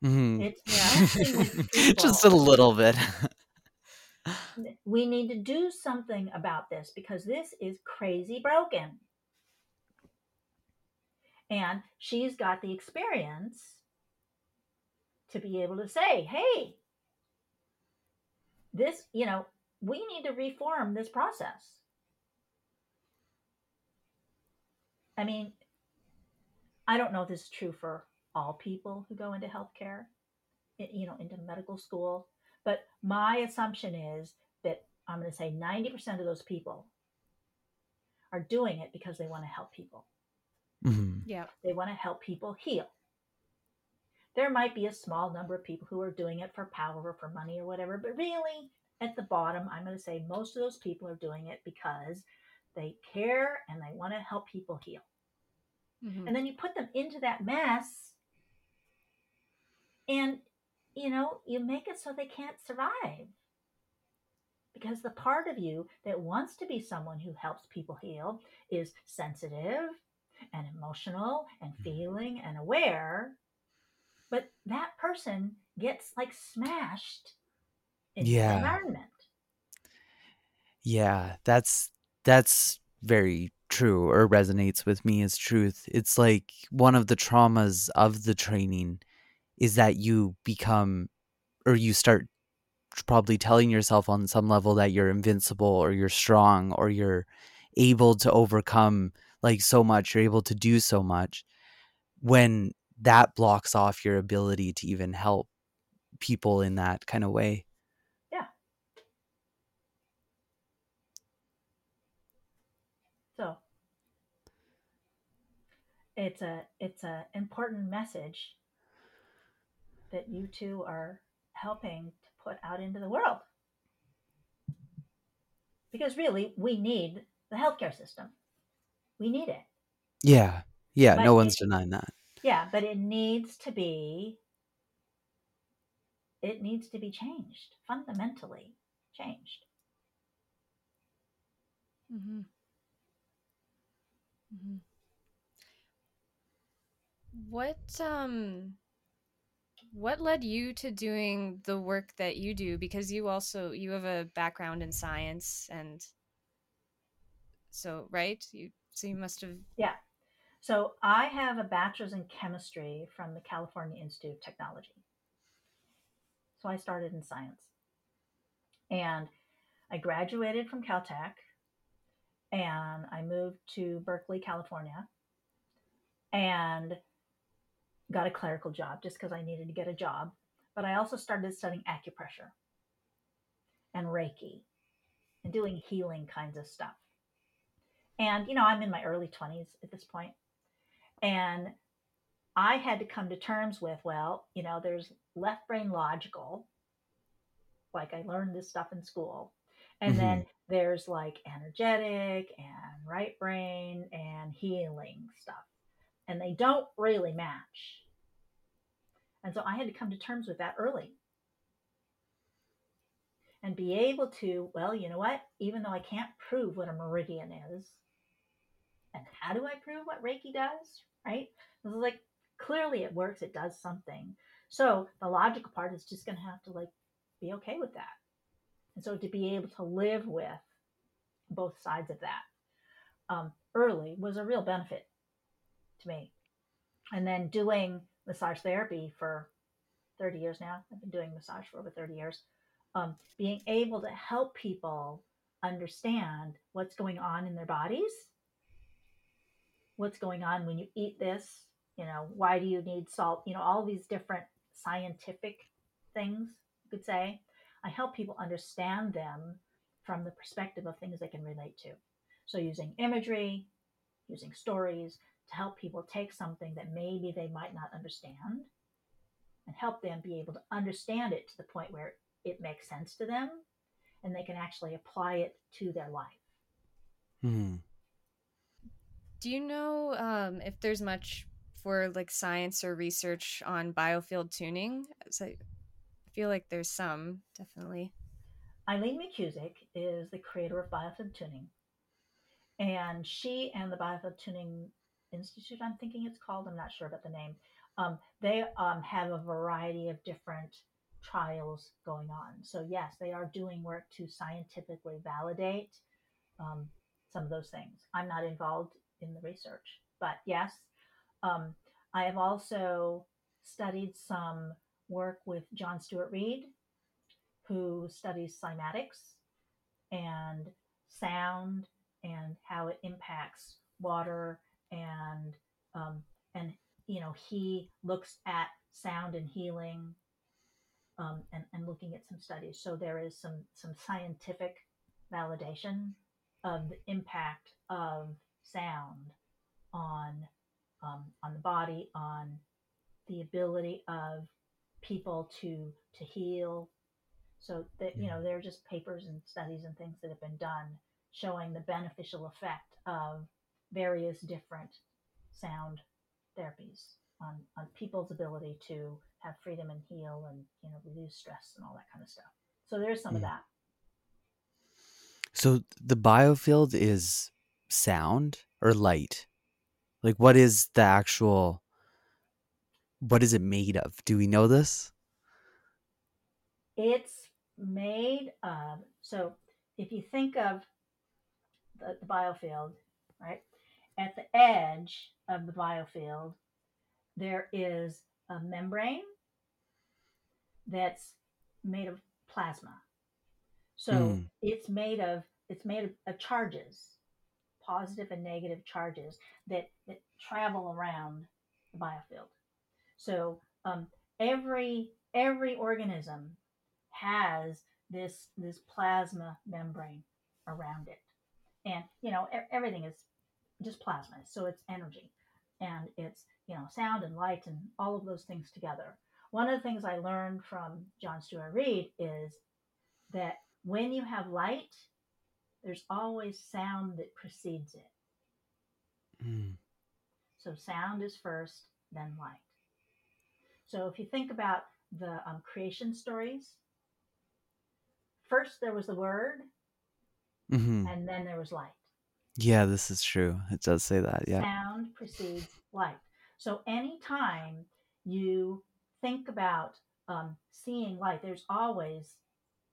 Mhm. 0.04 0.42
It's 0.42 0.62
Just 2.02 2.24
a 2.26 2.30
little 2.30 2.74
bit. 2.74 2.96
we 4.86 5.06
need 5.06 5.30
to 5.30 5.38
do 5.38 5.72
something 5.72 6.30
about 6.34 6.70
this 6.70 6.92
because 6.96 7.24
this 7.24 7.54
is 7.62 7.78
crazy 7.84 8.39
broken. 8.42 9.00
And 11.50 11.82
she's 11.98 12.36
got 12.36 12.62
the 12.62 12.72
experience 12.72 13.76
to 15.32 15.39
be 15.39 15.62
able 15.63 15.78
to 15.78 15.88
say, 15.88 16.24
hey, 16.24 16.76
this, 18.74 19.04
you 19.13 19.26
know, 19.26 19.46
we 19.82 20.06
need 20.08 20.24
to 20.26 20.32
reform 20.32 20.94
this 20.94 21.10
process. 21.10 21.80
I 25.18 25.24
mean, 25.24 25.54
I 26.88 26.98
don't 26.98 27.12
know 27.12 27.24
if 27.24 27.30
this 27.30 27.42
is 27.42 27.50
true 27.50 27.72
for 27.72 28.06
all 28.36 28.54
people 28.54 29.06
who 29.10 29.15
go 29.15 29.34
into 29.34 29.48
healthcare, 29.48 30.06
you 30.78 31.06
know, 31.06 31.15
into 31.20 31.36
medical 31.46 31.78
school, 31.78 32.28
but 32.63 32.88
my 33.02 33.38
assumption 33.38 33.95
is 33.95 34.34
that 34.63 34.86
I'm 35.08 35.19
going 35.19 35.32
to 35.32 35.38
say 35.38 35.52
90% 35.52 36.19
of 36.19 36.26
those 36.26 36.41
people 36.41 36.86
are 38.32 38.39
doing 38.39 38.80
it 38.80 38.91
because 38.93 39.17
they 39.17 39.28
want 39.28 39.43
to 39.43 39.48
help 39.48 39.72
people. 39.72 40.06
Mhm. 40.86 41.24
Yeah. 41.26 41.48
They 41.63 41.74
want 41.74 41.89
to 41.89 41.95
help 41.95 42.22
people 42.22 42.54
heal. 42.54 42.89
There 44.36 44.50
might 44.50 44.76
be 44.76 44.86
a 44.86 44.93
small 44.93 45.32
number 45.32 45.56
of 45.56 45.63
people 45.63 45.88
who 45.89 46.00
are 46.02 46.12
doing 46.12 46.39
it 46.39 46.54
for 46.54 46.65
power 46.67 47.02
or 47.02 47.13
for 47.13 47.30
money 47.30 47.60
or 47.60 47.65
whatever, 47.65 47.98
but 47.98 48.15
really, 48.15 48.72
at 49.02 49.15
the 49.15 49.24
bottom, 49.24 49.67
I'm 49.69 49.84
going 49.84 49.95
to 49.95 50.02
say 50.02 50.24
most 50.28 50.56
of 50.56 50.62
those 50.62 50.78
people 50.78 51.08
are 51.08 51.15
doing 51.15 51.48
it 51.48 51.62
because 51.63 52.24
they 52.76 52.98
care 53.13 53.62
and 53.67 53.82
they 53.82 53.95
want 53.95 54.13
to 54.13 54.19
help 54.19 54.48
people 54.48 54.78
heal. 54.78 55.02
Mhm. 56.04 56.28
And 56.28 56.36
then 56.36 56.45
you 56.45 56.54
put 56.54 56.76
them 56.76 56.89
into 56.93 57.19
that 57.22 57.43
mess, 57.43 58.13
and 60.08 60.41
you 60.99 61.09
know, 61.09 61.39
you 61.45 61.59
make 61.59 61.88
it 61.88 61.97
so 61.97 62.12
they 62.15 62.25
can't 62.25 62.57
survive. 62.65 63.27
Because 64.73 65.01
the 65.01 65.09
part 65.09 65.47
of 65.47 65.57
you 65.57 65.88
that 66.05 66.19
wants 66.19 66.55
to 66.57 66.65
be 66.65 66.79
someone 66.79 67.19
who 67.19 67.33
helps 67.33 67.63
people 67.73 67.97
heal 68.01 68.41
is 68.69 68.93
sensitive 69.05 69.89
and 70.53 70.67
emotional 70.75 71.45
and 71.62 71.71
mm-hmm. 71.71 71.83
feeling 71.83 72.41
and 72.45 72.57
aware. 72.57 73.31
But 74.29 74.51
that 74.67 74.91
person 74.99 75.55
gets 75.79 76.12
like 76.17 76.33
smashed 76.33 77.33
in 78.15 78.25
Yeah. 78.25 78.51
the 78.51 78.57
environment. 78.57 79.05
Yeah, 80.83 81.38
that's 81.43 81.91
that's 82.23 82.79
very 83.01 83.51
true 83.69 84.09
or 84.09 84.27
resonates 84.27 84.85
with 84.85 85.03
me 85.05 85.21
as 85.21 85.38
truth. 85.38 85.85
It's 85.88 86.17
like 86.17 86.51
one 86.69 86.95
of 86.95 87.07
the 87.07 87.15
traumas 87.15 87.89
of 87.95 88.23
the 88.23 88.35
training 88.35 88.99
is 89.60 89.76
that 89.76 89.98
you 89.98 90.36
become 90.43 91.10
or 91.65 91.76
you 91.76 91.93
start 91.93 92.28
probably 93.06 93.38
telling 93.38 93.69
yourself 93.69 94.10
on 94.10 94.28
some 94.28 94.50
level 94.50 94.76
that 94.76 94.91
you're 94.91 95.10
invincible 95.10 95.67
or 95.67 95.91
you're 95.91 96.10
strong 96.10 96.72
or 96.74 96.89
you're 96.89 97.26
able 97.78 98.15
to 98.15 98.32
overcome 98.32 99.12
like 99.43 99.62
so 99.62 99.84
much, 99.84 100.15
you're 100.15 100.24
able 100.24 100.41
to 100.41 100.56
do 100.56 100.80
so 100.80 101.04
much 101.04 101.45
when 102.22 102.72
that 103.02 103.36
blocks 103.36 103.76
off 103.76 104.04
your 104.04 104.17
ability 104.17 104.74
to 104.74 104.88
even 104.88 105.13
help 105.13 105.48
people 106.19 106.62
in 106.62 106.76
that 106.76 107.06
kind 107.06 107.24
of 107.24 107.32
way. 107.32 107.65
Yeah. 108.32 108.45
So 113.38 113.58
it's 116.17 116.41
a 116.41 116.63
it's 116.80 117.04
a 117.04 117.26
important 117.34 117.89
message 117.89 118.56
that 120.12 120.30
you 120.30 120.48
two 120.48 120.84
are 120.88 121.19
helping 121.54 122.12
to 122.24 122.30
put 122.43 122.58
out 122.63 122.80
into 122.82 123.00
the 123.00 123.10
world. 123.10 123.38
Because 125.91 126.17
really, 126.17 126.54
we 126.58 126.78
need 126.80 127.26
the 127.52 127.58
healthcare 127.58 127.95
system. 127.95 128.30
We 129.19 129.30
need 129.30 129.50
it. 129.50 129.62
Yeah. 130.24 130.62
Yeah, 130.93 131.15
But 131.15 131.24
no 131.24 131.34
it- 131.34 131.36
one's 131.36 131.56
denying 131.58 131.89
that. 131.91 132.10
Yeah, 132.43 132.69
but 132.72 132.84
it 132.84 132.98
needs 132.98 133.58
to 133.58 133.72
be 133.72 134.39
it 136.41 136.62
needs 136.62 136.88
to 136.89 137.00
be 137.00 137.12
changed, 137.12 137.76
fundamentally 137.86 138.74
changed. 139.13 139.65
Mm-hmm. 142.13 142.39
Mm-hmm. 144.56 144.76
What 147.50 147.78
um 148.00 148.76
what 149.93 150.21
led 150.21 150.43
you 150.43 150.73
to 150.73 150.91
doing 150.91 151.60
the 151.65 151.80
work 151.80 152.13
that 152.17 152.38
you 152.38 152.54
do 152.54 152.78
because 152.78 153.12
you 153.12 153.28
also 153.28 153.71
you 153.71 153.91
have 153.91 154.06
a 154.06 154.28
background 154.36 154.84
in 154.84 154.91
science 154.91 155.67
and 155.71 156.06
so 157.71 158.08
right 158.12 158.45
you 158.52 158.69
so 158.93 159.08
you 159.08 159.15
must 159.15 159.41
have 159.41 159.52
Yeah. 159.78 159.93
So 160.62 160.93
I 161.02 161.25
have 161.25 161.58
a 161.58 161.63
bachelor's 161.63 162.12
in 162.12 162.25
chemistry 162.25 163.08
from 163.15 163.34
the 163.34 163.39
California 163.39 164.02
Institute 164.02 164.32
of 164.32 164.41
Technology. 164.41 164.89
So 166.62 166.67
I 166.67 166.75
started 166.75 167.13
in 167.13 167.23
science. 167.23 167.62
And 168.91 169.30
I 169.89 169.97
graduated 169.97 170.67
from 170.67 170.84
Caltech 170.84 171.34
and 172.52 173.06
I 173.10 173.21
moved 173.21 173.60
to 173.75 174.02
Berkeley, 174.06 174.39
California 174.39 175.08
and 176.34 176.97
got 178.12 178.28
a 178.28 178.32
clerical 178.32 178.72
job 178.72 179.02
just 179.04 179.17
because 179.19 179.32
I 179.34 179.41
needed 179.43 179.67
to 179.67 179.74
get 179.74 179.88
a 179.88 179.93
job. 179.93 180.32
But 180.76 180.86
I 180.86 180.95
also 180.95 181.15
started 181.17 181.54
studying 181.54 181.84
acupressure 181.88 182.52
and 183.93 184.08
Reiki 184.08 184.63
and 185.43 185.54
doing 185.54 185.78
healing 185.78 186.28
kinds 186.28 186.58
of 186.58 186.67
stuff. 186.67 186.95
And, 188.19 188.48
you 188.48 188.56
know, 188.56 188.63
I'm 188.65 188.82
in 188.84 188.91
my 188.91 189.04
early 189.04 189.28
20s 189.28 189.67
at 189.84 189.91
this 189.91 190.04
point, 190.04 190.34
And 191.22 191.69
I 192.56 192.78
had 192.78 193.00
to 193.00 193.06
come 193.06 193.30
to 193.30 193.38
terms 193.38 193.82
with, 193.82 194.00
well, 194.04 194.48
you 194.56 194.63
know, 194.63 194.80
there's 194.82 195.13
left 195.36 195.67
brain 195.67 195.89
logical, 195.91 196.67
like 197.93 198.13
I 198.13 198.24
learned 198.24 198.56
this 198.56 198.69
stuff 198.69 198.91
in 198.91 199.04
school. 199.04 199.54
And 200.02 200.17
Mhm. 200.17 200.19
then 200.19 200.45
there's 200.69 201.08
like 201.08 201.38
energetic 201.45 202.54
and 202.58 203.08
right 203.08 203.38
brain 203.39 204.10
and 204.13 204.54
healing 204.56 205.28
stuff. 205.41 205.56
And 206.30 206.39
they 206.39 206.54
don't 206.58 206.86
really 206.98 207.34
match. 207.34 208.06
And 209.44 209.54
so 209.54 209.62
I 209.65 209.76
had 209.76 209.88
to 209.88 209.94
come 209.94 210.12
to 210.12 210.18
terms 210.18 210.48
with 210.48 210.60
that 210.60 210.76
early 210.78 211.12
and 213.63 213.76
be 213.76 213.94
able 213.94 214.28
to, 214.39 214.70
well, 214.74 214.94
you 214.94 215.10
know 215.10 215.18
what? 215.18 215.42
Even 215.60 215.82
though 215.82 215.89
I 215.89 216.00
can't 216.00 216.30
prove 216.50 216.78
what 216.78 216.88
a 216.88 216.94
meridian 216.94 217.52
is, 217.72 217.86
and 219.13 219.24
how 219.39 219.54
do 219.54 219.65
I 219.65 219.74
prove 219.84 220.06
what 220.06 220.24
Reiki 220.24 220.54
does? 220.54 221.02
Right? 221.26 221.48
This 221.84 221.94
is 221.94 222.00
like 222.00 222.20
clearly 222.58 223.04
it 223.04 223.13
works, 223.13 223.42
it 223.42 223.54
does 223.54 223.78
something. 223.82 224.36
So 224.70 225.08
the 225.22 225.28
logical 225.28 225.72
part 225.74 225.94
is 225.94 226.06
just 226.06 226.26
going 226.26 226.38
to 226.38 226.44
have 226.44 226.62
to 226.63 226.72
like 226.72 226.89
be 227.42 227.54
okay 227.54 227.78
with 227.80 227.94
that. 227.96 228.04
And 228.96 229.04
so 229.04 229.18
to 229.18 229.28
be 229.28 229.56
able 229.56 229.70
to 229.70 229.84
live 229.84 230.28
with 230.28 230.46
both 231.50 231.82
sides 231.82 232.12
of 232.12 232.20
that 232.20 233.34
um, 233.34 233.52
early 233.74 234.15
was 234.20 234.38
a 234.38 234.46
real 234.46 234.62
benefit 234.62 235.06
to 236.01 236.07
me. 236.07 236.31
And 237.12 237.25
then 237.25 237.47
doing 237.47 238.01
massage 238.27 238.59
therapy 238.59 239.13
for 239.17 239.49
30 240.19 240.39
years 240.39 240.57
now, 240.59 240.83
I've 240.91 241.01
been 241.01 241.09
doing 241.09 241.33
massage 241.33 241.65
for 241.71 241.79
over 241.79 241.89
30 241.89 242.13
years, 242.13 242.43
um, 242.95 243.15
being 243.38 243.62
able 243.67 244.01
to 244.01 244.09
help 244.09 244.55
people 244.55 245.23
understand 245.63 246.55
what's 246.73 246.95
going 246.95 247.17
on 247.17 247.47
in 247.47 247.55
their 247.55 247.65
bodies, 247.65 248.12
what's 249.95 250.17
going 250.17 250.43
on 250.43 250.65
when 250.65 250.77
you 250.77 250.88
eat 250.95 251.19
this, 251.19 251.65
you 251.97 252.05
know, 252.05 252.27
why 252.33 252.59
do 252.59 252.65
you 252.65 252.81
need 252.81 253.09
salt, 253.09 253.43
you 253.45 253.53
know, 253.53 253.62
all 253.62 253.85
these 253.85 254.05
different 254.05 254.43
scientific 254.73 255.57
things, 256.13 256.49
you 256.83 256.89
could 256.89 257.05
say. 257.05 257.41
I 257.83 257.89
help 257.89 258.15
people 258.15 258.35
understand 258.39 259.13
them 259.13 259.55
from 260.03 260.23
the 260.23 260.31
perspective 260.31 260.85
of 260.85 260.97
things 260.97 261.19
they 261.19 261.27
can 261.27 261.43
relate 261.43 261.77
to. 261.79 261.89
So 262.45 262.57
using 262.57 262.93
imagery, 262.97 263.67
using 264.27 264.53
stories 264.53 265.17
to 265.49 265.55
help 265.55 265.77
people 265.77 266.07
take 266.12 266.33
something 266.33 266.73
that 266.75 266.93
maybe 266.93 267.33
they 267.35 267.47
might 267.47 267.73
not 267.73 267.89
understand 267.93 268.65
and 269.67 269.75
help 269.77 270.01
them 270.01 270.19
be 270.23 270.39
able 270.39 270.53
to 270.53 270.62
understand 270.71 271.33
it 271.33 271.47
to 271.47 271.57
the 271.57 271.63
point 271.63 271.91
where 271.91 272.13
it 272.45 272.62
makes 272.62 272.88
sense 272.88 273.15
to 273.15 273.25
them 273.25 273.49
and 274.23 274.35
they 274.35 274.43
can 274.43 274.55
actually 274.55 274.95
apply 274.95 275.35
it 275.35 275.55
to 275.77 275.91
their 275.91 276.09
life. 276.09 276.25
Hmm. 277.41 277.75
Do 279.39 279.49
you 279.49 279.62
know 279.62 280.15
um, 280.17 280.62
if 280.62 280.79
there's 280.81 281.01
much 281.01 281.47
for 281.81 282.12
like 282.13 282.29
science 282.29 282.83
or 282.83 282.95
research 282.95 283.63
on 283.65 283.93
biofield 283.93 284.51
tuning? 284.51 285.05
So 285.31 285.45
I 285.45 285.55
feel 286.33 286.49
like 286.49 286.65
there's 286.69 286.89
some, 286.89 287.39
definitely. 287.57 288.12
Eileen 288.89 289.19
McKusick 289.19 289.73
is 289.93 290.29
the 290.31 290.39
creator 290.39 290.79
of 290.79 290.89
Biofield 290.89 291.33
Tuning. 291.35 291.67
And 292.79 293.25
she 293.25 293.71
and 293.75 293.91
the 293.91 293.97
Biofield 293.97 294.38
Tuning 294.43 294.89
Institute, 295.32 295.80
I'm 295.84 295.98
thinking 296.00 296.26
it's 296.26 296.39
called, 296.44 296.68
I'm 296.68 296.76
not 296.76 296.92
sure 296.92 297.08
about 297.08 297.24
the 297.24 297.30
name, 297.30 297.56
um, 297.98 298.18
they 298.42 298.63
um, 298.78 299.02
have 299.04 299.32
a 299.32 299.44
variety 299.44 300.10
of 300.10 300.24
different 300.24 300.76
trials 301.24 301.92
going 302.06 302.30
on. 302.30 302.63
So, 302.63 302.86
yes, 302.89 303.15
they 303.20 303.32
are 303.32 303.52
doing 303.54 303.84
work 303.84 304.04
to 304.18 304.28
scientifically 304.28 305.18
validate 305.24 305.96
um, 306.60 306.88
some 307.32 307.44
of 307.44 307.50
those 307.50 307.70
things. 307.70 308.00
I'm 308.13 308.28
not 308.28 308.46
involved 308.46 308.94
in 309.22 309.34
the 309.34 309.42
research, 309.42 310.00
but 310.20 310.38
yes, 310.46 310.72
um, 311.44 311.76
I 312.13 312.24
have 312.24 312.38
also 312.38 313.26
studied 313.63 314.13
some 314.15 314.74
work 315.10 315.39
with 315.46 315.63
John 315.74 316.00
Stuart 316.00 316.30
Reid, 316.32 316.63
who 317.68 318.08
studies 318.10 318.58
cymatics 318.63 319.36
and 320.12 320.68
sound 321.08 321.86
and 322.24 322.56
how 322.63 322.88
it 322.88 323.00
impacts 323.04 323.76
water 324.00 324.60
and 324.91 325.54
um, 325.95 326.23
and 326.56 326.73
you 327.08 327.19
know 327.19 327.34
he 327.49 327.89
looks 328.04 328.38
at 328.45 328.67
sound 328.91 329.36
and 329.36 329.47
healing 329.47 330.13
um, 331.17 331.41
and, 331.54 331.63
and 331.73 331.86
looking 331.86 332.13
at 332.13 332.25
some 332.28 332.39
studies. 332.39 332.80
So 332.82 332.95
there 332.95 333.19
is 333.19 333.36
some 333.38 333.63
some 333.73 333.91
scientific 334.06 334.75
validation 335.34 336.12
of 336.63 336.89
the 336.89 336.97
impact 337.08 337.71
of 337.89 338.30
sound 338.63 339.32
on 339.93 340.47
um, 341.04 341.25
on 341.43 341.54
the 341.54 341.60
body 341.60 342.10
on 342.15 342.58
the 343.28 343.41
ability 343.41 344.04
of 344.08 344.47
people 345.02 345.49
to 345.62 345.91
to 346.17 346.23
heal. 346.23 346.89
So 347.60 347.86
that 347.99 348.17
you 348.17 348.28
know 348.28 348.41
there 348.41 348.58
are 348.58 348.62
just 348.62 348.86
papers 348.86 349.25
and 349.28 349.41
studies 349.45 349.84
and 349.84 349.97
things 349.97 350.15
that 350.21 350.30
have 350.30 350.41
been 350.41 350.58
done 350.58 350.88
showing 351.32 351.73
the 351.73 351.82
beneficial 351.82 352.47
effect 352.47 352.95
of 353.06 353.45
various 353.93 354.41
different 354.41 354.89
sound 355.52 355.99
therapies 356.58 357.15
on, 357.41 357.56
on 357.78 357.88
people's 357.97 358.32
ability 358.32 358.78
to 358.88 359.17
have 359.39 359.56
freedom 359.63 359.89
and 359.89 360.02
heal 360.10 360.45
and 360.49 360.63
you 360.84 360.89
know 360.89 361.02
reduce 361.06 361.36
stress 361.36 361.73
and 361.78 361.86
all 361.86 361.93
that 361.93 362.10
kind 362.12 362.21
of 362.23 362.30
stuff. 362.30 362.52
So 362.88 362.99
there's 362.99 363.21
some 363.21 363.36
of 363.36 363.41
Mm. 363.41 363.45
that. 363.45 363.63
So 365.54 365.84
the 366.02 366.17
biofield 366.17 366.93
is 366.93 367.52
sound 367.89 368.60
or 368.82 368.93
light? 368.93 369.47
Like 370.23 370.36
what 370.38 370.56
is 370.56 370.89
the 370.93 371.02
actual 371.02 371.82
what 373.19 373.43
is 373.43 373.54
it 373.54 373.62
made 373.62 373.97
of? 373.97 374.15
Do 374.25 374.38
we 374.38 374.47
know 374.47 374.67
this? 374.67 375.12
It's 376.97 377.49
made 377.78 378.52
of 378.63 378.99
so 379.21 379.54
if 379.97 380.12
you 380.12 380.21
think 380.21 380.56
of 380.58 380.82
the, 381.99 382.17
the 382.19 382.25
biofield, 382.25 382.91
right? 383.41 383.62
At 384.19 384.36
the 384.36 384.55
edge 384.55 385.32
of 385.47 385.65
the 385.65 385.71
biofield, 385.71 386.53
there 387.38 387.69
is 387.71 388.21
a 388.49 388.60
membrane 388.60 389.23
that's 390.88 391.34
made 391.86 392.08
of 392.10 392.19
plasma. 392.51 392.93
So 393.95 394.13
Hmm. 394.13 394.41
it's 394.62 394.89
made 394.89 395.21
of 395.21 395.43
it's 395.69 395.86
made 395.86 396.03
of, 396.03 396.10
of 396.27 396.39
charges, 396.39 397.17
positive 397.86 398.32
and 398.32 398.43
negative 398.43 398.84
charges 398.86 399.38
that, 399.67 399.89
that 400.08 400.21
travel 400.39 400.91
around 400.91 401.45
the 401.93 401.99
biofield. 401.99 402.49
So 403.17 403.62
um, 403.86 404.08
every 404.39 405.10
every 405.34 405.75
organism 405.75 406.58
has 407.12 407.84
this 408.10 408.49
this 408.58 408.79
plasma 408.93 409.58
membrane 409.67 410.23
around 410.67 411.08
it, 411.08 411.21
and 411.86 412.03
you 412.21 412.32
know 412.32 412.47
everything 412.71 413.03
is 413.05 413.15
just 413.84 414.02
plasma, 414.02 414.38
so 414.46 414.65
it's 414.65 414.82
energy, 414.89 415.32
and 415.82 416.08
it's 416.18 416.46
you 416.68 416.76
know 416.76 416.86
sound 416.89 417.24
and 417.24 417.36
light 417.36 417.68
and 417.68 417.78
all 418.00 418.15
of 418.15 418.26
those 418.26 418.44
things 418.44 418.72
together. 418.72 419.18
One 419.52 419.70
of 419.70 419.80
the 419.80 419.84
things 419.84 420.06
I 420.06 420.18
learned 420.18 420.63
from 420.63 421.06
John 421.22 421.42
Stuart 421.42 421.74
Reid 421.74 422.12
is 422.20 422.54
that 423.34 423.56
when 423.84 424.12
you 424.13 424.24
have 424.24 424.48
light, 424.48 424.96
there's 425.84 426.06
always 426.10 426.60
sound 426.72 427.18
that 427.18 427.36
precedes 427.36 427.96
it. 427.96 428.08
Hmm. 429.44 429.72
So 430.58 430.74
sound 430.76 431.24
is 431.24 431.38
first, 431.38 431.86
then 432.12 432.34
light. 432.39 432.60
So 433.86 434.08
if 434.08 434.20
you 434.20 434.26
think 434.26 434.52
about 434.52 434.84
the 435.18 435.39
um, 435.48 435.62
creation 435.63 436.13
stories, 436.13 436.74
first 438.50 438.82
there 438.82 438.94
was 438.94 439.08
the 439.08 439.15
word, 439.15 439.62
hmm 440.72 441.06
and 441.08 441.28
then 441.28 441.46
there 441.46 441.60
was 441.60 441.72
light. 441.72 441.94
Yeah, 442.62 442.86
this 442.86 443.10
is 443.10 443.24
true. 443.24 443.62
It 443.72 443.82
does 443.82 444.04
say 444.04 444.19
that. 444.19 444.43
Yeah. 444.48 444.62
Sound 444.62 445.15
precedes 445.15 445.67
light. 445.94 446.17
So 446.58 446.81
anytime 446.86 447.86
you 448.25 448.83
think 449.21 449.48
about 449.48 449.94
um, 450.27 450.58
seeing 450.69 451.17
light, 451.17 451.42
there's 451.42 451.63
always 451.69 452.36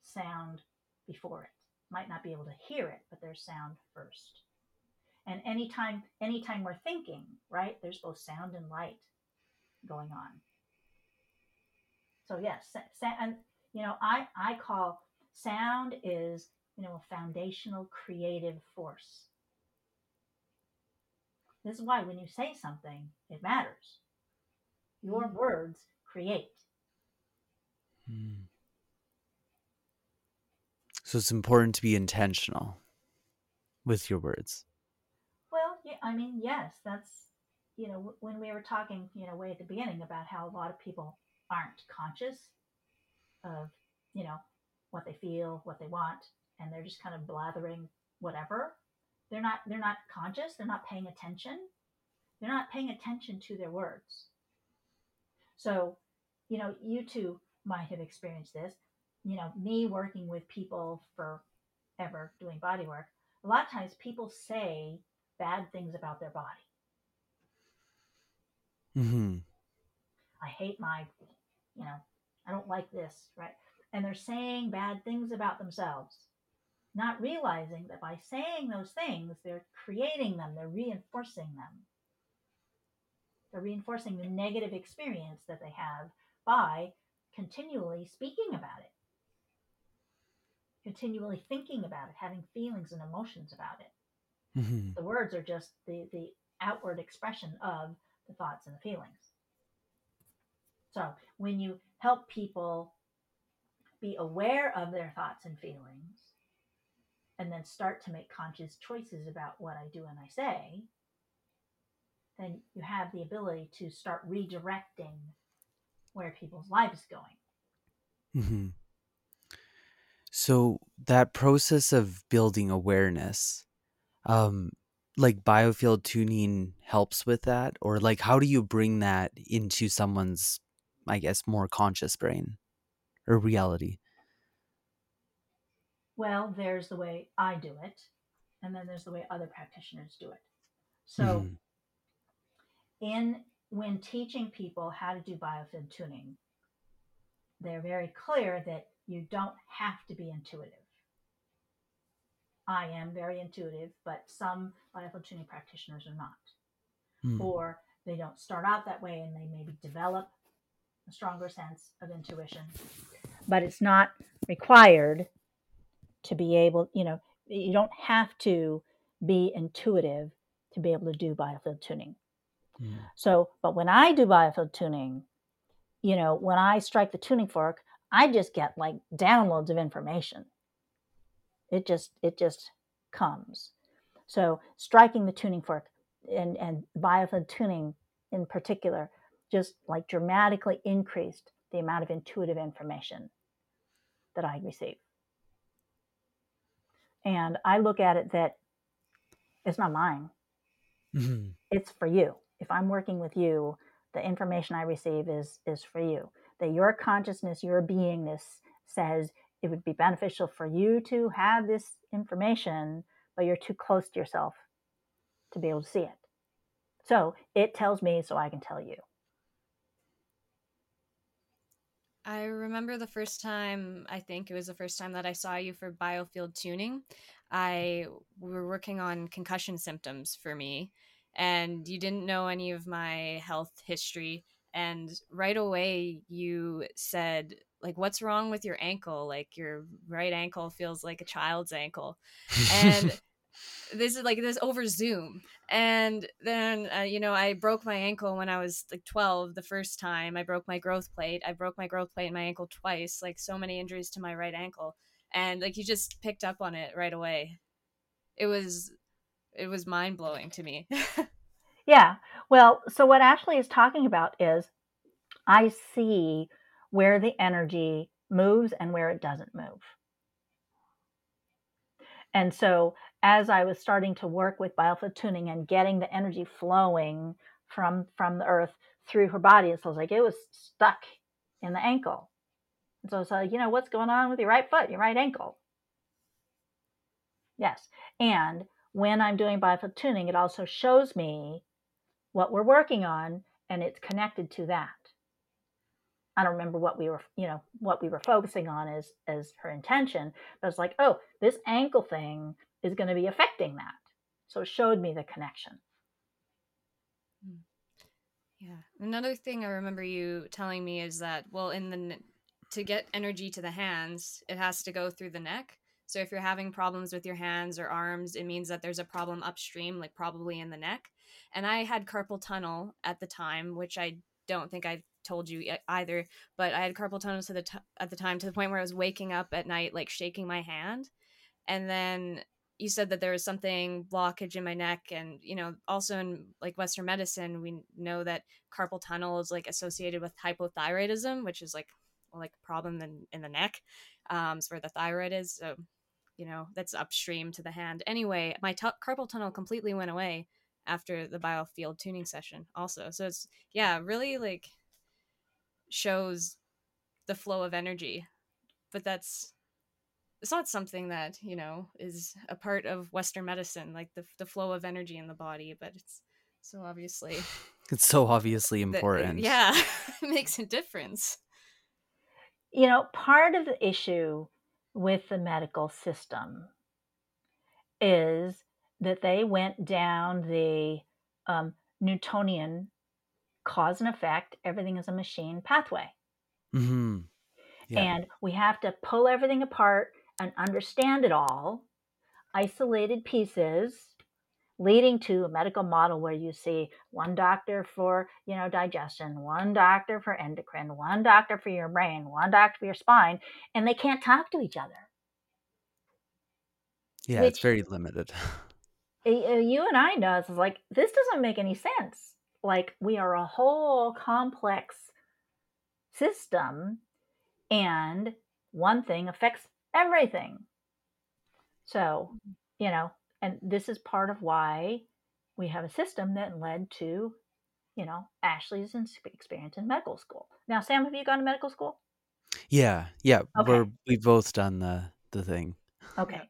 sound 0.04 0.60
before 1.08 1.42
it. 1.42 1.50
Might 1.90 2.08
not 2.08 2.22
be 2.22 2.30
able 2.30 2.44
to 2.44 2.54
hear 2.68 2.86
it, 2.88 3.00
but 3.10 3.20
there's 3.20 3.42
sound 3.44 3.74
first. 3.92 4.42
And 5.26 5.42
anytime, 5.44 6.04
anytime 6.20 6.62
we're 6.62 6.78
thinking, 6.84 7.24
right, 7.50 7.76
there's 7.82 7.98
both 7.98 8.18
sound 8.18 8.54
and 8.54 8.68
light 8.68 8.98
going 9.88 10.10
on. 10.12 10.28
So 12.28 12.38
yes, 12.40 12.68
sa- 12.72 13.14
and 13.20 13.34
you 13.72 13.82
know, 13.82 13.94
I 14.00 14.28
I 14.36 14.54
call 14.54 15.00
sound 15.34 15.94
is 16.04 16.48
you 16.76 16.84
know 16.84 17.00
a 17.02 17.14
foundational 17.14 17.88
creative 17.90 18.56
force. 18.76 19.26
This 21.66 21.80
is 21.80 21.84
why 21.84 22.04
when 22.04 22.16
you 22.16 22.28
say 22.28 22.54
something, 22.54 23.08
it 23.28 23.42
matters. 23.42 23.98
Your 25.02 25.28
words 25.34 25.76
create. 26.04 26.52
Hmm. 28.08 28.44
So 31.02 31.18
it's 31.18 31.32
important 31.32 31.74
to 31.74 31.82
be 31.82 31.96
intentional 31.96 32.76
with 33.84 34.08
your 34.08 34.20
words. 34.20 34.64
Well, 35.50 35.78
yeah, 35.84 35.96
I 36.04 36.14
mean, 36.14 36.40
yes, 36.40 36.72
that's, 36.84 37.26
you 37.76 37.88
know, 37.88 38.14
when 38.20 38.38
we 38.40 38.52
were 38.52 38.62
talking, 38.62 39.10
you 39.14 39.26
know, 39.26 39.34
way 39.34 39.50
at 39.50 39.58
the 39.58 39.64
beginning 39.64 40.02
about 40.02 40.26
how 40.26 40.48
a 40.48 40.54
lot 40.56 40.70
of 40.70 40.78
people 40.78 41.18
aren't 41.50 41.82
conscious 41.90 42.38
of, 43.42 43.70
you 44.14 44.22
know, 44.22 44.36
what 44.92 45.04
they 45.04 45.16
feel, 45.20 45.62
what 45.64 45.80
they 45.80 45.86
want, 45.86 46.26
and 46.60 46.72
they're 46.72 46.84
just 46.84 47.02
kind 47.02 47.14
of 47.16 47.26
blathering 47.26 47.88
whatever. 48.20 48.74
They're 49.30 49.42
not 49.42 49.60
they're 49.66 49.78
not 49.78 49.96
conscious, 50.12 50.54
they're 50.56 50.66
not 50.66 50.88
paying 50.88 51.06
attention. 51.06 51.58
They're 52.40 52.50
not 52.50 52.70
paying 52.70 52.90
attention 52.90 53.40
to 53.48 53.56
their 53.56 53.70
words. 53.70 54.26
So, 55.56 55.96
you 56.48 56.58
know, 56.58 56.74
you 56.84 57.04
two 57.04 57.40
might 57.64 57.86
have 57.88 58.00
experienced 58.00 58.52
this. 58.52 58.74
You 59.24 59.36
know, 59.36 59.52
me 59.60 59.86
working 59.86 60.28
with 60.28 60.46
people 60.48 61.02
forever 61.16 62.32
doing 62.38 62.58
body 62.58 62.86
work, 62.86 63.06
a 63.44 63.48
lot 63.48 63.64
of 63.64 63.70
times 63.70 63.92
people 63.98 64.28
say 64.28 64.98
bad 65.38 65.72
things 65.72 65.94
about 65.94 66.20
their 66.20 66.30
body. 66.30 66.46
Mm-hmm. 68.96 69.36
I 70.42 70.48
hate 70.48 70.78
my, 70.78 71.04
you 71.74 71.84
know, 71.84 71.96
I 72.46 72.52
don't 72.52 72.68
like 72.68 72.90
this, 72.92 73.14
right? 73.36 73.54
And 73.92 74.04
they're 74.04 74.14
saying 74.14 74.70
bad 74.70 75.04
things 75.04 75.32
about 75.32 75.58
themselves, 75.58 76.16
not 76.96 77.20
realizing 77.20 77.86
that 77.88 78.00
by 78.00 78.18
saying 78.30 78.68
those 78.68 78.90
things, 78.90 79.36
they're 79.44 79.64
creating 79.84 80.36
them, 80.38 80.54
they're 80.54 80.68
reinforcing 80.68 81.48
them. 81.56 81.84
They're 83.52 83.60
reinforcing 83.60 84.16
the 84.16 84.28
negative 84.28 84.72
experience 84.72 85.42
that 85.48 85.60
they 85.60 85.72
have 85.76 86.10
by 86.46 86.92
continually 87.34 88.06
speaking 88.06 88.48
about 88.50 88.80
it, 88.80 88.90
continually 90.84 91.44
thinking 91.48 91.84
about 91.84 92.08
it, 92.08 92.14
having 92.18 92.42
feelings 92.54 92.92
and 92.92 93.02
emotions 93.02 93.52
about 93.52 93.80
it. 93.80 94.58
Mm-hmm. 94.58 94.94
The 94.96 95.02
words 95.02 95.34
are 95.34 95.42
just 95.42 95.70
the, 95.86 96.08
the 96.12 96.32
outward 96.62 96.98
expression 96.98 97.52
of 97.62 97.94
the 98.26 98.34
thoughts 98.34 98.66
and 98.66 98.74
the 98.74 98.80
feelings. 98.80 99.32
So 100.92 101.04
when 101.36 101.60
you 101.60 101.78
help 101.98 102.28
people 102.28 102.94
be 104.00 104.16
aware 104.18 104.72
of 104.76 104.92
their 104.92 105.12
thoughts 105.14 105.44
and 105.44 105.58
feelings, 105.58 106.25
and 107.38 107.52
then 107.52 107.64
start 107.64 108.04
to 108.04 108.12
make 108.12 108.28
conscious 108.32 108.76
choices 108.76 109.26
about 109.28 109.54
what 109.58 109.76
I 109.76 109.88
do 109.92 110.04
and 110.08 110.18
I 110.18 110.28
say, 110.28 110.84
then 112.38 112.60
you 112.74 112.82
have 112.82 113.12
the 113.12 113.22
ability 113.22 113.70
to 113.78 113.90
start 113.90 114.28
redirecting 114.28 115.16
where 116.12 116.34
people's 116.38 116.70
lives 116.70 117.06
going. 117.10 117.24
Mm-hmm. 118.36 118.66
So 120.30 120.78
that 121.06 121.32
process 121.32 121.92
of 121.92 122.22
building 122.28 122.70
awareness, 122.70 123.64
um, 124.26 124.70
like 125.16 125.44
biofield 125.44 126.02
tuning 126.02 126.74
helps 126.84 127.24
with 127.24 127.42
that, 127.42 127.76
or 127.80 127.98
like 128.00 128.20
how 128.20 128.38
do 128.38 128.46
you 128.46 128.62
bring 128.62 128.98
that 129.00 129.32
into 129.46 129.88
someone's, 129.88 130.60
I 131.06 131.18
guess, 131.18 131.42
more 131.46 131.68
conscious 131.68 132.16
brain 132.16 132.58
or 133.26 133.38
reality? 133.38 133.98
Well, 136.16 136.54
there's 136.56 136.88
the 136.88 136.96
way 136.96 137.28
I 137.36 137.56
do 137.56 137.76
it, 137.82 138.00
and 138.62 138.74
then 138.74 138.86
there's 138.86 139.04
the 139.04 139.12
way 139.12 139.26
other 139.30 139.46
practitioners 139.46 140.16
do 140.18 140.30
it. 140.30 140.40
So, 141.04 141.40
Mhm. 141.42 141.58
in 143.00 143.44
when 143.70 144.00
teaching 144.00 144.50
people 144.50 144.90
how 144.90 145.12
to 145.12 145.20
do 145.20 145.36
biofield 145.36 145.90
tuning, 145.90 146.38
they're 147.60 147.80
very 147.80 148.08
clear 148.08 148.62
that 148.64 148.88
you 149.06 149.22
don't 149.22 149.56
have 149.66 150.04
to 150.06 150.14
be 150.14 150.30
intuitive. 150.30 150.84
I 152.66 152.86
am 152.88 153.12
very 153.12 153.40
intuitive, 153.40 153.92
but 154.04 154.28
some 154.30 154.72
biofield 154.94 155.24
tuning 155.24 155.44
practitioners 155.46 156.06
are 156.06 156.14
not, 156.14 156.38
Mm. 157.22 157.40
or 157.40 157.82
they 158.04 158.16
don't 158.16 158.38
start 158.40 158.64
out 158.64 158.84
that 158.86 159.00
way 159.02 159.20
and 159.20 159.34
they 159.36 159.44
maybe 159.46 159.72
develop 159.82 160.32
a 161.06 161.12
stronger 161.12 161.48
sense 161.48 161.92
of 162.00 162.10
intuition. 162.10 162.66
But 163.48 163.62
it's 163.62 163.80
not 163.80 164.12
required 164.48 165.28
to 166.26 166.34
be 166.34 166.56
able, 166.56 166.88
you 166.92 167.04
know, 167.04 167.20
you 167.46 167.72
don't 167.72 167.90
have 168.00 168.36
to 168.38 168.82
be 169.24 169.52
intuitive 169.54 170.30
to 170.72 170.80
be 170.80 170.92
able 170.92 171.10
to 171.12 171.18
do 171.18 171.34
biofield 171.34 171.80
tuning. 171.80 172.14
Mm. 172.80 172.98
So, 173.14 173.50
but 173.62 173.74
when 173.74 173.88
I 173.88 174.12
do 174.12 174.26
biofield 174.26 174.72
tuning, 174.72 175.22
you 176.02 176.16
know, 176.16 176.34
when 176.34 176.58
I 176.58 176.78
strike 176.78 177.12
the 177.12 177.18
tuning 177.18 177.48
fork, 177.48 177.78
I 178.12 178.30
just 178.30 178.54
get 178.54 178.76
like 178.76 178.96
downloads 179.14 179.70
of 179.70 179.78
information. 179.78 180.44
It 181.70 181.86
just 181.86 182.12
it 182.22 182.38
just 182.38 182.70
comes. 183.12 183.72
So, 184.26 184.60
striking 184.76 185.26
the 185.26 185.32
tuning 185.32 185.62
fork 185.62 185.86
and 186.30 186.56
and 186.58 186.84
biofield 186.98 187.48
tuning 187.48 187.94
in 188.32 188.46
particular 188.46 189.10
just 189.50 189.74
like 189.88 190.08
dramatically 190.08 190.80
increased 190.84 191.52
the 191.72 191.78
amount 191.78 192.02
of 192.02 192.10
intuitive 192.10 192.58
information 192.58 193.30
that 194.34 194.44
I 194.44 194.60
receive. 194.62 194.96
And 197.26 197.58
I 197.64 197.78
look 197.80 198.00
at 198.00 198.16
it 198.16 198.32
that 198.32 198.56
it's 199.66 199.78
not 199.78 199.92
mine 199.92 200.30
Mhm. 201.14 201.54
it's 201.70 201.92
for 201.92 202.06
you. 202.06 202.36
If 202.60 202.70
I'm 202.70 202.88
working 202.88 203.18
with 203.18 203.36
you, 203.36 203.76
the 204.14 204.24
information 204.24 204.76
I 204.76 204.82
receive 204.82 205.28
is 205.28 205.60
is 205.66 205.84
for 205.84 206.00
you. 206.00 206.30
That 206.60 206.72
your 206.72 206.92
consciousness, 206.94 207.62
your 207.62 207.82
beingness 207.82 208.62
says 208.86 209.32
it 209.62 209.68
would 209.68 209.84
be 209.84 209.92
beneficial 209.92 210.46
for 210.46 210.66
you 210.66 211.00
to 211.02 211.28
have 211.30 211.66
this 211.66 211.98
information, 212.12 213.04
but 213.36 213.44
you're 213.44 213.56
too 213.56 213.74
close 213.74 214.08
to 214.10 214.20
yourself 214.20 214.54
to 215.52 215.58
be 215.58 215.68
able 215.68 215.82
to 215.82 215.88
see 215.88 216.00
it. 216.00 216.18
So 217.04 217.34
it 217.54 217.74
tells 217.74 218.02
me 218.02 218.22
so 218.22 218.36
I 218.36 218.48
can 218.48 218.60
tell 218.60 218.80
you. 218.80 218.96
I 222.26 222.44
remember 222.44 222.98
the 222.98 223.06
first 223.06 223.40
time, 223.40 224.06
I 224.10 224.20
think 224.20 224.50
it 224.50 224.54
was 224.54 224.66
the 224.66 224.74
first 224.74 224.98
time 224.98 225.12
that 225.14 225.26
I 225.26 225.32
saw 225.32 225.56
you 225.56 225.74
for 225.74 225.92
biofield 225.92 226.54
tuning. 226.54 227.04
I 227.52 228.06
we 228.40 228.50
were 228.52 228.66
working 228.66 229.00
on 229.00 229.28
concussion 229.28 229.78
symptoms 229.78 230.38
for 230.42 230.54
me, 230.54 230.90
and 231.36 231.86
you 231.88 232.00
didn't 232.00 232.26
know 232.26 232.48
any 232.48 232.72
of 232.72 232.86
my 232.86 233.40
health 233.46 233.70
history. 233.84 234.44
And 234.74 235.10
right 235.30 235.56
away, 235.56 236.22
you 236.28 236.86
said, 236.96 237.54
like, 237.80 237.96
what's 237.96 238.22
wrong 238.22 238.50
with 238.50 238.64
your 238.64 238.76
ankle? 238.80 239.28
Like, 239.28 239.56
your 239.56 239.86
right 240.08 240.32
ankle 240.32 240.70
feels 240.70 241.04
like 241.04 241.20
a 241.22 241.24
child's 241.26 241.72
ankle. 241.72 242.18
And 242.68 243.20
this 243.94 244.16
is 244.16 244.22
like 244.22 244.40
this 244.40 244.58
over 244.62 244.86
Zoom. 244.86 245.42
And 245.70 246.26
then, 246.40 246.88
uh, 246.96 247.02
you 247.02 247.20
know, 247.20 247.32
I 247.32 247.54
broke 247.54 247.84
my 247.84 247.94
ankle 247.94 248.36
when 248.36 248.48
I 248.48 248.58
was 248.58 248.84
like 248.90 249.04
12 249.04 249.54
the 249.54 249.62
first 249.62 249.98
time. 249.98 250.36
I 250.36 250.42
broke 250.42 250.66
my 250.68 250.78
growth 250.78 251.12
plate. 251.14 251.42
I 251.46 251.52
broke 251.52 251.76
my 251.76 251.86
growth 251.86 252.12
plate 252.14 252.28
in 252.28 252.34
my 252.34 252.42
ankle 252.42 252.68
twice, 252.70 253.20
like 253.22 253.38
so 253.38 253.58
many 253.58 253.80
injuries 253.80 254.10
to 254.10 254.20
my 254.20 254.34
right 254.34 254.54
ankle. 254.54 254.96
And 255.34 255.60
like 255.60 255.76
you 255.76 255.84
just 255.84 256.20
picked 256.22 256.44
up 256.44 256.56
on 256.60 256.74
it 256.74 256.94
right 256.96 257.12
away. 257.12 257.58
It 258.36 258.46
was 258.46 258.92
it 259.54 259.68
was 259.68 259.86
mind 259.86 260.18
blowing 260.18 260.50
to 260.50 260.62
me. 260.62 260.86
Yeah. 261.86 262.16
Well, 262.50 262.82
so 262.88 263.06
what 263.06 263.20
Ashley 263.20 263.56
is 263.58 263.68
talking 263.68 264.06
about 264.06 264.34
is 264.40 264.70
I 265.46 265.72
see 265.94 266.48
where 266.90 267.20
the 267.20 267.40
energy 267.40 268.10
moves 268.28 268.74
and 268.78 268.92
where 268.92 269.10
it 269.10 269.22
doesn't 269.22 269.54
move. 269.54 269.80
And 272.34 272.52
so 272.52 272.94
as 273.22 273.48
I 273.48 273.64
was 273.64 273.78
starting 273.78 274.14
to 274.16 274.26
work 274.26 274.60
with 274.60 274.76
biofield 274.76 275.14
tuning 275.14 275.48
and 275.48 275.66
getting 275.66 275.98
the 275.98 276.12
energy 276.14 276.46
flowing 276.58 277.34
from 277.68 278.06
from 278.16 278.38
the 278.38 278.46
earth 278.46 278.72
through 279.08 279.28
her 279.28 279.38
body, 279.38 279.70
it 279.70 279.84
was 279.84 279.96
like 279.96 280.12
it 280.12 280.22
was 280.22 280.34
stuck 280.50 280.98
in 281.62 281.72
the 281.72 281.84
ankle. 281.84 282.30
And 283.02 283.10
so 283.10 283.20
it's 283.20 283.30
like, 283.30 283.52
you 283.52 283.58
know, 283.58 283.68
what's 283.68 283.88
going 283.88 284.10
on 284.10 284.30
with 284.30 284.38
your 284.38 284.48
right 284.48 284.68
foot, 284.68 284.90
your 284.90 285.00
right 285.00 285.16
ankle? 285.16 285.58
Yes. 287.58 287.88
And 288.20 288.64
when 288.92 289.20
I'm 289.20 289.36
doing 289.36 289.60
biofield 289.60 289.94
tuning, 289.94 290.28
it 290.28 290.34
also 290.34 290.64
shows 290.64 291.14
me 291.16 291.62
what 292.32 292.52
we're 292.52 292.62
working 292.62 293.04
on 293.04 293.42
and 293.70 293.82
it's 293.82 293.98
connected 293.98 294.50
to 294.52 294.66
that. 294.66 294.88
I 296.36 296.44
don't 296.44 296.52
remember 296.52 296.78
what 296.78 296.98
we 296.98 297.08
were, 297.08 297.22
you 297.36 297.46
know, 297.46 297.62
what 297.78 298.02
we 298.02 298.08
were 298.10 298.20
focusing 298.20 298.68
on 298.68 298.88
as 298.88 299.12
as 299.26 299.54
her 299.62 299.70
intention, 299.70 300.32
but 300.60 300.68
it's 300.68 300.78
like, 300.78 300.94
oh, 300.98 301.18
this 301.40 301.56
ankle 301.66 302.02
thing 302.02 302.54
is 302.82 302.94
going 302.94 303.08
to 303.08 303.14
be 303.14 303.26
affecting 303.26 303.76
that. 303.76 303.94
So 304.48 304.60
it 304.60 304.68
showed 304.68 305.00
me 305.00 305.12
the 305.12 305.24
connection. 305.24 305.78
Hmm. 307.44 307.56
Yeah. 308.60 308.78
Another 309.00 309.34
thing 309.34 309.64
I 309.64 309.68
remember 309.68 310.02
you 310.02 310.46
telling 310.50 310.84
me 310.84 311.00
is 311.00 311.18
that 311.18 311.44
well, 311.50 311.70
in 311.70 311.90
the 311.90 312.16
to 312.72 312.84
get 312.84 313.08
energy 313.14 313.50
to 313.50 313.62
the 313.62 313.70
hands, 313.70 314.42
it 314.48 314.58
has 314.58 314.82
to 314.82 314.92
go 314.92 315.10
through 315.10 315.30
the 315.30 315.40
neck. 315.40 315.78
So 316.06 316.20
if 316.20 316.30
you're 316.30 316.40
having 316.40 316.72
problems 316.72 317.12
with 317.12 317.26
your 317.26 317.34
hands 317.34 317.78
or 317.78 317.88
arms, 317.88 318.36
it 318.36 318.44
means 318.44 318.68
that 318.68 318.80
there's 318.80 318.98
a 318.98 319.04
problem 319.04 319.42
upstream, 319.42 319.98
like 319.98 320.14
probably 320.14 320.60
in 320.60 320.70
the 320.70 320.76
neck. 320.76 321.10
And 321.54 321.66
I 321.66 321.84
had 321.84 322.06
carpal 322.06 322.40
tunnel 322.40 322.94
at 323.02 323.18
the 323.20 323.26
time, 323.26 323.76
which 323.76 323.98
I 323.98 324.16
don't 324.46 324.70
think 324.70 324.86
I 324.86 325.02
told 325.24 325.48
you 325.48 325.76
either, 325.88 326.28
but 326.56 326.72
I 326.72 326.80
had 326.80 326.94
carpal 326.94 327.20
tunnel 327.20 327.42
to 327.42 327.52
the 327.52 327.62
t- 327.62 327.78
at 327.98 328.10
the 328.10 328.16
time 328.16 328.38
to 328.38 328.46
the 328.46 328.52
point 328.52 328.70
where 328.70 328.78
I 328.78 328.82
was 328.82 328.94
waking 328.94 329.32
up 329.32 329.48
at 329.52 329.66
night 329.66 329.94
like 329.94 330.08
shaking 330.08 330.46
my 330.46 330.62
hand. 330.62 331.10
And 331.66 331.90
then 331.90 332.42
you 332.78 332.88
said 332.88 333.08
that 333.10 333.20
there 333.20 333.32
was 333.32 333.44
something 333.44 334.04
blockage 334.04 334.56
in 334.56 334.64
my 334.64 334.74
neck 334.74 335.00
and 335.10 335.38
you 335.42 335.54
know 335.54 335.74
also 335.88 336.18
in 336.18 336.44
like 336.60 336.76
western 336.76 337.04
medicine 337.04 337.62
we 337.62 337.78
know 337.96 338.22
that 338.22 338.42
carpal 338.76 339.00
tunnel 339.00 339.40
is 339.40 339.50
like 339.50 339.66
associated 339.66 340.20
with 340.20 340.32
hypothyroidism 340.36 341.44
which 341.44 341.62
is 341.62 341.74
like 341.74 341.88
like 342.34 342.52
a 342.52 342.66
problem 342.66 343.00
in, 343.00 343.26
in 343.32 343.40
the 343.40 343.48
neck 343.48 343.80
um 344.30 344.58
it's 344.58 344.70
where 344.70 344.80
the 344.80 344.88
thyroid 344.88 345.32
is 345.32 345.52
so 345.52 345.74
you 346.36 346.44
know 346.44 346.68
that's 346.74 346.94
upstream 346.94 347.50
to 347.52 347.62
the 347.62 347.70
hand. 347.70 348.02
Anyway 348.06 348.56
my 348.62 348.72
t- 348.72 348.86
carpal 349.04 349.28
tunnel 349.28 349.50
completely 349.50 349.94
went 349.94 350.10
away 350.10 350.46
after 350.86 351.26
the 351.26 351.38
biofield 351.38 351.98
tuning 351.98 352.24
session 352.24 352.66
also 352.74 353.10
so 353.10 353.26
it's 353.26 353.48
yeah 353.72 353.98
really 354.02 354.38
like 354.38 354.66
shows 355.88 356.56
the 357.26 357.34
flow 357.34 357.62
of 357.62 357.74
energy 357.74 358.26
but 358.92 359.02
that's 359.02 359.52
it's 360.42 360.50
not 360.50 360.68
something 360.68 361.08
that 361.08 361.36
you 361.42 361.56
know 361.56 361.88
is 361.98 362.34
a 362.48 362.54
part 362.54 362.84
of 362.86 363.12
western 363.12 363.44
medicine 363.44 363.92
like 363.92 364.10
the, 364.14 364.24
the 364.38 364.46
flow 364.46 364.72
of 364.72 364.84
energy 364.84 365.16
in 365.16 365.26
the 365.26 365.34
body 365.34 365.74
but 365.78 365.92
it's 365.94 366.20
so 366.60 366.80
obviously 366.82 367.36
It's 367.92 368.06
so 368.06 368.26
obviously 368.26 368.82
that- 368.82 368.88
important. 368.96 369.38
yeah 369.38 369.72
it 370.22 370.28
makes 370.28 370.58
a 370.58 370.66
difference 370.66 371.38
You 372.72 372.88
know, 372.88 373.06
part 373.14 373.54
of 373.54 373.64
the 373.64 373.78
issue 373.86 374.46
with 374.92 375.28
the 375.30 375.38
medical 375.38 375.88
system 375.88 376.66
is 378.00 378.54
that 379.00 379.22
they 379.22 379.44
went 379.44 379.84
down 379.84 380.42
the 380.42 380.98
um, 381.46 381.74
Newtonian 382.00 382.88
cause 383.64 384.00
and 384.00 384.08
effect, 384.08 384.56
everything 384.64 384.96
is 384.96 385.08
a 385.08 385.12
machine 385.12 385.60
pathway. 385.64 386.06
hmm 386.72 387.18
Yeah. 387.88 388.00
And 388.02 388.26
we 388.42 388.52
have 388.52 388.80
to 388.80 388.94
pull 389.02 389.28
everything 389.28 389.62
apart 389.62 390.08
and 390.40 390.52
understand 390.56 391.24
it 391.24 391.32
all, 391.32 391.84
isolated 392.54 393.24
pieces, 393.24 393.94
leading 394.78 395.18
to 395.18 395.44
a 395.44 395.48
medical 395.48 395.82
model 395.82 396.20
where 396.20 396.32
you 396.32 396.52
see 396.52 396.90
one 397.10 397.34
doctor 397.34 397.84
for, 397.94 398.28
you 398.44 398.54
know, 398.54 398.68
digestion, 398.68 399.40
one 399.40 399.72
doctor 399.72 400.20
for 400.20 400.34
endocrine, 400.34 400.96
one 400.96 401.22
doctor 401.22 401.58
for 401.58 401.70
your 401.70 401.88
brain, 401.88 402.28
one 402.28 402.50
doctor 402.50 402.78
for 402.78 402.84
your 402.84 402.94
spine, 402.94 403.40
and 403.74 403.86
they 403.86 403.94
can't 403.94 404.22
talk 404.22 404.50
to 404.50 404.60
each 404.60 404.76
other. 404.76 405.08
yeah, 407.26 407.42
it's 407.42 407.60
very 407.60 407.82
limited. 407.82 408.32
You 409.28 409.84
and 409.88 409.96
I 409.96 410.14
know 410.14 410.38
it's 410.38 410.48
like 410.48 410.78
this 410.92 411.10
doesn't 411.10 411.42
make 411.42 411.58
any 411.58 411.74
sense. 411.74 412.34
Like 412.62 412.94
we 413.00 413.18
are 413.18 413.34
a 413.34 413.44
whole 413.44 414.14
complex 414.14 414.94
system 416.12 416.98
and 417.72 418.34
one 418.70 419.02
thing 419.02 419.28
affects 419.28 419.66
everything. 419.96 420.58
So, 421.86 422.30
you 422.78 422.90
know, 422.90 423.10
and 423.42 423.58
this 423.62 423.88
is 423.88 423.98
part 423.98 424.30
of 424.30 424.42
why 424.42 425.00
we 425.56 425.68
have 425.68 425.84
a 425.84 425.88
system 425.90 426.34
that 426.34 426.58
led 426.58 426.90
to, 426.98 427.32
you 427.96 428.06
know, 428.06 428.28
Ashley's 428.42 428.94
experience 429.24 429.76
in 429.76 429.86
medical 429.86 430.18
school. 430.18 430.48
Now, 430.68 430.80
Sam, 430.80 431.04
have 431.04 431.14
you 431.14 431.24
gone 431.24 431.38
to 431.38 431.44
medical 431.44 431.70
school? 431.70 432.00
yeah, 432.70 433.06
yeah. 433.22 433.42
Okay. 433.58 433.72
We're 433.72 433.86
we've 434.06 434.22
both 434.22 434.52
done 434.52 434.78
the 434.80 435.12
the 435.30 435.42
thing. 435.42 435.76
Okay. 436.18 436.42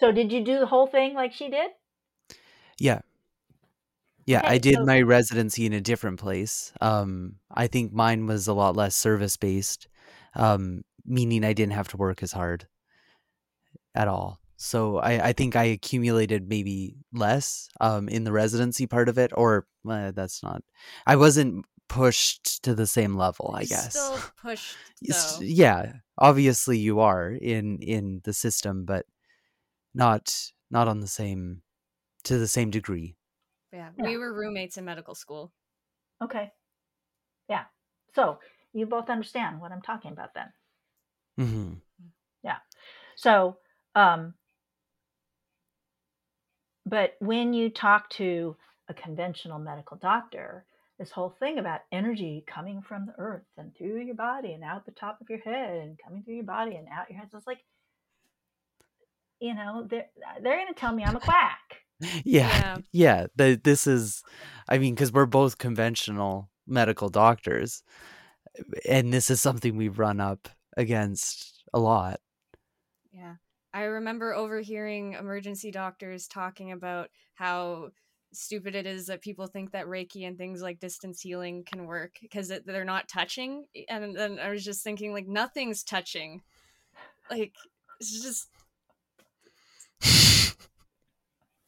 So, 0.00 0.12
did 0.12 0.32
you 0.32 0.44
do 0.44 0.58
the 0.58 0.66
whole 0.66 0.86
thing 0.86 1.14
like 1.14 1.32
she 1.32 1.50
did? 1.50 1.70
Yeah. 2.78 3.00
Yeah, 4.26 4.38
Okay, 4.38 4.48
I 4.48 4.58
did 4.58 4.74
so- 4.76 4.84
my 4.84 5.02
residency 5.02 5.66
in 5.66 5.72
a 5.72 5.80
different 5.80 6.18
place. 6.18 6.72
Um, 6.80 7.36
I 7.50 7.66
think 7.68 7.92
mine 7.92 8.26
was 8.26 8.48
a 8.48 8.54
lot 8.54 8.74
less 8.76 8.96
service 8.96 9.36
based, 9.36 9.88
um, 10.34 10.82
meaning 11.04 11.44
I 11.44 11.52
didn't 11.52 11.74
have 11.74 11.88
to 11.88 11.96
work 11.96 12.22
as 12.22 12.32
hard 12.32 12.66
at 13.96 14.08
all. 14.08 14.40
So 14.58 14.98
I, 14.98 15.28
I 15.28 15.32
think 15.32 15.54
I 15.56 15.64
accumulated 15.64 16.48
maybe 16.48 16.96
less 17.12 17.68
um, 17.80 18.08
in 18.08 18.24
the 18.24 18.32
residency 18.32 18.86
part 18.86 19.08
of 19.08 19.18
it, 19.18 19.32
or 19.34 19.66
uh, 19.88 20.12
that's 20.12 20.42
not. 20.42 20.62
I 21.06 21.16
wasn't 21.16 21.64
pushed 21.88 22.62
to 22.64 22.74
the 22.74 22.86
same 22.86 23.16
level, 23.16 23.52
I 23.54 23.60
You're 23.60 23.68
guess. 23.68 23.90
still 23.90 24.20
pushed 24.42 24.76
though. 25.08 25.38
yeah, 25.40 25.92
obviously 26.18 26.78
you 26.78 27.00
are 27.00 27.30
in 27.30 27.78
in 27.80 28.20
the 28.24 28.32
system, 28.32 28.84
but 28.84 29.04
not 29.94 30.34
not 30.70 30.88
on 30.88 31.00
the 31.00 31.06
same 31.08 31.62
to 32.24 32.38
the 32.38 32.48
same 32.48 32.70
degree. 32.70 33.16
yeah 33.72 33.90
Yeah. 33.98 34.04
we 34.06 34.16
were 34.16 34.32
roommates 34.32 34.78
in 34.78 34.84
medical 34.84 35.14
school 35.14 35.52
Okay. 36.22 36.50
Yeah. 37.48 37.64
So, 38.14 38.38
you 38.72 38.86
both 38.86 39.10
understand 39.10 39.60
what 39.60 39.70
I'm 39.70 39.82
talking 39.82 40.12
about 40.12 40.32
then. 40.34 40.52
hmm 41.36 41.72
Yeah. 42.42 42.56
So, 43.16 43.58
um, 43.96 44.34
but 46.84 47.16
when 47.18 47.52
you 47.52 47.70
talk 47.70 48.08
to 48.10 48.56
a 48.88 48.94
conventional 48.94 49.58
medical 49.58 49.96
doctor, 49.96 50.64
this 50.98 51.10
whole 51.10 51.34
thing 51.40 51.58
about 51.58 51.80
energy 51.90 52.44
coming 52.46 52.82
from 52.82 53.06
the 53.06 53.14
earth 53.18 53.42
and 53.58 53.74
through 53.76 54.00
your 54.02 54.14
body 54.14 54.52
and 54.52 54.62
out 54.62 54.86
the 54.86 54.92
top 54.92 55.20
of 55.20 55.28
your 55.28 55.40
head 55.40 55.78
and 55.78 55.98
coming 55.98 56.22
through 56.22 56.36
your 56.36 56.44
body 56.44 56.76
and 56.76 56.86
out 56.88 57.10
your 57.10 57.18
head, 57.18 57.28
it's 57.34 57.46
like, 57.46 57.58
you 59.40 59.54
know, 59.54 59.86
they're 59.90 60.06
they're 60.42 60.56
going 60.56 60.72
to 60.72 60.78
tell 60.78 60.92
me 60.92 61.02
I'm 61.04 61.16
a 61.16 61.20
quack. 61.20 61.58
Yeah, 62.24 62.60
Yeah. 62.60 62.78
yeah. 62.92 63.26
The, 63.36 63.60
this 63.62 63.86
is, 63.86 64.22
I 64.68 64.78
mean, 64.78 64.94
because 64.94 65.12
we're 65.12 65.26
both 65.26 65.56
conventional 65.58 66.50
medical 66.66 67.08
doctors, 67.08 67.82
and 68.86 69.12
this 69.12 69.30
is 69.30 69.40
something 69.40 69.76
we've 69.76 69.98
run 69.98 70.20
up 70.20 70.48
against 70.76 71.64
a 71.72 71.78
lot. 71.80 72.20
Yeah. 73.12 73.36
I 73.76 73.82
remember 73.82 74.32
overhearing 74.34 75.12
emergency 75.12 75.70
doctors 75.70 76.26
talking 76.26 76.72
about 76.72 77.10
how 77.34 77.90
stupid 78.32 78.74
it 78.74 78.86
is 78.86 79.08
that 79.08 79.20
people 79.20 79.48
think 79.48 79.72
that 79.72 79.84
Reiki 79.84 80.26
and 80.26 80.38
things 80.38 80.62
like 80.62 80.80
distance 80.80 81.20
healing 81.20 81.62
can 81.62 81.84
work 81.84 82.12
because 82.22 82.50
they're 82.64 82.86
not 82.86 83.06
touching. 83.06 83.66
And 83.90 84.16
then 84.16 84.38
I 84.38 84.48
was 84.48 84.64
just 84.64 84.82
thinking, 84.82 85.12
like, 85.12 85.28
nothing's 85.28 85.84
touching. 85.84 86.40
Like, 87.30 87.52
it's 88.00 88.22
just, 88.22 88.48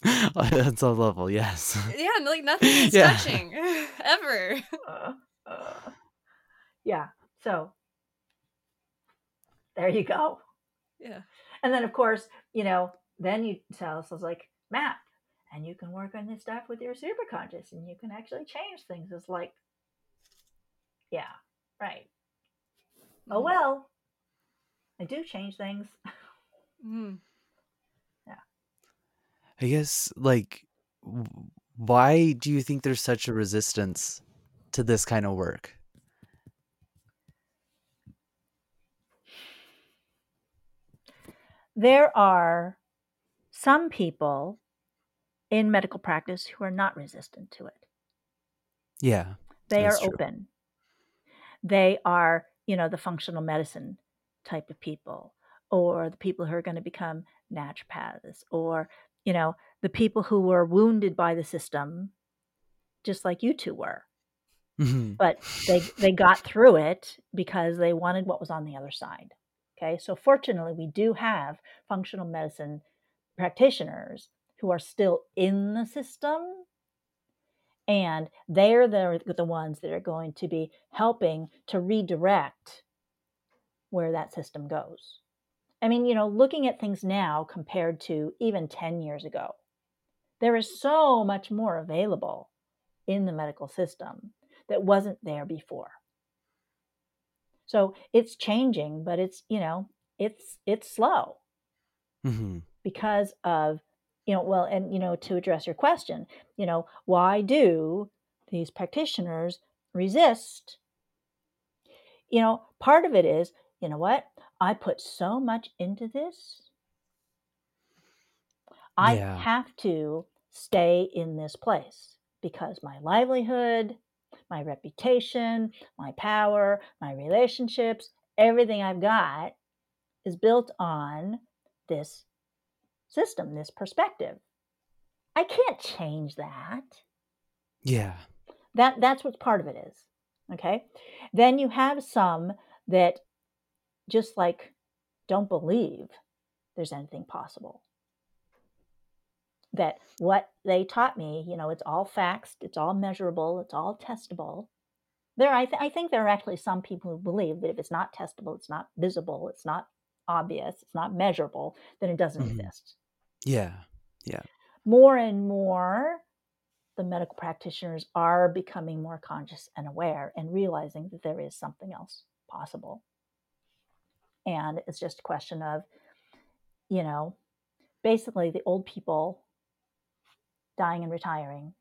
That's 0.35 0.81
a 0.81 0.89
level, 0.89 1.29
yes. 1.29 1.77
yeah, 1.95 2.25
like, 2.25 2.43
nothing 2.43 2.69
is 2.71 2.95
Yeah. 2.95 3.13
touching 3.13 3.53
ever. 4.03 4.61
Uh, 4.89 5.13
uh, 5.47 5.75
yeah. 6.85 7.09
So 7.45 7.73
there 9.77 9.91
you 9.91 10.05
go. 10.05 10.39
Yeah. 10.99 11.21
And 11.63 11.73
then, 11.73 11.85
of 11.85 11.93
course, 11.93 12.29
you 12.53 12.65
know, 12.65 12.93
then 13.19 13.45
you 13.45 13.57
tell 13.77 13.99
us, 13.99 14.11
I 14.11 14.15
was 14.15 14.23
like, 14.23 14.49
MAP, 14.71 14.97
and 15.53 15.67
you 15.67 15.75
can 15.75 15.93
work 15.93 16.15
on 16.15 16.27
this 16.27 16.43
stuff 16.43 16.65
with 16.69 16.81
your 16.81 16.95
superconscious 16.95 17.73
and 17.73 17.89
you 17.89 17.97
can 17.99 18.11
actually 18.11 18.45
change 18.45 18.83
things. 18.87 19.11
It's 19.13 19.29
like, 19.29 19.53
yeah, 21.11 21.33
right. 21.81 22.09
Oh, 23.31 23.41
Mhm. 23.41 23.45
well, 23.45 23.91
I 25.01 25.05
do 25.05 25.25
change 25.25 25.57
things. 25.57 25.87
Mhm. 26.85 27.21
I 29.61 29.67
guess, 29.67 30.13
like, 30.15 30.69
why 31.77 32.33
do 32.33 32.51
you 32.53 32.63
think 32.63 32.83
there's 32.83 33.01
such 33.01 33.27
a 33.27 33.33
resistance 33.33 34.23
to 34.71 34.85
this 34.85 35.05
kind 35.05 35.27
of 35.27 35.35
work? 35.35 35.78
There 41.81 42.17
are 42.17 42.77
some 43.53 43.89
people 43.89 44.59
in 45.49 45.71
medical 45.71 46.01
practice 46.01 46.47
who 46.47 46.65
are 46.65 46.73
not 46.73 46.97
resistant 46.97 47.53
to 47.53 47.67
it. 47.67 47.75
Yeah, 49.01 49.35
they 49.69 49.87
are 49.87 49.97
true. 49.97 50.09
open 50.13 50.49
they 51.63 51.99
are 52.05 52.47
you 52.67 52.77
know 52.77 52.89
the 52.89 52.97
functional 52.97 53.43
medicine 53.43 53.99
type 54.45 54.71
of 54.71 54.81
people 54.81 55.35
or 55.71 56.09
the 56.11 56.17
people 56.17 56.47
who 56.47 56.55
are 56.55 56.63
going 56.63 56.77
to 56.77 56.81
become 56.81 57.25
naturopaths 57.53 58.45
or 58.51 58.89
you 59.25 59.33
know 59.33 59.55
the 59.83 59.89
people 59.89 60.23
who 60.23 60.41
were 60.41 60.65
wounded 60.65 61.17
by 61.17 61.35
the 61.35 61.45
system 61.45 62.11
just 63.05 63.25
like 63.25 63.43
you 63.43 63.53
two 63.55 63.75
were 63.75 64.05
Mhm. 64.81 65.17
but 65.17 65.39
they 65.67 65.81
they 65.99 66.13
got 66.13 66.39
through 66.39 66.77
it 66.77 67.19
because 67.35 67.77
they 67.77 67.93
wanted 67.93 68.27
what 68.27 68.41
was 68.41 68.51
on 68.51 68.65
the 68.65 68.77
other 68.77 68.93
side 68.93 69.33
okay? 69.79 69.99
So 69.99 70.17
fortunately 70.17 70.75
we 70.75 70.87
do 70.87 71.15
have 71.15 71.59
functional 71.89 72.27
medicine 72.27 72.83
practitioners 73.37 74.29
who 74.61 74.71
are 74.71 74.79
still 74.79 75.23
in 75.37 75.75
the 75.75 75.87
system 75.87 76.43
and 77.87 78.29
they're 78.49 78.89
the, 78.89 79.21
the 79.37 79.45
ones 79.45 79.81
that 79.81 79.93
are 79.93 80.01
going 80.01 80.33
to 80.35 80.49
be 80.49 80.71
helping 80.91 81.49
to 81.69 81.81
redirect 81.81 82.83
where 83.91 84.13
that 84.13 84.35
system 84.35 84.69
goes. 84.69 85.21
I 85.81 85.89
mean 85.89 86.05
you 86.05 86.15
know 86.15 86.29
looking 86.29 86.67
at 86.67 86.81
things 86.81 87.05
now 87.05 87.47
compared 87.51 88.01
to 88.03 88.35
even 88.41 88.69
10 88.69 89.01
years 89.01 89.25
ago 89.25 89.55
there 90.41 90.57
is 90.57 90.81
so 90.81 91.25
much 91.25 91.51
more 91.51 91.79
available 91.79 92.51
in 93.07 93.25
the 93.25 93.33
medical 93.33 93.69
system 93.69 94.33
that 94.69 94.83
wasn't 94.83 95.19
there 95.25 95.47
before 95.47 95.91
so 97.69 97.95
it's 98.13 98.35
changing 98.35 99.05
but 99.05 99.21
it's 99.21 99.45
you 99.49 99.61
know 99.61 99.89
it's 100.19 100.59
it's 100.67 100.91
slow 100.91 101.37
Mhm. 102.25 102.63
because 102.83 103.33
of 103.45 103.81
you 104.27 104.35
know, 104.35 104.43
well, 104.43 104.65
and 104.65 104.93
you 104.93 104.99
know, 104.99 105.17
to 105.17 105.37
address 105.37 105.67
your 105.67 105.75
question, 105.75 106.27
you 106.59 106.67
know, 106.67 106.87
why 107.07 107.41
do 107.41 108.11
these 108.51 108.71
practitioners 108.71 109.59
resist? 109.95 110.77
You 112.29 112.43
know, 112.43 112.63
part 112.79 113.07
of 113.07 113.15
it 113.15 113.25
is, 113.25 113.53
you 113.81 113.89
know 113.89 113.97
what? 113.97 114.27
I 114.61 114.75
put 114.75 115.01
so 115.01 115.41
much 115.41 115.71
into 115.79 116.09
this. 116.09 116.69
I 118.99 119.15
Yeah. 119.15 119.39
have 119.39 119.75
to 119.77 120.27
stay 120.51 121.09
in 121.15 121.37
this 121.37 121.57
place 121.57 122.19
because 122.43 122.81
my 122.83 122.99
livelihood, 122.99 123.97
my 124.51 124.63
reputation, 124.63 125.73
my 125.99 126.13
power, 126.17 126.81
my 127.01 127.15
relationships, 127.15 128.11
everything 128.37 128.83
I've 128.83 129.01
got 129.01 129.53
is 130.25 130.37
built 130.37 130.71
on 130.79 131.39
this 131.89 132.25
system, 133.09 133.55
this 133.55 133.71
perspective. 133.71 134.37
I 135.35 135.45
can't 135.45 135.79
change 135.79 136.37
that. 136.37 136.83
Yeah. 137.83 138.15
That 138.75 139.01
that's 139.01 139.25
what 139.25 139.41
part 139.41 139.61
of 139.61 139.67
it 139.67 139.77
is. 139.89 139.95
Okay? 140.55 140.85
Then 141.33 141.59
you 141.59 141.69
have 141.69 142.03
some 142.03 142.53
that 142.89 143.21
just 144.11 144.37
like 144.37 144.73
don't 145.29 145.49
believe 145.49 146.09
there's 146.77 146.93
anything 146.93 147.25
possible. 147.25 147.83
That 149.79 149.99
what 150.19 150.51
they 150.65 150.85
taught 150.85 151.17
me, 151.17 151.45
you 151.49 151.57
know, 151.57 151.71
it's 151.71 151.83
all 151.87 152.05
facts, 152.05 152.57
it's 152.61 152.77
all 152.77 152.93
measurable, 152.95 153.61
it's 153.61 153.73
all 153.73 153.97
testable. 153.97 154.69
There, 155.37 155.53
I, 155.55 155.65
th- 155.65 155.81
I 155.81 155.89
think 155.89 156.11
there 156.11 156.25
are 156.25 156.29
actually 156.29 156.57
some 156.57 156.83
people 156.83 157.11
who 157.11 157.19
believe 157.19 157.61
that 157.61 157.71
if 157.71 157.79
it's 157.79 157.91
not 157.91 158.13
testable, 158.13 158.57
it's 158.57 158.69
not 158.69 158.89
visible, 158.97 159.49
it's 159.49 159.65
not 159.65 159.89
obvious, 160.27 160.75
it's 160.83 160.95
not 160.95 161.15
measurable, 161.15 161.77
then 162.01 162.11
it 162.11 162.17
doesn't 162.17 162.43
Mhm. 162.43 162.59
exist. 162.59 162.97
Yeah, 163.47 163.85
yeah. 164.25 164.43
More 164.85 165.17
and 165.17 165.47
more, 165.49 166.25
the 166.97 167.05
medical 167.05 167.37
practitioners 167.37 168.07
are 168.15 168.49
becoming 168.49 169.01
more 169.01 169.19
conscious 169.19 169.71
and 169.77 169.87
aware 169.87 170.33
and 170.37 170.53
realizing 170.53 171.09
that 171.11 171.23
there 171.23 171.39
is 171.41 171.55
something 171.55 171.93
else 171.93 172.25
possible. 172.51 173.03
And 174.45 174.83
it's 174.89 174.99
just 174.99 175.21
a 175.21 175.23
question 175.23 175.63
of, 175.63 175.85
you 176.89 177.05
know, 177.05 177.37
basically 178.03 178.51
the 178.51 178.63
old 178.65 178.87
people 178.87 179.45
dying 180.79 181.03
and 181.03 181.13
retiring 181.13 181.75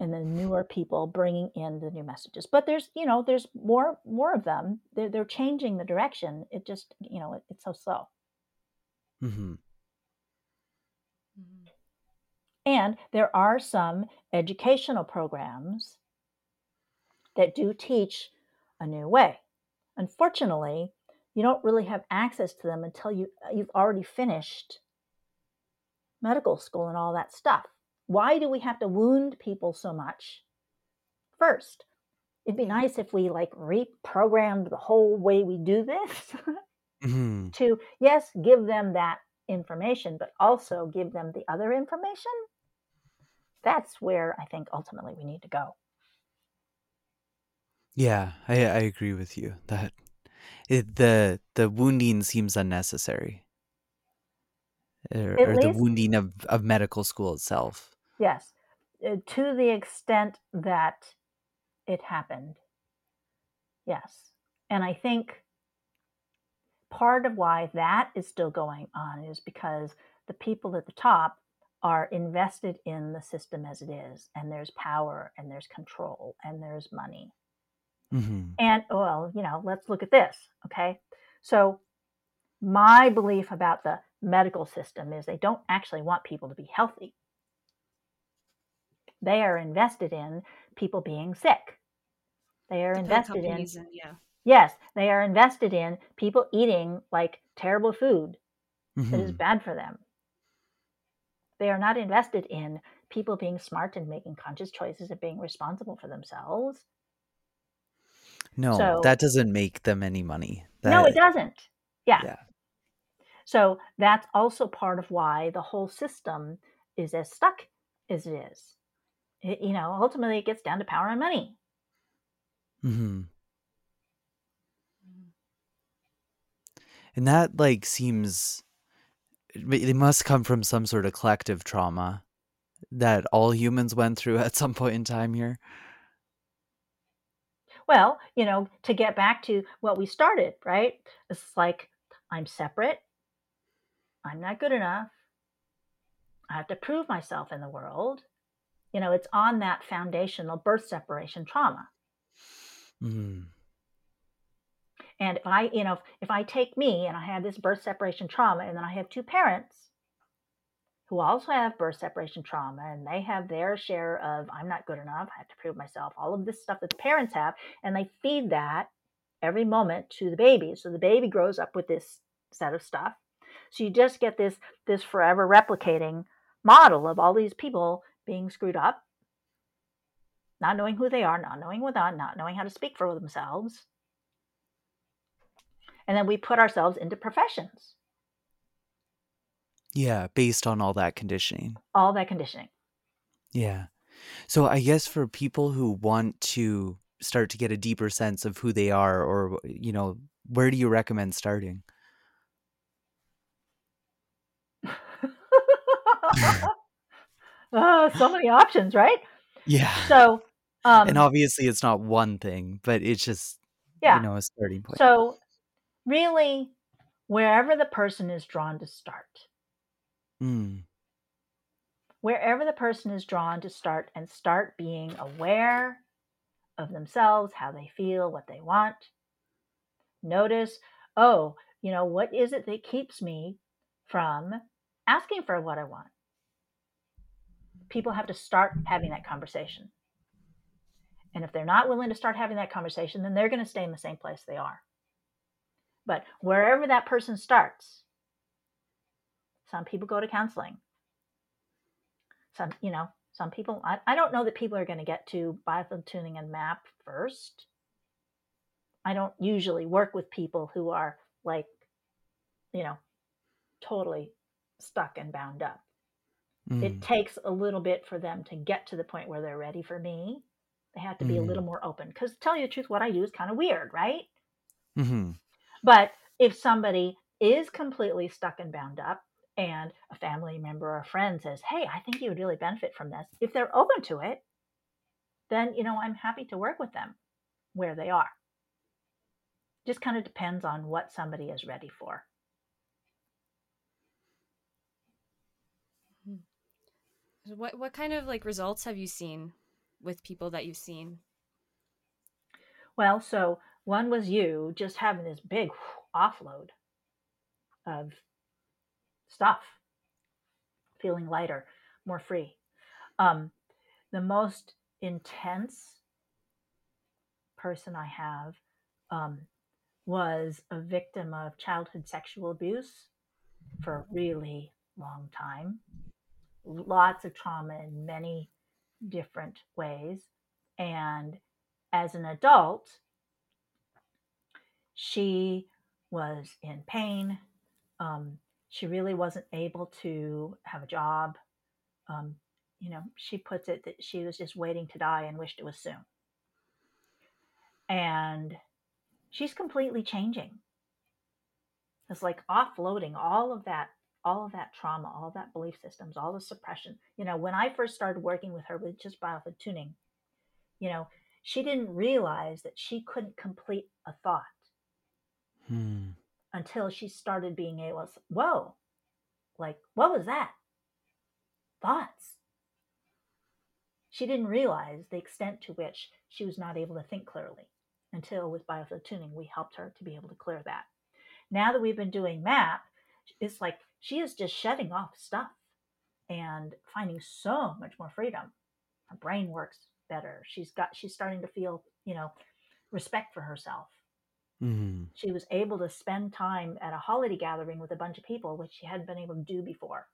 and 0.00 0.12
the 0.12 0.18
newer 0.18 0.64
people 0.64 1.06
bringing 1.06 1.50
in 1.54 1.78
the 1.78 1.90
new 1.90 2.02
messages. 2.02 2.46
But 2.46 2.66
there's 2.66 2.90
you 2.94 3.06
know 3.06 3.22
there's 3.26 3.46
more 3.54 3.98
more 4.04 4.34
of 4.34 4.44
them. 4.44 4.80
They're, 4.94 5.08
they're 5.08 5.24
changing 5.24 5.78
the 5.78 5.84
direction. 5.84 6.44
It 6.50 6.66
just 6.66 6.94
you 7.00 7.20
know 7.20 7.34
it, 7.34 7.42
it's 7.50 7.64
so 7.64 7.72
slow. 7.72 8.08
Hmm 9.20 9.54
Mhm. 11.40 11.68
and 12.66 12.96
there 13.12 13.34
are 13.34 13.58
some 13.58 14.06
educational 14.32 15.04
programs 15.04 15.96
that 17.36 17.54
do 17.54 17.72
teach 17.72 18.30
a 18.80 18.86
new 18.86 19.08
way. 19.08 19.38
Unfortunately 19.96 20.92
you 21.34 21.42
don't 21.42 21.64
really 21.64 21.84
have 21.86 22.04
access 22.10 22.52
to 22.52 22.66
them 22.66 22.84
until 22.84 23.10
you 23.10 23.28
you've 23.54 23.70
already 23.74 24.02
finished 24.02 24.80
medical 26.20 26.56
school 26.58 26.88
and 26.88 26.96
all 26.96 27.14
that 27.14 27.32
stuff 27.32 27.66
why 28.12 28.38
do 28.38 28.48
we 28.48 28.60
have 28.60 28.78
to 28.80 28.88
wound 28.88 29.38
people 29.38 29.72
so 29.72 29.92
much? 29.92 30.44
First 31.38 31.84
it'd 32.46 32.56
be 32.58 32.66
nice 32.66 32.98
if 32.98 33.12
we 33.12 33.30
like 33.30 33.50
reprogrammed 33.52 34.70
the 34.70 34.76
whole 34.78 35.16
way 35.16 35.44
we 35.44 35.58
do 35.58 35.84
this 35.84 36.34
hmm 37.02 37.52
to 37.52 37.78
yes 38.00 38.30
give 38.42 38.66
them 38.66 38.92
that 38.94 39.20
information 39.48 40.16
but 40.18 40.32
also 40.40 40.86
give 40.86 41.12
them 41.12 41.32
the 41.32 41.44
other 41.48 41.72
information. 41.72 42.32
That's 43.64 44.00
where 44.00 44.38
i 44.40 44.44
think 44.44 44.68
ultimately 44.72 45.14
we 45.14 45.24
need 45.24 45.42
to 45.42 45.48
go. 45.48 45.76
Yeah, 47.94 48.34
I 48.48 48.64
I 48.66 48.78
agree 48.80 49.12
with 49.14 49.36
you 49.38 49.56
that 49.68 49.92
it, 50.68 50.96
the 50.96 51.40
the 51.54 51.70
wounding 51.70 52.22
seems 52.24 52.56
unnecessary, 52.56 53.46
or, 55.14 55.40
or 55.44 55.58
the 55.58 55.70
wounding 55.70 56.14
of 56.14 56.32
of 56.46 56.64
medical 56.64 57.04
school 57.04 57.34
itself. 57.34 57.91
Yes 58.22 58.54
uh, 59.06 59.16
to 59.26 59.54
the 59.56 59.70
extent 59.70 60.38
that 60.54 61.14
it 61.86 62.02
happened 62.02 62.56
yes 63.86 64.32
and 64.70 64.84
i 64.84 64.94
think 64.94 65.42
part 66.90 67.26
of 67.26 67.36
why 67.36 67.70
that 67.74 68.10
is 68.14 68.28
still 68.28 68.50
going 68.50 68.88
on 68.94 69.24
is 69.24 69.40
because 69.40 69.94
the 70.28 70.34
people 70.34 70.76
at 70.76 70.86
the 70.86 70.92
top 70.92 71.38
are 71.82 72.08
invested 72.12 72.76
in 72.86 73.12
the 73.12 73.22
system 73.22 73.66
as 73.66 73.82
it 73.82 73.90
is 73.90 74.30
and 74.36 74.52
there's 74.52 74.70
power 74.76 75.32
and 75.38 75.50
there's 75.50 75.66
control 75.66 76.36
and 76.44 76.62
there's 76.62 76.88
money 76.92 77.32
hmm 78.12 78.42
And 78.58 78.84
well, 78.90 79.32
you 79.34 79.42
know, 79.42 79.62
let's 79.64 79.88
look 79.88 80.02
at 80.02 80.10
this. 80.10 80.36
Okay. 80.66 81.00
So, 81.42 81.80
my 82.60 83.08
belief 83.08 83.50
about 83.50 83.84
the 83.84 84.00
medical 84.22 84.66
system 84.66 85.12
is 85.12 85.26
they 85.26 85.38
don't 85.38 85.60
actually 85.68 86.02
want 86.02 86.24
people 86.24 86.48
to 86.50 86.54
be 86.54 86.68
healthy. 86.72 87.14
They 89.22 89.42
are 89.42 89.56
invested 89.56 90.12
in 90.12 90.42
people 90.76 91.00
being 91.00 91.34
sick. 91.34 91.78
They 92.68 92.84
are 92.84 92.94
The 92.94 93.00
invested 93.00 93.36
in, 93.44 93.44
companies 93.44 93.76
and 93.76 93.86
yeah. 93.92 94.14
yes, 94.44 94.74
they 94.94 95.10
are 95.10 95.22
invested 95.22 95.72
in 95.72 95.98
people 96.16 96.46
eating 96.52 97.02
like 97.12 97.40
terrible 97.56 97.92
food 97.92 98.36
that 99.10 99.20
is 99.20 99.30
hmm 99.30 99.36
bad 99.36 99.62
for 99.62 99.74
them. 99.74 99.98
They 101.58 101.70
are 101.70 101.78
not 101.78 101.96
invested 101.96 102.46
in 102.46 102.80
people 103.08 103.36
being 103.36 103.58
smart 103.58 103.96
and 103.96 104.08
making 104.08 104.34
conscious 104.36 104.70
choices 104.70 105.10
and 105.10 105.20
being 105.20 105.38
responsible 105.38 105.96
for 105.96 106.08
themselves. 106.08 106.84
No, 108.56 108.76
So- 108.76 109.00
that 109.02 109.18
doesn't 109.18 109.52
make 109.52 109.82
them 109.82 110.02
any 110.02 110.22
money. 110.22 110.66
no, 110.84 111.04
it 111.04 111.14
doesn't. 111.14 111.68
Yeah. 112.06 112.22
Yeah. 112.24 112.36
So 113.44 113.78
that's 113.98 114.26
also 114.34 114.66
part 114.66 114.98
of 114.98 115.10
why 115.10 115.50
the 115.50 115.62
whole 115.62 115.88
system 115.88 116.58
is 116.96 117.14
as 117.14 117.30
stuck 117.30 117.68
as 118.08 118.26
it 118.26 118.34
is. 118.50 118.76
It, 119.42 119.60
you 119.60 119.72
know, 119.74 119.92
ultimately 119.92 120.38
it 120.38 120.46
gets 120.46 120.62
down 120.62 120.78
to 120.78 120.84
power 120.86 121.08
and 121.08 121.20
money. 121.20 121.56
hmm 122.82 123.30
Mhm. 125.02 125.32
And 127.16 127.26
that 127.26 127.56
like 127.58 127.84
seems 127.86 128.62
it 129.54 129.62
it 129.72 129.96
must 129.96 130.24
come 130.24 130.44
from 130.44 130.62
some 130.62 130.86
sort 130.86 131.06
of 131.06 131.12
collective 131.14 131.64
trauma 131.64 132.24
that 132.92 133.26
all 133.32 133.54
humans 133.54 133.94
went 133.94 134.18
through 134.18 134.38
at 134.40 134.56
some 134.56 134.74
point 134.74 134.94
in 134.96 135.04
time 135.04 135.34
here. 135.34 135.58
Well, 137.86 138.18
you 138.34 138.44
know, 138.44 138.68
to 138.82 138.92
get 138.94 139.14
back 139.14 139.42
to 139.44 139.64
what 139.80 139.96
we 139.96 140.04
started, 140.06 140.54
right? 140.64 141.00
It's 141.30 141.56
like 141.56 141.90
I'm 142.30 142.46
separate. 142.46 143.00
I'm 144.24 144.40
not 144.40 144.58
good 144.58 144.72
enough. 144.72 145.10
I 146.48 146.52
have 146.52 146.68
to 146.68 146.76
prove 146.76 147.08
myself 147.08 147.50
in 147.50 147.60
the 147.60 147.68
world. 147.68 148.22
You 148.92 149.00
know, 149.00 149.12
it's 149.12 149.28
on 149.32 149.60
that 149.60 149.84
foundational 149.84 150.56
birth 150.56 150.86
separation 150.86 151.44
trauma. 151.44 151.88
Mm. 153.02 153.46
And 155.18 155.38
if 155.38 155.46
I, 155.46 155.70
you 155.72 155.84
know, 155.84 155.94
if, 155.94 155.98
if 156.22 156.30
I 156.30 156.42
take 156.42 156.76
me 156.76 157.06
and 157.06 157.16
I 157.16 157.24
have 157.24 157.42
this 157.42 157.58
birth 157.58 157.82
separation 157.82 158.28
trauma, 158.28 158.64
and 158.64 158.76
then 158.76 158.84
I 158.84 158.92
have 158.92 159.08
two 159.08 159.22
parents 159.22 159.76
who 161.06 161.20
also 161.20 161.52
have 161.52 161.78
birth 161.78 161.98
separation 161.98 162.42
trauma, 162.42 162.82
and 162.92 163.06
they 163.06 163.20
have 163.22 163.46
their 163.46 163.76
share 163.76 164.18
of 164.22 164.48
I'm 164.50 164.68
not 164.68 164.86
good 164.86 164.98
enough, 164.98 165.28
I 165.34 165.38
have 165.38 165.48
to 165.48 165.56
prove 165.60 165.76
myself, 165.76 166.12
all 166.16 166.34
of 166.34 166.44
this 166.44 166.62
stuff 166.62 166.80
that 166.80 166.90
the 166.90 166.96
parents 166.96 167.34
have, 167.34 167.54
and 167.84 167.94
they 167.94 168.10
feed 168.22 168.50
that 168.50 168.88
every 169.42 169.64
moment 169.64 170.08
to 170.18 170.30
the 170.30 170.36
baby. 170.36 170.74
So 170.74 170.90
the 170.90 170.98
baby 170.98 171.28
grows 171.28 171.58
up 171.58 171.76
with 171.76 171.86
this 171.86 172.20
set 172.50 172.74
of 172.74 172.82
stuff. 172.82 173.12
So 173.70 173.84
you 173.84 173.90
just 173.90 174.20
get 174.20 174.38
this 174.38 174.56
this 174.86 175.02
forever 175.02 175.46
replicating 175.46 176.24
model 176.64 177.06
of 177.06 177.18
all 177.18 177.34
these 177.34 177.54
people 177.54 178.02
being 178.26 178.50
screwed 178.50 178.76
up, 178.76 179.02
not 180.60 180.76
knowing 180.76 180.96
who 180.96 181.08
they 181.10 181.22
are, 181.24 181.40
not 181.40 181.58
knowing 181.60 181.80
what 181.80 181.96
on, 181.96 182.16
not 182.16 182.36
knowing 182.36 182.54
how 182.54 182.62
to 182.62 182.70
speak 182.70 182.96
for 182.96 183.14
themselves. 183.14 183.86
And 186.06 186.16
then 186.16 186.26
we 186.28 186.36
put 186.36 186.60
ourselves 186.60 186.96
into 186.96 187.16
professions, 187.16 187.96
Yeah, 189.94 190.28
based 190.34 190.66
on 190.66 190.80
all 190.82 190.92
that 190.94 191.16
conditioning. 191.16 191.78
all 191.94 192.12
that 192.14 192.28
conditioning. 192.28 192.68
Yeah. 193.52 193.86
So 194.48 194.66
I 194.66 194.80
guess 194.80 195.06
for 195.06 195.26
people 195.28 195.72
who 195.72 195.92
want 195.92 196.40
to 196.42 196.98
start 197.20 197.50
to 197.50 197.58
get 197.58 197.72
a 197.72 197.76
deeper 197.76 198.10
sense 198.10 198.44
of 198.44 198.58
who 198.58 198.72
they 198.72 198.90
are 198.90 199.22
or 199.24 199.58
you 199.64 199.92
know, 199.92 200.18
where 200.48 200.70
do 200.70 200.76
you 200.76 200.88
recommend 200.88 201.34
starting? 201.34 201.82
oh, 207.72 208.10
so 208.16 208.30
many 208.30 208.48
options, 208.48 208.94
right? 208.94 209.18
Yeah. 209.66 209.94
So, 210.08 210.42
um, 210.84 211.08
and 211.08 211.18
obviously 211.18 211.66
it's 211.66 211.82
not 211.82 212.00
one 212.00 212.38
thing, 212.38 212.80
but 212.82 213.02
it's 213.02 213.24
just 213.24 213.58
yeah. 214.02 214.16
you 214.16 214.22
know 214.22 214.36
a 214.36 214.42
starting 214.42 214.82
point. 214.82 214.98
So, 214.98 215.38
really, 216.06 216.70
wherever 217.26 217.76
the 217.76 217.84
person 217.84 218.30
is 218.30 218.44
drawn 218.44 218.78
to 218.80 218.86
start, 218.86 219.26
Mm. 220.42 220.82
wherever 222.20 222.64
the 222.64 222.72
person 222.72 223.12
is 223.12 223.24
drawn 223.24 223.60
to 223.60 223.70
start 223.70 224.10
and 224.16 224.28
start 224.28 224.76
being 224.76 225.14
aware 225.18 225.98
of 226.78 226.92
themselves, 226.92 227.52
how 227.54 227.70
they 227.70 227.90
feel, 227.96 228.30
what 228.30 228.48
they 228.48 228.60
want. 228.60 228.96
Notice, 230.22 230.78
oh, 231.16 231.54
you 231.80 231.92
know, 231.92 232.04
what 232.04 232.34
is 232.34 232.52
it 232.52 232.66
that 232.66 232.82
keeps 232.82 233.22
me 233.22 233.58
from 234.06 234.52
asking 235.06 235.42
for 235.42 235.60
what 235.60 235.78
I 235.78 235.84
want? 235.84 236.08
People 237.88 238.12
have 238.12 238.26
to 238.26 238.34
start 238.34 238.72
having 238.86 239.10
that 239.10 239.26
conversation. 239.26 239.90
And 241.34 241.44
if 241.44 241.52
they're 241.52 241.64
not 241.64 241.88
willing 241.88 242.10
to 242.10 242.14
start 242.14 242.36
having 242.36 242.56
that 242.56 242.72
conversation, 242.72 243.22
then 243.22 243.34
they're 243.34 243.48
going 243.48 243.64
to 243.64 243.70
stay 243.70 243.84
in 243.84 243.92
the 243.92 243.98
same 243.98 244.16
place 244.16 244.42
they 244.46 244.56
are. 244.56 244.80
But 246.04 246.24
wherever 246.40 246.86
that 246.86 247.06
person 247.06 247.36
starts, 247.36 248.02
some 249.70 249.84
people 249.84 250.06
go 250.06 250.20
to 250.20 250.28
counseling. 250.28 250.76
Some, 252.56 252.70
you 252.82 252.90
know, 252.90 253.08
some 253.32 253.50
people, 253.50 253.80
I, 253.84 253.98
I 254.06 254.14
don't 254.14 254.32
know 254.32 254.44
that 254.44 254.54
people 254.54 254.76
are 254.76 254.84
going 254.84 254.98
to 254.98 255.04
get 255.04 255.26
to 255.28 255.58
biofield 255.66 256.04
tuning 256.04 256.36
and 256.36 256.50
MAP 256.52 256.80
first. 257.04 257.66
I 259.04 259.14
don't 259.14 259.32
usually 259.38 259.86
work 259.86 260.14
with 260.14 260.30
people 260.30 260.70
who 260.74 260.90
are 260.90 261.16
like, 261.44 261.66
you 262.74 262.82
know, 262.82 262.98
totally 263.82 264.30
stuck 264.80 265.16
and 265.16 265.32
bound 265.32 265.62
up. 265.62 265.80
Mm. 266.70 266.82
It 266.82 267.02
takes 267.02 267.38
a 267.44 267.50
little 267.50 267.80
bit 267.80 268.06
for 268.06 268.18
them 268.18 268.44
to 268.44 268.56
get 268.56 268.86
to 268.88 268.96
the 268.96 269.04
point 269.04 269.28
where 269.28 269.40
they're 269.40 269.58
ready 269.58 269.82
for 269.82 269.98
me. 269.98 270.42
They 270.94 271.00
have 271.00 271.18
to 271.18 271.24
be 271.24 271.34
mm. 271.34 271.38
a 271.38 271.42
little 271.42 271.62
more 271.62 271.84
open 271.84 272.08
because, 272.08 272.34
tell 272.40 272.56
you 272.56 272.66
the 272.66 272.72
truth, 272.72 272.90
what 272.90 273.02
I 273.02 273.10
do 273.10 273.22
is 273.22 273.30
kind 273.30 273.50
of 273.50 273.56
weird, 273.56 273.90
right? 273.92 274.22
Mm-hmm. 274.98 275.32
But 275.82 276.10
if 276.38 276.54
somebody 276.54 277.16
is 277.40 277.70
completely 277.70 278.28
stuck 278.28 278.60
and 278.60 278.72
bound 278.72 279.00
up, 279.00 279.22
and 279.56 279.92
a 280.10 280.16
family 280.16 280.58
member 280.58 280.88
or 280.88 280.98
a 280.98 281.04
friend 281.04 281.40
says, 281.40 281.60
Hey, 281.68 281.86
I 281.92 282.00
think 282.00 282.20
you 282.20 282.30
would 282.30 282.38
really 282.38 282.56
benefit 282.56 282.94
from 282.94 283.10
this, 283.10 283.26
if 283.40 283.52
they're 283.52 283.74
open 283.76 284.02
to 284.04 284.20
it, 284.20 284.42
then, 285.50 285.74
you 285.74 285.84
know, 285.84 285.98
I'm 286.02 286.14
happy 286.14 286.44
to 286.46 286.58
work 286.58 286.78
with 286.78 286.92
them 286.92 287.14
where 287.74 287.94
they 287.94 288.10
are. 288.10 288.28
Just 289.86 290.00
kind 290.00 290.16
of 290.16 290.24
depends 290.24 290.64
on 290.64 290.86
what 290.86 291.12
somebody 291.12 291.46
is 291.46 291.64
ready 291.64 291.90
for. 291.98 292.24
What 297.44 297.78
what 297.78 297.92
kind 297.92 298.12
of 298.12 298.26
like 298.26 298.44
results 298.44 298.84
have 298.84 298.96
you 298.96 299.06
seen 299.06 299.52
with 300.00 300.22
people 300.22 300.50
that 300.50 300.64
you've 300.64 300.76
seen? 300.76 301.18
Well, 302.96 303.20
so 303.20 303.58
one 303.84 304.10
was 304.10 304.28
you 304.28 304.72
just 304.76 304.98
having 304.98 305.24
this 305.24 305.40
big 305.40 305.70
offload 306.14 306.68
of 307.86 308.12
stuff, 309.28 309.60
feeling 311.00 311.26
lighter, 311.28 311.64
more 312.06 312.20
free. 312.20 312.54
Um, 313.18 313.50
the 314.12 314.20
most 314.20 314.74
intense 315.00 316.00
person 317.56 317.96
I 317.96 318.06
have 318.06 318.54
um, 319.10 319.38
was 320.06 320.62
a 320.70 320.80
victim 320.80 321.34
of 321.34 321.56
childhood 321.58 322.06
sexual 322.06 322.50
abuse 322.50 323.06
for 323.82 323.94
a 323.94 324.14
really 324.14 324.72
long 324.96 325.28
time. 325.36 325.80
Lots 326.64 327.24
of 327.24 327.34
trauma 327.34 327.78
in 327.78 328.06
many 328.06 328.50
different 329.08 329.60
ways. 329.76 330.22
And 330.78 331.38
as 331.92 332.14
an 332.14 332.24
adult, 332.24 332.88
she 334.94 335.68
was 336.10 336.56
in 336.62 336.82
pain. 336.86 337.38
Um, 338.00 338.38
she 338.68 338.86
really 338.86 339.14
wasn't 339.14 339.46
able 339.52 339.92
to 340.02 340.56
have 340.62 340.82
a 340.82 340.86
job. 340.86 341.36
Um, 342.08 342.36
you 342.80 342.90
know, 342.90 343.02
she 343.16 343.38
puts 343.38 343.68
it 343.68 343.84
that 343.84 344.02
she 344.02 344.24
was 344.24 344.36
just 344.36 344.56
waiting 344.56 344.86
to 344.88 344.98
die 344.98 345.24
and 345.24 345.38
wished 345.38 345.58
it 345.58 345.64
was 345.64 345.76
soon. 345.76 346.04
And 347.88 348.56
she's 349.30 349.54
completely 349.54 350.02
changing. 350.02 350.58
It's 352.08 352.22
like 352.22 352.46
offloading 352.48 353.14
all 353.16 353.52
of 353.52 353.64
that, 353.64 353.88
all 354.24 354.44
of 354.44 354.52
that 354.52 354.72
trauma, 354.78 355.12
all 355.14 355.28
of 355.28 355.34
that 355.34 355.52
belief 355.52 355.74
systems, 355.82 356.16
all 356.16 356.32
the 356.32 356.40
suppression. 356.40 356.98
You 357.16 357.24
know, 357.24 357.36
when 357.36 357.54
I 357.54 357.72
first 357.72 357.94
started 357.94 358.22
working 358.22 358.52
with 358.52 358.64
her 358.66 358.76
with 358.76 359.00
just 359.00 359.20
biofield 359.20 359.58
tuning, 359.58 359.94
you 360.78 360.88
know, 360.88 361.08
she 361.42 361.62
didn't 361.62 361.94
realize 361.94 362.62
that 362.62 362.78
she 362.78 363.02
couldn't 363.02 363.36
complete 363.36 363.86
a 364.06 364.12
thought. 364.22 364.42
Hmm 365.68 366.10
until 366.52 366.90
she 366.90 367.08
started 367.08 367.56
being 367.56 367.80
able 367.80 368.06
to, 368.06 368.20
whoa, 368.28 368.74
like, 369.58 369.78
what 369.94 370.12
was 370.12 370.26
that? 370.26 370.50
Thoughts. 371.80 372.36
She 374.10 374.26
didn't 374.26 374.46
realize 374.46 375.04
the 375.10 375.16
extent 375.16 375.62
to 375.62 375.72
which 375.72 376.10
she 376.28 376.44
was 376.44 376.58
not 376.58 376.76
able 376.76 376.96
to 376.96 377.02
think 377.02 377.24
clearly 377.24 377.68
until 378.12 378.50
with 378.50 378.66
biofield 378.66 379.04
tuning, 379.04 379.34
we 379.34 379.50
helped 379.52 379.76
her 379.76 379.92
to 379.96 380.04
be 380.04 380.14
able 380.14 380.28
to 380.28 380.34
clear 380.34 380.60
that. 380.66 380.82
Now 381.50 381.72
that 381.72 381.80
we've 381.80 381.96
been 381.96 382.10
doing 382.10 382.42
MAP, 382.42 382.82
it's 383.40 383.60
like 383.60 383.78
she 384.02 384.18
is 384.18 384.34
just 384.34 384.54
shutting 384.54 384.92
off 384.92 385.12
stuff 385.16 385.48
and 386.28 386.74
finding 386.92 387.20
so 387.20 387.74
much 387.80 387.94
more 387.98 388.10
freedom. 388.14 388.52
Her 389.06 389.16
brain 389.16 389.48
works 389.48 389.78
better. 390.10 390.42
She's 390.46 390.72
got, 390.72 390.90
she's 390.94 391.14
starting 391.14 391.40
to 391.40 391.46
feel, 391.46 391.82
you 392.04 392.14
know, 392.14 392.30
respect 392.90 393.32
for 393.32 393.40
herself 393.40 393.86
Mm-hmm. 394.62 395.04
She 395.14 395.32
was 395.32 395.44
able 395.50 395.78
to 395.78 395.90
spend 395.90 396.32
time 396.32 396.78
at 396.80 396.92
a 396.92 396.98
holiday 396.98 397.36
gathering 397.36 397.78
with 397.78 397.90
a 397.90 397.96
bunch 397.96 398.18
of 398.18 398.24
people, 398.24 398.56
which 398.56 398.72
she 398.72 398.86
hadn't 398.86 399.06
been 399.06 399.18
able 399.18 399.34
to 399.34 399.42
do 399.42 399.62
before. 399.62 400.06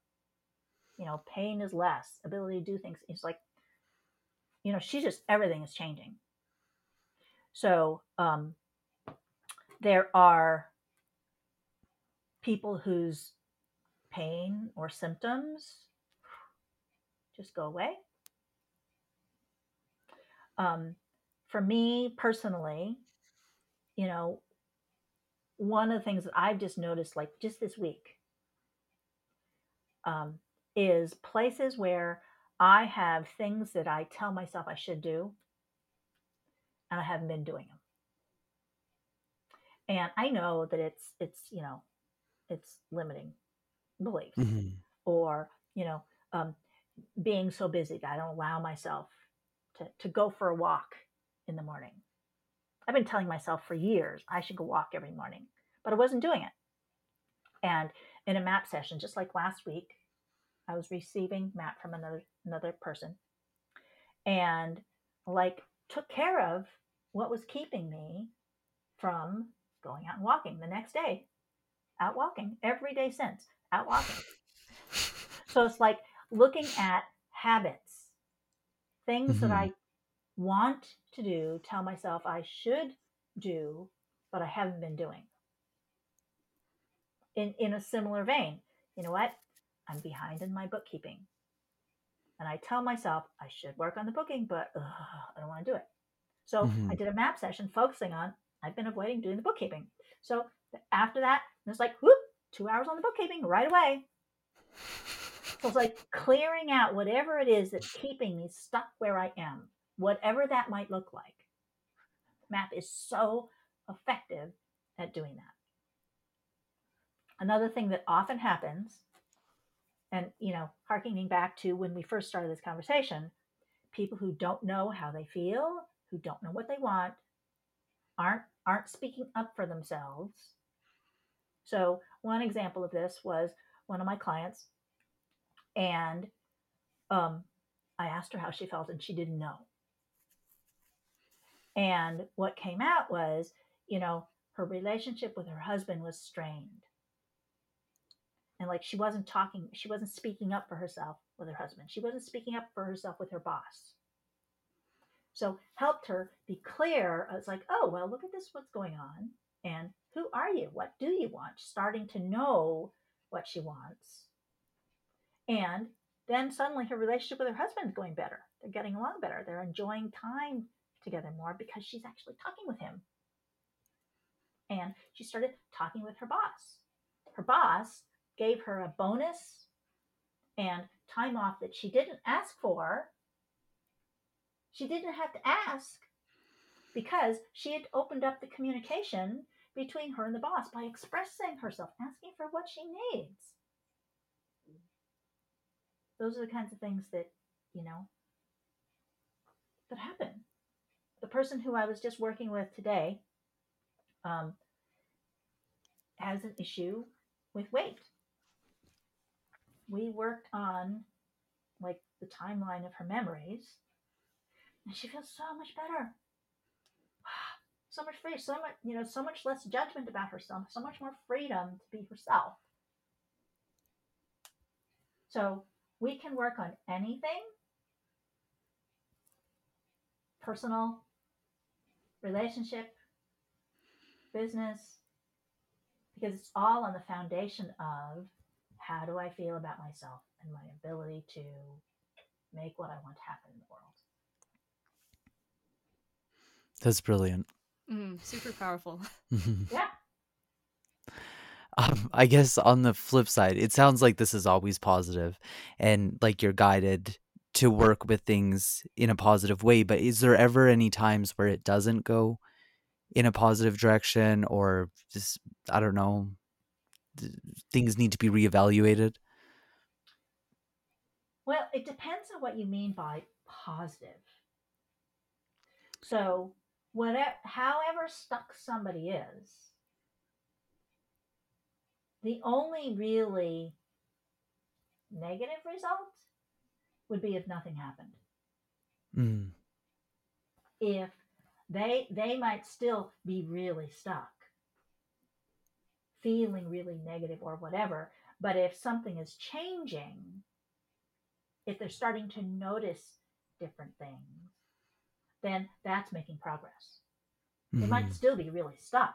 You 0.97 1.05
know, 1.05 1.21
pain 1.33 1.61
is 1.61 1.73
less, 1.73 2.19
ability 2.25 2.61
to 2.61 2.65
do 2.65 2.79
things. 2.79 2.99
It's 3.09 3.23
like, 3.23 3.39
you 4.65 4.73
know, 4.73 4.79
she 4.79 5.03
just, 5.03 5.21
everything 5.29 5.63
is 5.63 5.75
changing. 5.75 6.15
So 7.53 8.01
um, 8.17 8.55
there 9.81 10.09
are 10.15 10.67
people 12.43 12.79
whose 12.79 13.33
pain 14.19 14.71
or 14.75 14.89
symptoms 14.89 15.77
just 17.37 17.55
go 17.55 17.63
away. 17.63 17.91
Um, 20.59 20.97
for 21.47 21.61
me 21.61 22.15
personally, 22.17 22.99
you 23.97 24.07
know, 24.07 24.41
one 25.57 25.93
of 25.93 26.01
the 26.01 26.05
things 26.05 26.25
that 26.25 26.33
I've 26.37 26.59
just 26.59 26.79
noticed, 26.79 27.15
like 27.15 27.31
just 27.41 27.61
this 27.61 27.79
week, 27.79 28.17
um, 30.05 30.35
is 30.75 31.15
places 31.15 31.79
where 31.79 32.21
I 32.59 32.85
have 32.85 33.29
things 33.29 33.73
that 33.73 33.87
I 33.87 34.09
tell 34.11 34.33
myself 34.33 34.67
I 34.69 34.75
should 34.75 35.01
do, 35.01 35.31
and 36.91 36.99
I 36.99 37.05
haven't 37.05 37.29
been 37.29 37.45
doing 37.45 37.67
them. 37.69 37.79
And 39.89 40.11
I 40.17 40.31
know 40.31 40.67
that 40.67 40.81
it's 40.81 41.13
it's 41.21 41.41
you 41.51 41.63
know, 41.63 41.83
it's 42.51 42.79
limiting 42.91 43.33
beliefs, 44.03 44.39
mm-hmm. 44.39 44.69
or 45.05 45.49
you 45.75 45.85
know, 45.85 46.03
um, 46.33 46.55
being 47.23 47.51
so 47.51 47.69
busy 47.69 47.99
that 48.03 48.11
I 48.11 48.17
don't 48.17 48.35
allow 48.35 48.61
myself 48.61 49.07
to 49.79 49.89
to 50.01 50.09
go 50.09 50.31
for 50.31 50.49
a 50.49 50.55
walk 50.55 50.95
in 51.47 51.57
the 51.57 51.63
morning 51.63 51.93
I've 52.89 52.95
been 52.95 53.05
telling 53.05 53.29
myself 53.29 53.61
for 53.69 53.75
years 53.75 54.23
I 54.31 54.41
should 54.41 54.57
go 54.57 54.65
walk 54.65 54.89
every 54.95 55.11
morning, 55.11 55.45
but 55.85 55.93
I 55.93 55.97
wasn't 55.97 56.23
doing 56.23 56.41
it. 56.41 56.53
And 57.63 57.91
in 58.27 58.37
a 58.37 58.41
MAP 58.41 58.67
session, 58.67 58.99
just 58.99 59.15
like 59.15 59.35
last 59.35 59.67
week, 59.67 59.91
I 60.67 60.75
was 60.75 60.91
receiving 60.91 61.53
MAP 61.55 61.83
from 61.83 61.93
another 61.93 62.23
another 62.47 62.75
person, 62.81 63.15
and 64.25 64.81
like 65.27 65.61
took 65.91 66.09
care 66.09 66.57
of 66.57 66.65
what 67.13 67.31
was 67.31 67.45
keeping 67.47 67.91
me 67.91 68.29
from 68.97 69.49
going 69.85 70.07
out 70.07 70.17
and 70.17 70.25
walking 70.25 70.59
the 70.59 70.67
next 70.67 70.95
day. 70.95 71.27
Out 72.01 72.17
walking 72.17 72.57
every 72.63 72.95
day 72.95 73.11
since 73.11 73.45
out 73.73 73.87
walking. 73.87 74.17
so 75.49 75.65
it's 75.65 75.81
like 75.81 75.99
looking 76.31 76.67
at 76.79 77.03
habits, 77.31 78.11
things 79.07 79.33
mm-hmm. 79.33 79.49
that 79.49 79.51
I 79.51 79.73
want 80.37 80.87
to 81.15 81.23
do, 81.23 81.61
tell 81.65 81.83
myself 81.83 82.23
I 82.25 82.43
should 82.63 82.95
do, 83.39 83.89
but 84.33 84.43
I 84.43 84.47
haven't 84.47 84.81
been 84.81 84.97
doing. 84.97 85.23
In, 87.37 87.55
in 87.59 87.75
a 87.75 87.81
similar 87.81 88.25
vein, 88.25 88.61
you 88.97 89.03
know 89.03 89.13
what? 89.13 89.31
I'm 89.89 90.01
behind 90.01 90.43
in 90.43 90.53
my 90.53 90.67
bookkeeping. 90.67 91.19
And 92.41 92.49
I 92.49 92.61
tell 92.63 92.83
myself 92.83 93.25
I 93.41 93.47
should 93.49 93.77
work 93.77 93.97
on 93.97 94.07
the 94.07 94.13
booking, 94.13 94.47
but 94.49 94.71
ugh, 94.77 94.83
I 95.37 95.41
don't 95.41 95.49
want 95.49 95.65
to 95.65 95.71
do 95.73 95.77
it. 95.77 95.85
So 96.45 96.65
mm-hmm. 96.65 96.91
I 96.91 96.95
did 96.95 97.09
a 97.09 97.15
MAP 97.15 97.39
session 97.39 97.71
focusing 97.75 98.13
on 98.13 98.33
I've 98.63 98.77
been 98.77 98.87
avoiding 98.87 99.21
doing 99.21 99.37
the 99.37 99.43
bookkeeping. 99.43 99.87
So 100.23 100.45
after 100.93 101.21
that, 101.21 101.43
it's 101.67 101.81
like, 101.81 102.01
whoop, 102.01 102.19
two 102.53 102.69
hours 102.69 102.87
on 102.89 102.97
the 102.97 103.03
bookkeeping 103.03 103.43
right 103.45 103.69
away. 103.69 104.05
So 105.61 105.69
it's 105.69 105.77
like 105.77 105.99
clearing 106.13 106.71
out 106.71 106.95
whatever 106.95 107.39
it 107.39 107.49
is 107.49 107.71
that's 107.71 107.93
keeping 107.93 108.37
me 108.37 108.49
stuck 108.49 108.87
where 108.99 109.19
I 109.19 109.33
am 109.37 109.69
whatever 109.99 110.47
that 110.49 110.71
might 110.71 110.91
look 110.91 111.13
like. 111.13 111.35
MAP 112.51 112.71
is 112.75 112.89
so 112.89 113.51
effective 113.91 114.51
at 114.99 115.13
doing 115.13 115.35
that. 115.37 115.43
Another 117.41 117.69
thing 117.69 117.91
that 117.91 118.05
often 118.09 118.39
happens 118.39 119.01
and 120.11 120.27
you 120.39 120.53
know, 120.55 120.71
harkening 120.87 121.29
back 121.29 121.57
to 121.59 121.75
when 121.75 121.95
we 121.95 122.03
first 122.03 122.29
started 122.29 122.51
this 122.51 122.63
conversation, 122.63 123.31
people 123.93 124.17
who 124.17 124.33
don't 124.33 124.63
know 124.63 124.89
how 124.89 125.11
they 125.11 125.25
feel, 125.25 125.83
who 126.11 126.19
don't 126.19 126.43
know 126.43 126.51
what 126.51 126.69
they 126.69 126.79
want, 126.79 127.13
aren't 128.17 128.43
aren't 128.67 128.89
speaking 128.89 129.27
up 129.37 129.53
for 129.55 129.67
themselves. 129.67 130.55
So 131.65 132.01
one 132.23 132.43
example 132.43 132.85
of 132.85 132.91
this 132.91 133.21
was 133.25 133.51
one 133.87 134.01
of 134.01 134.07
my 134.07 134.17
clients, 134.17 134.67
and 135.77 136.27
um, 137.11 137.45
I 137.99 138.07
asked 138.07 138.33
her 138.33 138.39
how 138.39 138.51
she 138.51 138.67
felt, 138.67 138.91
and 138.91 139.03
she 139.03 139.15
didn't 139.15 139.39
know. 139.39 139.57
And 141.77 142.23
what 142.35 142.57
came 142.57 142.81
out 142.81 143.11
was, 143.11 143.53
you 143.87 144.01
know, 144.01 144.27
her 144.55 144.65
relationship 144.65 145.37
with 145.37 145.47
her 145.47 145.59
husband 145.59 146.03
was 146.03 146.19
strained. 146.19 146.83
And 148.59 148.69
like 148.69 148.83
she 148.83 148.97
wasn't 148.97 149.29
talking, 149.29 149.69
she 149.73 149.89
wasn't 149.89 150.11
speaking 150.11 150.53
up 150.53 150.69
for 150.69 150.75
herself 150.75 151.17
with 151.39 151.47
her 151.47 151.55
husband. 151.55 151.89
She 151.89 152.01
wasn't 152.01 152.25
speaking 152.25 152.57
up 152.57 152.69
for 152.75 152.85
herself 152.85 153.17
with 153.21 153.31
her 153.31 153.39
boss. 153.39 153.95
So 155.35 155.61
helped 155.77 156.09
her 156.09 156.33
be 156.49 156.61
clear. 156.65 157.29
I 157.31 157.37
was 157.37 157.47
like, 157.47 157.61
oh, 157.71 157.89
well, 157.93 158.11
look 158.11 158.25
at 158.25 158.33
this, 158.33 158.49
what's 158.51 158.71
going 158.71 158.95
on. 158.95 159.31
And 159.65 159.91
who 160.15 160.29
are 160.33 160.51
you? 160.51 160.69
What 160.73 160.93
do 160.99 161.07
you 161.07 161.29
want? 161.29 161.53
Starting 161.57 162.07
to 162.09 162.19
know 162.19 162.93
what 163.31 163.47
she 163.47 163.61
wants. 163.61 164.25
And 165.49 165.87
then 166.29 166.51
suddenly 166.51 166.87
her 166.87 166.97
relationship 166.97 167.39
with 167.39 167.49
her 167.49 167.55
husband 167.55 167.89
is 167.89 167.95
going 167.95 168.15
better. 168.15 168.41
They're 168.61 168.71
getting 168.71 168.95
along 168.95 169.15
better. 169.21 169.43
They're 169.47 169.63
enjoying 169.63 170.13
time 170.13 170.65
together 171.03 171.33
more 171.37 171.57
because 171.59 171.85
she's 171.85 172.05
actually 172.05 172.35
talking 172.43 172.67
with 172.67 172.79
him. 172.79 173.01
And 174.71 174.93
she 175.15 175.25
started 175.25 175.51
talking 175.77 176.03
with 176.03 176.17
her 176.19 176.27
boss. 176.27 176.77
Her 177.35 177.43
boss 177.43 178.03
gave 178.37 178.63
her 178.65 178.81
a 178.81 178.95
bonus 178.99 179.67
and 180.59 180.83
time 181.15 181.37
off 181.37 181.61
that 181.61 181.75
she 181.75 181.91
didn't 181.91 182.19
ask 182.27 182.55
for. 182.61 183.09
She 184.73 184.87
didn't 184.87 185.15
have 185.15 185.33
to 185.33 185.41
ask 185.45 185.99
because 186.99 187.37
she 187.53 187.73
had 187.73 187.83
opened 187.95 188.25
up 188.25 188.41
the 188.41 188.47
communication 188.49 189.45
between 189.77 190.15
her 190.15 190.27
and 190.27 190.35
the 190.35 190.41
boss 190.41 190.69
by 190.75 190.83
expressing 190.83 191.57
herself, 191.63 191.91
asking 192.01 192.33
for 192.37 192.47
what 192.51 192.65
she 192.69 192.83
needs. 193.15 193.55
Those 196.19 196.37
are 196.37 196.45
the 196.45 196.53
kinds 196.53 196.73
of 196.73 196.81
things 196.81 197.05
that, 197.13 197.31
you 197.75 197.85
know, 197.85 198.09
that 199.91 199.99
happen 199.99 200.45
the 201.21 201.29
person 201.29 201.61
who 201.61 201.75
I 201.75 201.87
was 201.87 202.01
just 202.01 202.21
working 202.21 202.51
with 202.51 202.75
today 202.75 203.21
um, 204.25 204.55
has 206.19 206.45
an 206.45 206.55
issue 206.59 207.05
with 207.55 207.73
weight. 207.73 208.01
We 209.89 210.11
worked 210.11 210.49
on 210.53 211.05
like 211.83 212.01
the 212.21 212.27
timeline 212.27 212.85
of 212.87 212.93
her 212.99 213.05
memories, 213.05 213.67
and 214.87 214.95
she 214.95 215.09
feels 215.09 215.31
so 215.35 215.57
much 215.57 215.75
better. 215.75 216.11
So 217.99 218.05
much 218.05 218.15
free, 218.23 218.39
so 218.39 218.53
much, 218.53 218.77
you 218.85 218.95
know, 218.95 219.03
so 219.03 219.25
much 219.25 219.41
less 219.45 219.65
judgment 219.65 220.09
about 220.09 220.29
herself, 220.29 220.67
so 220.71 220.81
much 220.81 221.01
more 221.01 221.11
freedom 221.27 221.71
to 221.81 221.99
be 221.99 222.07
herself. 222.09 222.53
So 225.31 225.65
we 225.99 226.17
can 226.17 226.37
work 226.37 226.61
on 226.61 226.71
anything 226.89 227.43
personal, 230.41 231.03
relationship, 232.23 232.95
business, 234.33 234.99
because 236.15 236.39
it's 236.39 236.51
all 236.55 236.85
on 236.85 236.93
the 236.93 237.03
foundation 237.13 237.67
of 237.81 238.27
how 238.79 239.07
do 239.07 239.19
I 239.19 239.31
feel 239.31 239.57
about 239.57 239.81
myself 239.81 240.21
and 240.41 240.53
my 240.53 240.61
ability 240.85 241.25
to 241.35 241.43
make 242.55 242.75
what 242.77 242.91
I 242.91 243.03
want 243.03 243.17
to 243.17 243.23
happen 243.29 243.51
in 243.53 243.59
the 243.59 243.67
world. 243.69 243.83
That's 246.81 247.01
brilliant. 247.01 247.49
Mm, 247.91 248.23
super 248.23 248.53
powerful. 248.53 249.01
yeah. 249.73 249.89
Um, 251.77 252.11
I 252.13 252.27
guess 252.27 252.59
on 252.59 252.83
the 252.83 252.93
flip 252.93 253.29
side, 253.29 253.57
it 253.57 253.73
sounds 253.73 254.03
like 254.03 254.17
this 254.17 254.35
is 254.35 254.47
always 254.47 254.79
positive 254.79 255.39
and 255.79 256.19
like 256.21 256.43
you're 256.43 256.53
guided 256.53 257.19
to 257.55 257.71
work 257.71 258.05
with 258.07 258.21
things 258.23 258.83
in 258.97 259.11
a 259.11 259.17
positive 259.17 259.63
way 259.63 259.83
but 259.83 259.99
is 259.99 260.21
there 260.21 260.37
ever 260.37 260.69
any 260.69 260.91
times 260.91 261.33
where 261.33 261.49
it 261.49 261.65
doesn't 261.65 262.05
go 262.05 262.39
in 263.17 263.27
a 263.27 263.33
positive 263.33 263.79
direction 263.79 264.45
or 264.45 264.91
just 265.13 265.41
i 265.71 265.81
don't 265.81 265.95
know 265.95 266.29
things 267.73 267.99
need 267.99 268.13
to 268.13 268.19
be 268.19 268.29
reevaluated 268.29 269.17
well 271.47 271.69
it 271.73 271.85
depends 271.85 272.29
on 272.35 272.41
what 272.41 272.57
you 272.57 272.67
mean 272.67 272.93
by 272.93 273.23
positive 273.47 274.23
so 276.03 276.53
whatever 276.93 277.35
however 277.45 278.09
stuck 278.09 278.55
somebody 278.55 279.11
is 279.11 279.69
the 282.23 282.41
only 282.43 282.95
really 282.97 283.73
negative 285.11 285.63
result 285.65 286.13
would 287.09 287.23
be 287.23 287.37
if 287.37 287.47
nothing 287.47 287.75
happened. 287.75 288.09
Mm. 289.17 289.49
If 290.81 291.11
they 291.71 292.07
they 292.11 292.37
might 292.37 292.67
still 292.67 293.13
be 293.25 293.45
really 293.49 293.89
stuck, 293.89 294.31
feeling 296.23 296.69
really 296.69 296.99
negative 297.05 297.39
or 297.41 297.57
whatever, 297.57 298.11
but 298.41 298.57
if 298.57 298.77
something 298.77 299.19
is 299.19 299.35
changing, 299.35 300.43
if 301.67 301.79
they're 301.79 301.89
starting 301.89 302.29
to 302.31 302.43
notice 302.43 303.19
different 303.61 303.93
things, 303.99 304.48
then 305.43 305.69
that's 305.85 306.13
making 306.13 306.39
progress. 306.39 307.01
Mm-hmm. 307.75 307.81
They 307.83 307.91
might 307.91 308.05
mm-hmm. 308.05 308.13
still 308.13 308.37
be 308.37 308.51
really 308.51 308.77
stuck. 308.79 309.15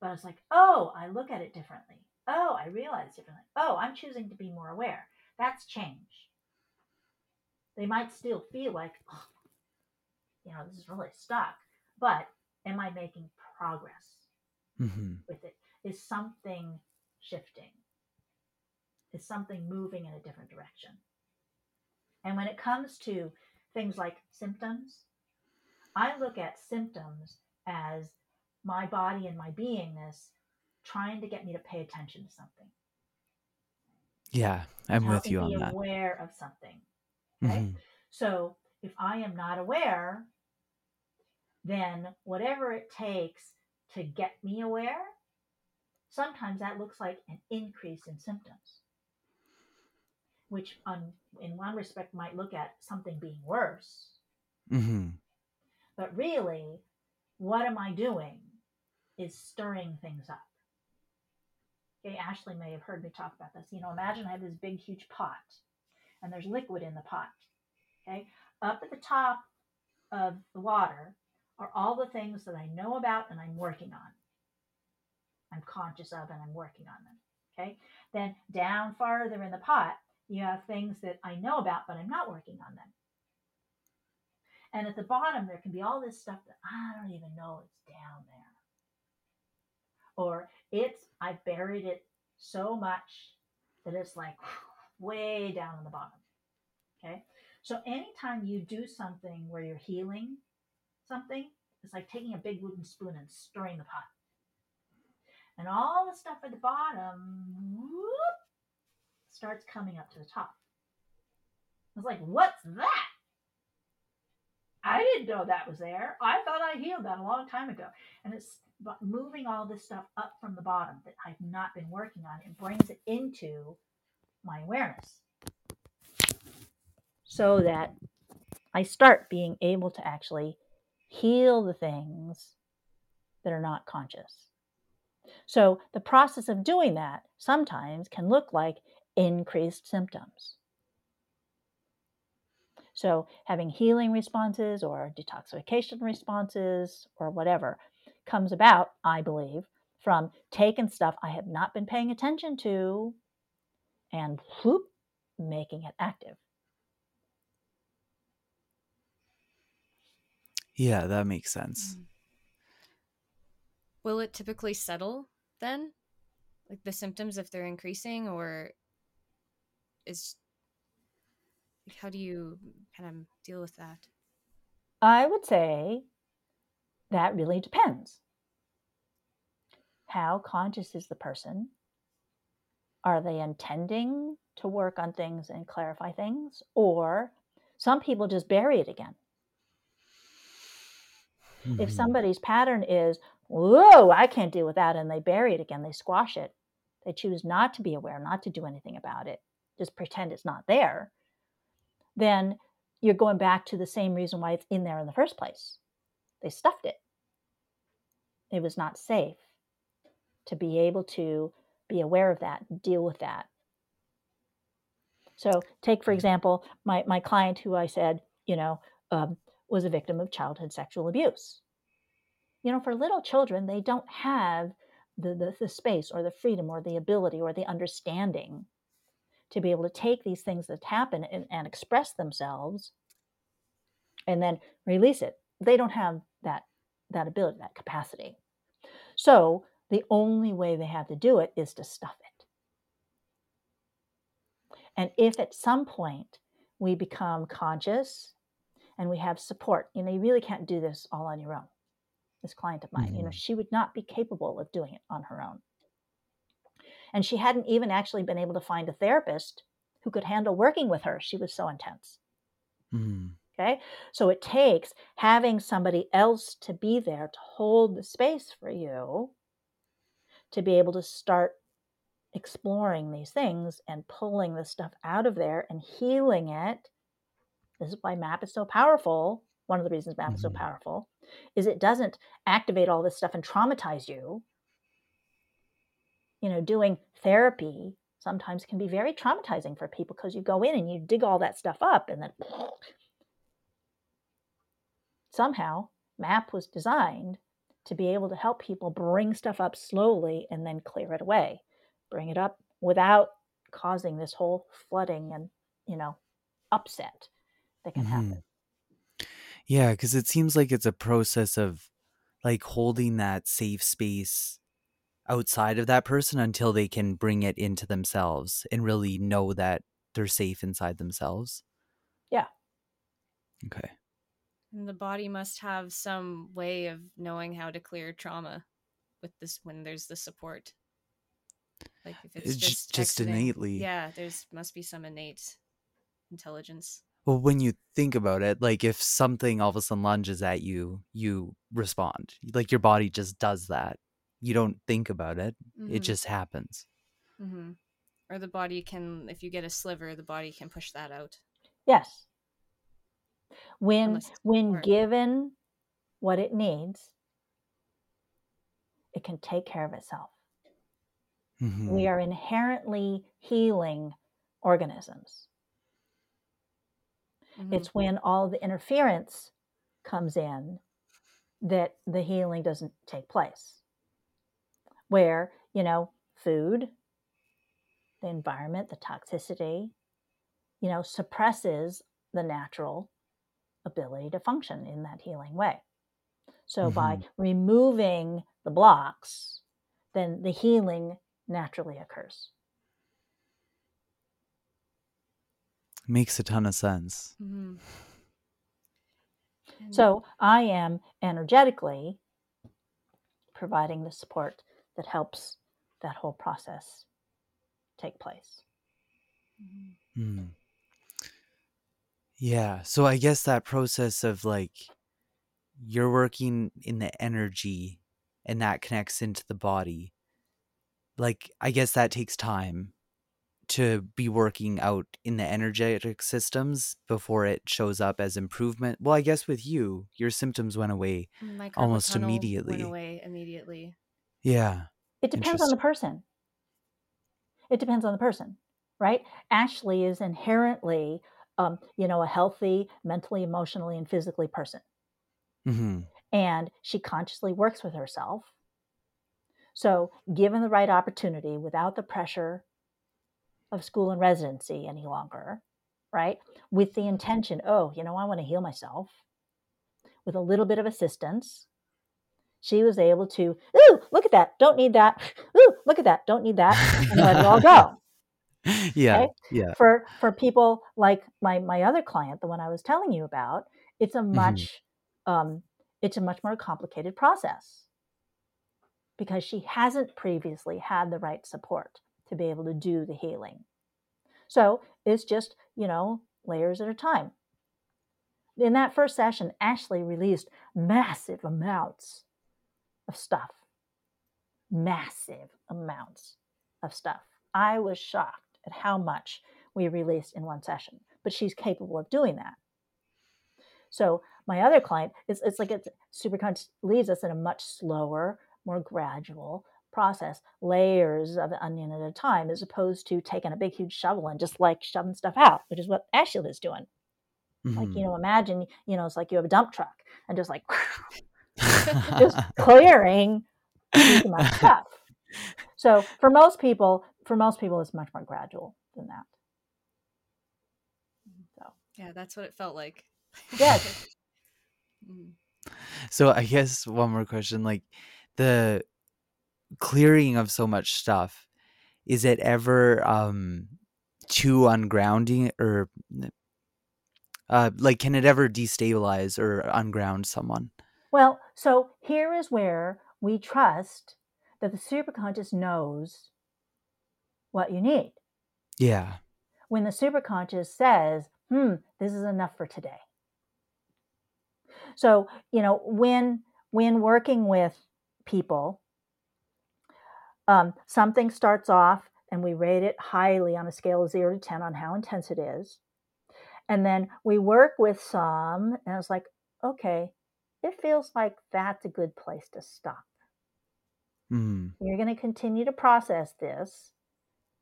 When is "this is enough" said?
561.98-562.56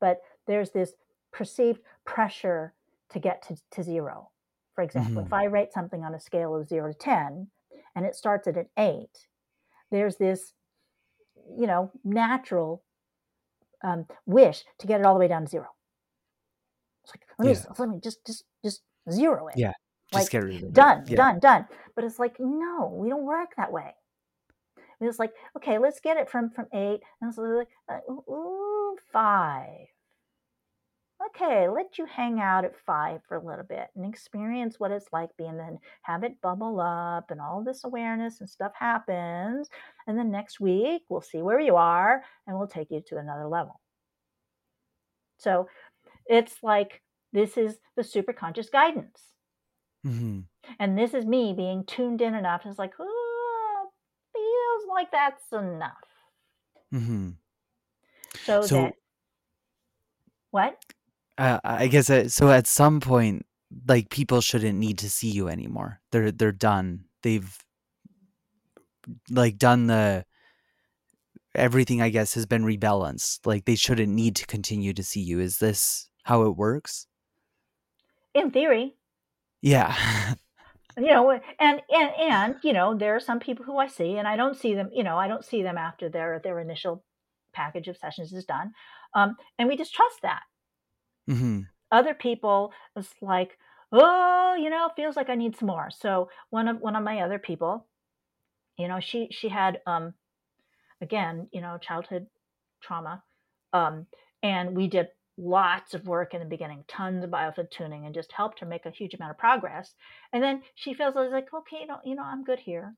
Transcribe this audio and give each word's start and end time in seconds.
but 0.00 0.20
there's 0.46 0.70
this 0.70 0.94
perceived 1.32 1.80
pressure 2.04 2.74
to 3.10 3.18
get 3.18 3.42
to, 3.42 3.56
to 3.72 3.82
zero. 3.82 4.30
For 4.74 4.82
example, 4.82 5.22
Mhm. 5.22 5.26
if 5.26 5.32
I 5.32 5.44
rate 5.44 5.72
something 5.72 6.04
on 6.04 6.14
a 6.14 6.20
scale 6.20 6.54
of 6.54 6.68
zero 6.68 6.92
to 6.92 6.98
10 6.98 7.50
and 7.94 8.04
it 8.06 8.14
starts 8.14 8.46
at 8.46 8.56
an 8.56 8.68
eight, 8.76 9.28
there's 9.90 10.16
this, 10.16 10.54
you 11.58 11.66
know, 11.66 11.90
natural 12.04 12.82
um, 13.82 14.06
wish 14.26 14.64
to 14.78 14.86
get 14.86 15.00
it 15.00 15.06
all 15.06 15.14
the 15.14 15.20
way 15.20 15.28
down 15.28 15.42
to 15.44 15.48
zero. 15.48 15.68
It's 17.04 17.12
like, 17.14 17.26
let 17.38 17.44
me, 17.46 17.52
Yeah. 17.52 17.54
just, 17.54 17.78
let 17.78 17.88
me 17.88 18.00
just, 18.00 18.26
just, 18.26 18.44
just 18.64 18.82
zero 19.10 19.48
it. 19.48 19.54
Yeah. 19.56 19.72
Like, 20.22 20.30
get 20.30 20.44
rid 20.44 20.62
of 20.62 20.72
done, 20.72 21.04
Yeah. 21.06 21.16
done, 21.16 21.38
done. 21.40 21.66
But 21.94 22.04
it's 22.04 22.18
like, 22.18 22.36
no, 22.38 22.92
we 22.94 23.08
don't 23.08 23.24
work 23.24 23.50
that 23.56 23.72
way. 23.72 23.94
It's 25.00 25.18
like, 25.18 25.34
okay, 25.56 25.78
let's 25.78 26.00
get 26.00 26.16
it 26.16 26.30
from 26.30 26.50
from 26.50 26.66
eight, 26.72 27.00
and 27.20 27.34
so 27.34 27.42
like, 27.42 27.68
uh, 27.88 28.00
ooh, 28.10 28.96
five. 29.12 29.88
Okay, 31.28 31.68
let 31.68 31.98
you 31.98 32.04
hang 32.06 32.40
out 32.40 32.64
at 32.64 32.76
five 32.84 33.20
for 33.26 33.36
a 33.36 33.44
little 33.44 33.64
bit 33.64 33.88
and 33.96 34.04
experience 34.04 34.78
what 34.78 34.90
it's 34.90 35.08
like 35.12 35.30
being 35.38 35.56
then 35.56 35.78
have 36.02 36.24
it 36.24 36.40
bubble 36.42 36.78
up 36.78 37.30
and 37.30 37.40
all 37.40 37.64
this 37.64 37.84
awareness 37.84 38.40
and 38.40 38.48
stuff 38.48 38.72
happens. 38.78 39.70
And 40.06 40.18
then 40.18 40.30
next 40.30 40.60
week 40.60 41.02
we'll 41.08 41.22
see 41.22 41.40
where 41.40 41.58
you 41.58 41.76
are 41.76 42.22
and 42.46 42.58
we'll 42.58 42.68
take 42.68 42.90
you 42.90 43.02
to 43.08 43.16
another 43.16 43.46
level. 43.48 43.80
So 45.38 45.68
it's 46.26 46.62
like 46.62 47.02
this 47.32 47.56
is 47.56 47.78
the 47.96 48.02
superconscious 48.02 48.70
guidance. 48.70 49.22
Hmm 50.06 50.40
And 50.78 50.96
this 50.96 51.14
is 51.14 51.24
me 51.26 51.52
being 51.52 51.84
tuned 51.84 52.20
in 52.22 52.34
enough. 52.34 52.62
It's 52.64 52.78
like, 52.78 52.94
oh, 53.00 53.88
feels 54.32 54.88
like 54.88 55.10
that's 55.10 55.52
enough. 55.52 55.92
hmm 56.92 57.30
So, 58.44 58.62
So- 58.62 58.74
that 58.82 58.92
what? 60.50 60.78
Uh, 61.38 61.58
I 61.64 61.88
guess 61.88 62.06
so. 62.32 62.50
At 62.50 62.66
some 62.66 63.00
point, 63.00 63.44
like 63.86 64.08
people 64.08 64.40
shouldn't 64.40 64.78
need 64.78 64.98
to 64.98 65.10
see 65.10 65.28
you 65.30 65.48
anymore. 65.48 66.00
They're 66.10 66.32
they're 66.32 66.50
done. 66.50 67.04
They've 67.22 67.54
like 69.28 69.58
done 69.58 69.86
the 69.86 70.24
everything. 71.54 72.00
I 72.00 72.08
guess 72.08 72.32
has 72.34 72.46
been 72.46 72.64
rebalanced. 72.64 73.40
Like 73.44 73.66
they 73.66 73.74
shouldn't 73.74 74.14
need 74.14 74.36
to 74.36 74.46
continue 74.46 74.94
to 74.94 75.02
see 75.02 75.20
you. 75.20 75.40
Is 75.40 75.58
this 75.58 76.08
how 76.22 76.44
it 76.44 76.56
works? 76.56 77.06
In 78.32 78.50
theory, 78.50 78.94
Yeah. 79.62 79.94
you 80.98 81.06
know, 81.06 81.30
and 81.30 81.82
and 81.90 82.10
and 82.18 82.56
you 82.62 82.72
know, 82.72 82.96
there 82.96 83.14
are 83.16 83.20
some 83.20 83.38
people 83.40 83.64
who 83.64 83.76
I 83.78 83.86
see, 83.86 84.16
and 84.16 84.26
I 84.26 84.36
don't 84.36 84.56
see 84.56 84.74
them. 84.74 84.90
You 84.92 85.04
know, 85.04 85.16
I 85.16 85.28
don't 85.28 85.44
see 85.44 85.62
them 85.62 85.76
after 85.78 86.08
their 86.08 86.40
their 86.42 86.58
initial 86.60 87.04
package 87.52 87.88
of 87.88 87.96
sessions 87.98 88.32
is 88.32 88.44
done, 88.44 88.72
um, 89.14 89.36
and 89.58 89.68
we 89.68 89.76
just 89.76 89.94
trust 89.94 90.22
that. 90.22 90.42
hmm 91.28 91.68
other 91.90 92.14
people 92.14 92.72
it's 92.96 93.14
like 93.22 93.56
oh 93.92 94.56
you 94.58 94.68
know 94.70 94.90
feels 94.96 95.16
like 95.16 95.28
i 95.28 95.34
need 95.34 95.56
some 95.56 95.68
more 95.68 95.88
so 95.90 96.28
one 96.50 96.68
of 96.68 96.80
one 96.80 96.96
of 96.96 97.02
my 97.04 97.20
other 97.20 97.38
people 97.38 97.86
you 98.78 98.88
know 98.88 99.00
she 99.00 99.28
she 99.32 99.48
had 99.48 99.80
um 99.86 100.14
again 101.00 101.48
you 101.52 101.60
know 101.60 101.78
childhood 101.78 102.26
trauma 102.82 103.22
um 103.72 104.06
and 104.42 104.76
we 104.76 104.88
did 104.88 105.08
lots 105.38 105.94
of 105.94 106.06
work 106.06 106.32
in 106.34 106.40
the 106.40 106.46
beginning 106.46 106.84
tons 106.88 107.22
of 107.24 107.30
biofield 107.30 107.70
tuning 107.70 108.06
and 108.06 108.14
just 108.14 108.32
helped 108.32 108.60
her 108.60 108.66
make 108.66 108.86
a 108.86 108.90
huge 108.90 109.14
amount 109.14 109.30
of 109.30 109.38
progress 109.38 109.94
and 110.32 110.42
then 110.42 110.62
she 110.74 110.94
feels 110.94 111.14
like 111.14 111.52
okay 111.52 111.78
you 111.80 111.86
know 111.86 111.98
you 112.04 112.14
know 112.14 112.22
i'm 112.24 112.44
good 112.44 112.58
here 112.58 112.94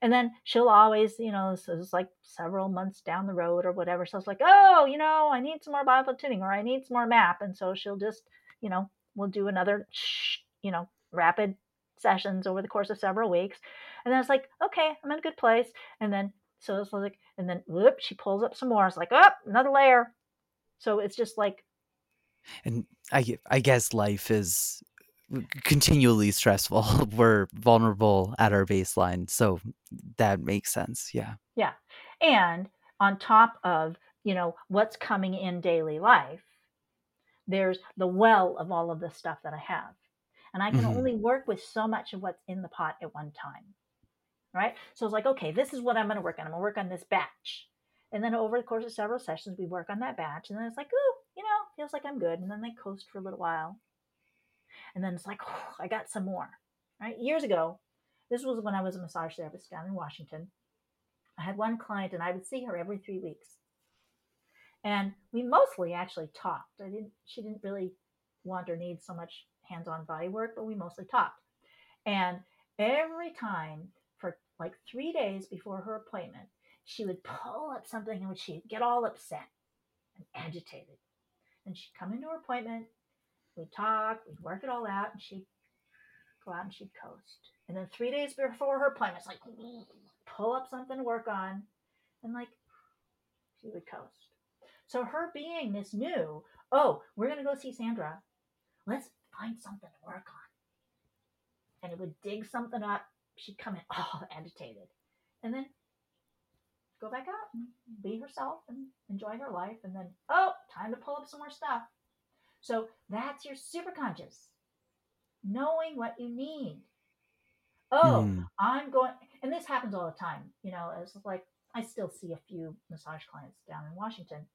And 0.00 0.12
then 0.12 0.32
she'll 0.44 0.68
always, 0.68 1.18
you 1.18 1.32
know, 1.32 1.52
this 1.52 1.68
is 1.68 1.92
like 1.92 2.08
several 2.22 2.68
months 2.68 3.00
down 3.02 3.26
the 3.26 3.34
road 3.34 3.64
or 3.64 3.72
whatever. 3.72 4.06
So 4.06 4.18
it's 4.18 4.26
like, 4.26 4.40
oh, 4.42 4.86
you 4.86 4.98
know, 4.98 5.30
I 5.32 5.40
need 5.40 5.62
some 5.62 5.72
more 5.72 5.84
biofield 5.84 6.18
tuning 6.18 6.42
or 6.42 6.52
I 6.52 6.62
need 6.62 6.84
some 6.86 6.94
more 6.96 7.06
MAP. 7.06 7.40
And 7.42 7.56
so 7.56 7.74
she'll 7.74 7.96
just, 7.96 8.22
you 8.60 8.70
know, 8.70 8.90
we'll 9.14 9.28
do 9.28 9.48
another, 9.48 9.86
you 10.62 10.70
know, 10.70 10.88
rapid 11.12 11.54
sessions 11.98 12.46
over 12.46 12.62
the 12.62 12.68
course 12.68 12.90
of 12.90 12.98
several 12.98 13.30
weeks. 13.30 13.58
And 14.04 14.12
then 14.12 14.20
it's 14.20 14.28
like, 14.28 14.48
okay, 14.64 14.92
I'm 15.04 15.12
in 15.12 15.18
a 15.18 15.22
good 15.22 15.36
place. 15.36 15.68
And 16.00 16.12
then 16.12 16.32
so 16.58 16.80
it's 16.80 16.92
like, 16.92 17.18
and 17.38 17.48
then 17.48 17.62
whoop, 17.66 17.96
she 18.00 18.14
pulls 18.14 18.42
up 18.42 18.56
some 18.56 18.68
more. 18.70 18.86
It's 18.86 18.96
like, 18.96 19.12
oh, 19.12 19.28
another 19.46 19.70
layer. 19.70 20.12
So 20.82 20.98
it's 20.98 21.16
just 21.16 21.38
like. 21.38 21.64
And 22.64 22.84
I, 23.12 23.38
I 23.48 23.60
guess 23.60 23.94
life 23.94 24.30
is 24.30 24.82
continually 25.62 26.30
stressful. 26.32 27.08
We're 27.16 27.46
vulnerable 27.54 28.34
at 28.38 28.52
our 28.52 28.66
baseline. 28.66 29.30
So 29.30 29.60
that 30.18 30.40
makes 30.40 30.72
sense. 30.72 31.10
Yeah. 31.14 31.34
Yeah. 31.54 31.72
And 32.20 32.68
on 32.98 33.18
top 33.18 33.54
of, 33.62 33.96
you 34.24 34.34
know, 34.34 34.56
what's 34.68 34.96
coming 34.96 35.34
in 35.34 35.60
daily 35.60 36.00
life, 36.00 36.42
there's 37.46 37.78
the 37.96 38.06
well 38.06 38.56
of 38.58 38.70
all 38.70 38.90
of 38.90 39.00
the 39.00 39.10
stuff 39.10 39.38
that 39.44 39.54
I 39.54 39.72
have. 39.72 39.94
And 40.54 40.62
I 40.62 40.70
can 40.70 40.80
mm-hmm. 40.80 40.98
only 40.98 41.14
work 41.14 41.46
with 41.46 41.62
so 41.62 41.86
much 41.88 42.12
of 42.12 42.20
what's 42.20 42.42
in 42.46 42.60
the 42.60 42.68
pot 42.68 42.96
at 43.00 43.14
one 43.14 43.32
time. 43.32 43.64
Right. 44.54 44.74
So 44.94 45.06
it's 45.06 45.14
like, 45.14 45.26
okay, 45.26 45.50
this 45.50 45.72
is 45.72 45.80
what 45.80 45.96
I'm 45.96 46.06
going 46.06 46.16
to 46.16 46.22
work 46.22 46.38
on. 46.38 46.44
I'm 46.44 46.52
going 46.52 46.60
to 46.60 46.62
work 46.62 46.76
on 46.76 46.90
this 46.90 47.04
batch. 47.08 47.68
And 48.12 48.22
then 48.22 48.34
over 48.34 48.58
the 48.58 48.64
course 48.64 48.84
of 48.84 48.92
several 48.92 49.18
sessions, 49.18 49.58
we 49.58 49.66
work 49.66 49.88
on 49.88 50.00
that 50.00 50.16
batch. 50.16 50.50
And 50.50 50.58
then 50.58 50.66
it's 50.66 50.76
like, 50.76 50.90
oh, 50.94 51.14
you 51.36 51.42
know, 51.42 51.48
feels 51.76 51.92
like 51.92 52.04
I'm 52.04 52.18
good. 52.18 52.40
And 52.40 52.50
then 52.50 52.60
they 52.60 52.72
coast 52.82 53.06
for 53.10 53.18
a 53.18 53.22
little 53.22 53.38
while. 53.38 53.78
And 54.94 55.02
then 55.02 55.14
it's 55.14 55.26
like, 55.26 55.40
oh, 55.46 55.74
I 55.80 55.88
got 55.88 56.10
some 56.10 56.26
more. 56.26 56.50
Right. 57.00 57.18
Years 57.18 57.42
ago, 57.42 57.80
this 58.30 58.44
was 58.44 58.62
when 58.62 58.74
I 58.74 58.82
was 58.82 58.96
a 58.96 59.00
massage 59.00 59.34
therapist 59.34 59.70
down 59.70 59.86
in 59.86 59.94
Washington. 59.94 60.48
I 61.38 61.42
had 61.42 61.56
one 61.56 61.78
client 61.78 62.12
and 62.12 62.22
I 62.22 62.32
would 62.32 62.46
see 62.46 62.64
her 62.64 62.76
every 62.76 62.98
three 62.98 63.18
weeks. 63.18 63.56
And 64.84 65.12
we 65.32 65.42
mostly 65.42 65.92
actually 65.92 66.28
talked. 66.34 66.80
I 66.80 66.86
didn't 66.86 67.12
she 67.24 67.40
didn't 67.40 67.62
really 67.62 67.92
want 68.44 68.68
or 68.68 68.76
need 68.76 69.02
so 69.02 69.14
much 69.14 69.46
hands-on 69.68 70.04
body 70.04 70.28
work, 70.28 70.52
but 70.56 70.64
we 70.64 70.74
mostly 70.74 71.04
talked. 71.04 71.40
And 72.04 72.38
every 72.78 73.32
time 73.38 73.88
for 74.18 74.36
like 74.58 74.72
three 74.90 75.12
days 75.12 75.46
before 75.46 75.80
her 75.80 75.96
appointment, 75.96 76.48
she 76.84 77.04
would 77.04 77.22
pull 77.22 77.70
up 77.70 77.86
something 77.86 78.22
and 78.22 78.38
she'd 78.38 78.62
get 78.68 78.82
all 78.82 79.04
upset 79.04 79.48
and 80.16 80.24
agitated. 80.34 80.98
And 81.66 81.76
she'd 81.76 81.94
come 81.98 82.12
into 82.12 82.28
her 82.28 82.36
appointment, 82.36 82.86
we'd 83.56 83.72
talk, 83.74 84.20
we'd 84.26 84.40
work 84.40 84.64
it 84.64 84.68
all 84.68 84.86
out, 84.86 85.12
and 85.12 85.22
she'd 85.22 85.46
go 86.44 86.52
out 86.52 86.64
and 86.64 86.74
she'd 86.74 86.90
coast. 87.00 87.38
And 87.68 87.76
then 87.76 87.86
three 87.92 88.10
days 88.10 88.34
before 88.34 88.78
her 88.78 88.88
appointment, 88.88 89.18
it's 89.18 89.26
like 89.26 89.38
pull 90.26 90.52
up 90.52 90.66
something 90.68 90.96
to 90.96 91.04
work 91.04 91.28
on, 91.28 91.62
and 92.24 92.34
like 92.34 92.48
she 93.60 93.68
would 93.68 93.86
coast. 93.86 94.26
So 94.86 95.04
her 95.04 95.30
being 95.32 95.72
this 95.72 95.94
new, 95.94 96.42
oh, 96.72 97.02
we're 97.16 97.28
gonna 97.28 97.44
go 97.44 97.54
see 97.54 97.72
Sandra. 97.72 98.18
Let's 98.86 99.08
find 99.38 99.58
something 99.58 99.88
to 99.88 100.06
work 100.06 100.26
on. 100.26 101.82
And 101.82 101.92
it 101.92 101.98
would 101.98 102.14
dig 102.22 102.44
something 102.44 102.82
up. 102.82 103.02
She'd 103.36 103.58
come 103.58 103.76
in 103.76 103.82
all 103.90 104.26
agitated. 104.36 104.88
And 105.42 105.54
then 105.54 105.66
go 107.02 107.10
back 107.10 107.26
out 107.28 107.48
and 107.52 107.66
be 108.02 108.18
herself 108.20 108.60
and 108.68 108.86
enjoy 109.10 109.36
her 109.36 109.52
life. 109.52 109.76
And 109.84 109.94
then, 109.94 110.06
oh, 110.30 110.52
time 110.72 110.92
to 110.92 110.96
pull 110.96 111.16
up 111.16 111.28
some 111.28 111.40
more 111.40 111.50
stuff. 111.50 111.82
So 112.60 112.86
that's 113.10 113.44
your 113.44 113.56
superconscious, 113.56 114.46
knowing 115.44 115.96
what 115.96 116.14
you 116.18 116.28
need. 116.28 116.78
Oh, 117.90 118.26
mm. 118.26 118.46
I'm 118.58 118.90
going, 118.90 119.10
and 119.42 119.52
this 119.52 119.66
happens 119.66 119.94
all 119.94 120.06
the 120.06 120.24
time. 120.24 120.44
You 120.62 120.70
know, 120.70 120.92
it's 121.02 121.16
like 121.24 121.44
I 121.74 121.82
still 121.82 122.08
see 122.08 122.32
a 122.32 122.38
few 122.48 122.76
massage 122.88 123.22
clients 123.30 123.58
down 123.68 123.82
in 123.90 123.96
Washington. 123.96 124.46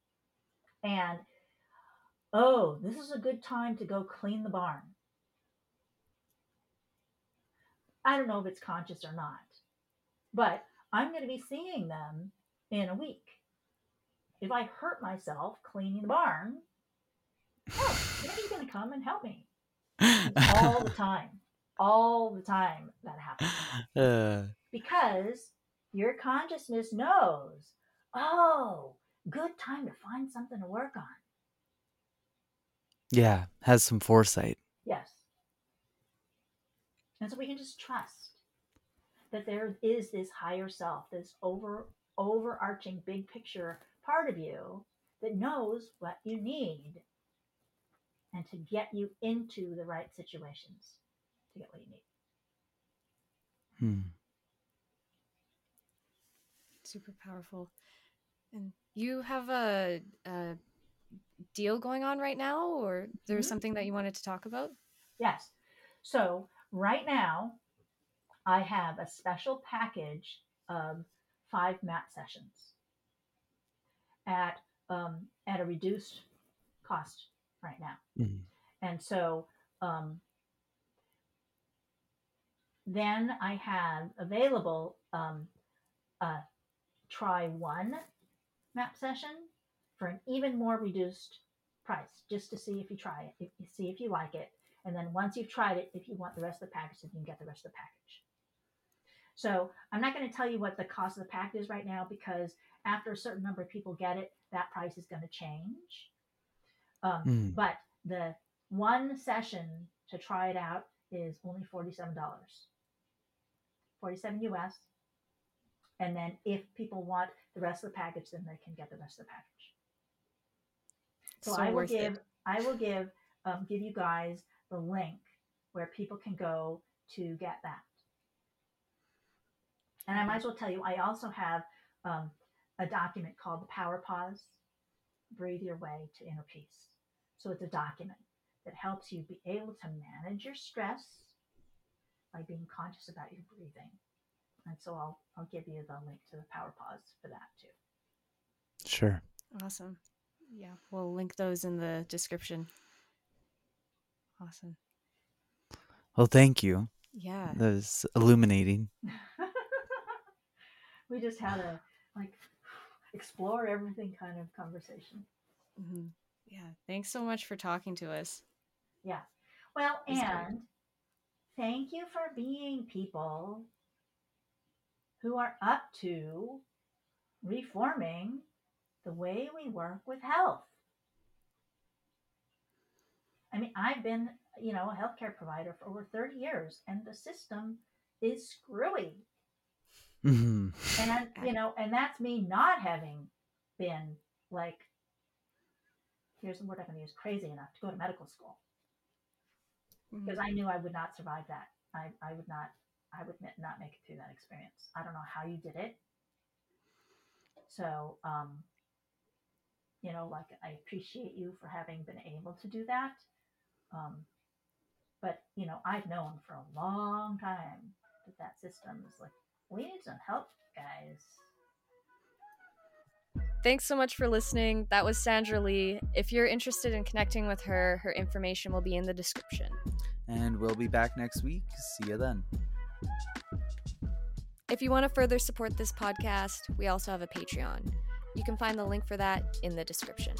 And 0.82 1.18
oh, 2.32 2.78
this 2.82 2.96
is 2.96 3.12
a 3.12 3.18
good 3.18 3.42
time 3.42 3.76
to 3.76 3.84
go 3.84 4.02
clean 4.02 4.42
the 4.42 4.48
barn. 4.48 4.80
I 8.04 8.16
don't 8.16 8.26
know 8.26 8.40
if 8.40 8.46
it's 8.46 8.60
conscious 8.60 9.04
or 9.04 9.12
not, 9.12 9.34
but 10.32 10.64
I'm 10.94 11.10
going 11.10 11.22
to 11.22 11.28
be 11.28 11.42
seeing 11.46 11.88
them 11.88 12.32
in 12.70 12.88
a 12.88 12.94
week. 12.94 13.22
If 14.40 14.52
I 14.52 14.68
hurt 14.80 15.02
myself 15.02 15.56
cleaning 15.62 16.02
the 16.02 16.08
barn, 16.08 16.58
oh, 17.78 17.98
going 18.50 18.66
to 18.66 18.72
come 18.72 18.92
and 18.92 19.02
help 19.02 19.24
me. 19.24 19.46
all 20.00 20.84
the 20.84 20.90
time. 20.96 21.30
All 21.78 22.30
the 22.30 22.42
time 22.42 22.90
that 23.04 23.18
happens. 23.18 23.50
Uh. 23.96 24.46
Because 24.72 25.52
your 25.92 26.14
consciousness 26.14 26.92
knows, 26.92 27.72
oh, 28.14 28.94
good 29.30 29.58
time 29.58 29.86
to 29.86 29.92
find 30.02 30.30
something 30.30 30.60
to 30.60 30.66
work 30.66 30.96
on. 30.96 31.04
Yeah, 33.10 33.44
has 33.62 33.82
some 33.82 34.00
foresight. 34.00 34.58
Yes. 34.84 35.08
And 37.20 37.30
so 37.30 37.36
we 37.36 37.46
can 37.46 37.56
just 37.56 37.80
trust 37.80 38.32
that 39.32 39.46
there 39.46 39.76
is 39.82 40.10
this 40.10 40.30
higher 40.30 40.68
self, 40.68 41.04
this 41.10 41.34
over 41.42 41.88
overarching 42.18 43.02
big 43.06 43.28
picture 43.28 43.78
part 44.04 44.28
of 44.28 44.36
you 44.38 44.84
that 45.22 45.36
knows 45.36 45.90
what 45.98 46.18
you 46.24 46.40
need 46.40 46.94
and 48.34 48.44
to 48.50 48.56
get 48.56 48.88
you 48.92 49.08
into 49.22 49.74
the 49.76 49.84
right 49.84 50.12
situations 50.14 50.96
to 51.52 51.60
get 51.60 51.68
what 51.70 51.80
you 51.80 51.86
need. 51.90 52.02
Hmm. 53.94 54.00
Super 56.84 57.14
powerful. 57.24 57.70
And 58.52 58.72
you 58.94 59.22
have 59.22 59.48
a, 59.48 60.02
a 60.26 60.56
deal 61.54 61.78
going 61.78 62.04
on 62.04 62.18
right 62.18 62.38
now, 62.38 62.68
or 62.68 63.08
there's 63.26 63.44
mm-hmm. 63.44 63.48
something 63.48 63.74
that 63.74 63.86
you 63.86 63.92
wanted 63.92 64.14
to 64.14 64.22
talk 64.22 64.46
about? 64.46 64.70
Yes. 65.20 65.50
So, 66.02 66.48
right 66.72 67.04
now, 67.06 67.52
I 68.46 68.60
have 68.60 68.98
a 68.98 69.06
special 69.06 69.62
package 69.70 70.38
of 70.68 71.04
five 71.50 71.76
MAP 71.82 72.04
sessions 72.14 72.74
at 74.26 74.58
um, 74.90 75.26
at 75.46 75.60
a 75.60 75.64
reduced 75.64 76.20
cost 76.86 77.26
right 77.62 77.78
now. 77.80 77.96
Mm-hmm. 78.18 78.36
And 78.82 79.02
so 79.02 79.46
um, 79.82 80.20
then 82.86 83.30
I 83.40 83.54
have 83.54 84.10
available 84.18 84.96
um, 85.12 85.48
a 86.20 86.36
try 87.10 87.48
one 87.48 87.94
MAP 88.74 88.96
session 88.96 89.30
for 89.98 90.06
an 90.06 90.20
even 90.26 90.58
more 90.58 90.76
reduced 90.76 91.38
price 91.84 92.22
just 92.30 92.50
to 92.50 92.58
see 92.58 92.80
if 92.80 92.90
you 92.90 92.96
try 92.96 93.22
it, 93.22 93.44
if 93.44 93.50
you 93.58 93.66
see 93.76 93.88
if 93.88 94.00
you 94.00 94.08
like 94.08 94.34
it. 94.34 94.50
And 94.84 94.94
then 94.94 95.12
once 95.12 95.36
you've 95.36 95.50
tried 95.50 95.76
it, 95.76 95.90
if 95.92 96.08
you 96.08 96.14
want 96.14 96.34
the 96.34 96.40
rest 96.40 96.62
of 96.62 96.68
the 96.68 96.72
package, 96.72 97.00
then 97.02 97.10
you 97.12 97.18
can 97.18 97.24
get 97.24 97.38
the 97.38 97.46
rest 97.46 97.64
of 97.64 97.72
the 97.72 97.76
package. 97.76 98.22
So 99.38 99.70
I'm 99.92 100.00
not 100.00 100.14
going 100.14 100.28
to 100.28 100.36
tell 100.36 100.50
you 100.50 100.58
what 100.58 100.76
the 100.76 100.82
cost 100.82 101.16
of 101.16 101.22
the 101.22 101.28
pack 101.28 101.54
is 101.54 101.68
right 101.68 101.86
now 101.86 102.04
because 102.10 102.56
after 102.84 103.12
a 103.12 103.16
certain 103.16 103.44
number 103.44 103.62
of 103.62 103.68
people 103.68 103.94
get 103.94 104.16
it, 104.16 104.32
that 104.50 104.68
price 104.72 104.98
is 104.98 105.06
going 105.06 105.22
to 105.22 105.28
change. 105.28 106.10
Um, 107.04 107.22
mm. 107.24 107.54
But 107.54 107.74
the 108.04 108.34
one 108.70 109.16
session 109.16 109.86
to 110.10 110.18
try 110.18 110.48
it 110.48 110.56
out 110.56 110.86
is 111.12 111.36
only 111.44 111.64
$47. 111.72 112.16
47 114.00 114.42
US. 114.42 114.74
And 116.00 116.16
then 116.16 116.32
if 116.44 116.62
people 116.76 117.04
want 117.04 117.30
the 117.54 117.60
rest 117.60 117.84
of 117.84 117.92
the 117.92 117.96
package, 117.96 118.32
then 118.32 118.44
they 118.44 118.58
can 118.64 118.74
get 118.74 118.90
the 118.90 118.96
rest 118.96 119.20
of 119.20 119.26
the 119.26 119.30
package. 119.30 119.74
So, 121.42 121.52
so 121.52 121.62
I 121.62 121.70
will 121.70 121.86
give 121.86 122.14
it. 122.14 122.22
I 122.44 122.60
will 122.62 122.76
give 122.76 123.10
um, 123.44 123.66
give 123.68 123.82
you 123.82 123.92
guys 123.92 124.42
the 124.68 124.78
link 124.78 125.20
where 125.74 125.86
people 125.96 126.16
can 126.16 126.34
go 126.34 126.80
to 127.14 127.36
get 127.36 127.58
that. 127.62 127.78
And 130.08 130.18
I 130.18 130.24
might 130.24 130.38
as 130.38 130.44
well 130.44 130.54
tell 130.54 130.70
you, 130.70 130.82
I 130.82 131.06
also 131.06 131.28
have 131.28 131.62
um, 132.06 132.30
a 132.78 132.86
document 132.86 133.34
called 133.42 133.60
the 133.60 133.66
Power 133.66 134.02
Pause 134.06 134.42
Breathe 135.36 135.60
Your 135.60 135.76
Way 135.76 136.08
to 136.18 136.24
Inner 136.24 136.46
Peace. 136.50 136.88
So 137.36 137.50
it's 137.50 137.62
a 137.62 137.66
document 137.66 138.18
that 138.64 138.74
helps 138.74 139.12
you 139.12 139.20
be 139.28 139.38
able 139.46 139.74
to 139.82 139.88
manage 140.24 140.44
your 140.44 140.54
stress 140.54 141.02
by 142.32 142.40
being 142.48 142.66
conscious 142.74 143.10
about 143.10 143.30
your 143.30 143.42
breathing. 143.54 143.90
And 144.66 144.76
so 144.80 144.94
I'll, 144.94 145.18
I'll 145.36 145.48
give 145.52 145.64
you 145.66 145.84
the 145.86 145.96
link 146.06 146.18
to 146.30 146.36
the 146.36 146.44
Power 146.50 146.72
Pause 146.78 147.12
for 147.20 147.28
that 147.28 147.48
too. 147.60 147.68
Sure. 148.88 149.22
Awesome. 149.62 149.98
Yeah, 150.50 150.74
we'll 150.90 151.12
link 151.12 151.36
those 151.36 151.64
in 151.64 151.76
the 151.76 152.06
description. 152.08 152.66
Awesome. 154.40 154.76
Well, 156.16 156.26
thank 156.26 156.62
you. 156.62 156.88
Yeah. 157.12 157.52
That 157.56 157.74
was 157.74 158.06
illuminating. 158.16 158.88
we 161.10 161.20
just 161.20 161.40
had 161.40 161.58
a 161.60 161.80
like 162.16 162.34
explore 163.14 163.66
everything 163.66 164.14
kind 164.18 164.38
of 164.38 164.46
conversation. 164.54 165.24
Mm-hmm. 165.80 166.06
Yeah. 166.48 166.70
Thanks 166.86 167.10
so 167.10 167.22
much 167.22 167.46
for 167.46 167.56
talking 167.56 167.94
to 167.96 168.10
us. 168.10 168.42
Yeah. 169.04 169.20
Well, 169.76 170.00
and 170.08 170.58
thank 171.56 171.92
you 171.92 172.04
for 172.12 172.34
being 172.34 172.84
people 172.84 173.62
who 175.22 175.36
are 175.36 175.54
up 175.62 175.82
to 176.00 176.60
reforming 177.44 178.40
the 179.04 179.12
way 179.12 179.48
we 179.54 179.70
work 179.70 180.00
with 180.06 180.20
health. 180.22 180.62
I 183.52 183.58
mean, 183.58 183.72
I've 183.76 184.02
been, 184.02 184.28
you 184.60 184.72
know, 184.72 184.90
a 184.90 184.94
healthcare 184.94 185.34
provider 185.34 185.74
for 185.78 185.88
over 185.88 186.06
30 186.12 186.38
years, 186.38 186.80
and 186.86 187.00
the 187.04 187.14
system 187.14 187.78
is 188.20 188.48
screwy. 188.48 189.14
Mm-hmm. 190.24 190.68
And 191.00 191.10
I, 191.12 191.26
you 191.46 191.52
know, 191.52 191.72
and 191.78 191.92
that's 191.92 192.18
me 192.20 192.40
not 192.40 192.80
having 192.80 193.28
been 193.78 194.16
like, 194.50 194.78
here's 196.42 196.58
the 196.58 196.66
word 196.66 196.78
I'm 196.80 196.86
going 196.86 196.96
to 196.96 197.02
use, 197.02 197.14
crazy 197.16 197.46
enough 197.46 197.68
to 197.74 197.86
go 197.86 197.90
to 197.90 197.96
medical 197.96 198.26
school 198.26 198.56
because 200.12 200.38
I 200.38 200.50
knew 200.50 200.66
I 200.66 200.78
would 200.78 200.92
not 200.92 201.16
survive 201.16 201.44
that. 201.48 201.68
I, 201.94 202.08
I 202.22 202.32
would 202.32 202.48
not, 202.48 202.70
I 203.12 203.26
would 203.26 203.36
not 203.58 203.80
make 203.80 203.92
it 203.92 204.00
through 204.06 204.16
that 204.16 204.32
experience. 204.32 204.90
I 204.96 205.02
don't 205.04 205.12
know 205.12 205.26
how 205.26 205.46
you 205.46 205.58
did 205.58 205.76
it. 205.76 205.96
So, 207.68 208.16
um, 208.24 208.58
you 210.02 210.12
know, 210.12 210.28
like 210.30 210.46
I 210.64 210.70
appreciate 210.70 211.34
you 211.36 211.52
for 211.60 211.68
having 211.68 212.02
been 212.04 212.20
able 212.26 212.56
to 212.62 212.68
do 212.68 212.84
that. 212.86 213.14
Um, 213.92 214.24
but 215.20 215.42
you 215.56 215.66
know, 215.66 215.78
I've 215.84 216.08
known 216.08 216.32
for 216.46 216.54
a 216.54 216.64
long 216.76 217.38
time 217.38 217.92
that 218.26 218.38
that 218.38 218.60
system 218.60 219.04
is 219.08 219.20
like, 219.20 219.32
we 219.70 219.82
need 219.82 220.00
some 220.04 220.18
help, 220.26 220.48
guys. 220.74 221.20
Thanks 223.64 223.86
so 223.86 223.96
much 223.96 224.14
for 224.14 224.28
listening. 224.28 224.86
That 224.90 225.04
was 225.04 225.18
Sandra 225.18 225.60
Lee. 225.60 226.00
If 226.14 226.32
you're 226.32 226.46
interested 226.46 226.92
in 226.92 227.04
connecting 227.04 227.46
with 227.48 227.60
her, 227.62 228.00
her 228.02 228.12
information 228.12 228.72
will 228.72 228.80
be 228.80 228.96
in 228.96 229.04
the 229.04 229.14
description. 229.14 229.68
And 230.28 230.58
we'll 230.58 230.74
be 230.74 230.86
back 230.86 231.16
next 231.16 231.42
week. 231.42 231.62
See 232.00 232.10
you 232.10 232.16
then. 232.16 232.44
If 234.70 234.82
you 234.82 234.90
want 234.90 235.04
to 235.04 235.08
further 235.08 235.38
support 235.38 235.76
this 235.76 235.92
podcast, 235.92 236.60
we 236.76 236.88
also 236.88 237.10
have 237.10 237.22
a 237.22 237.26
Patreon. 237.26 237.92
You 238.36 238.44
can 238.44 238.56
find 238.56 238.78
the 238.78 238.84
link 238.84 239.06
for 239.06 239.16
that 239.16 239.56
in 239.62 239.74
the 239.74 239.84
description. 239.84 240.34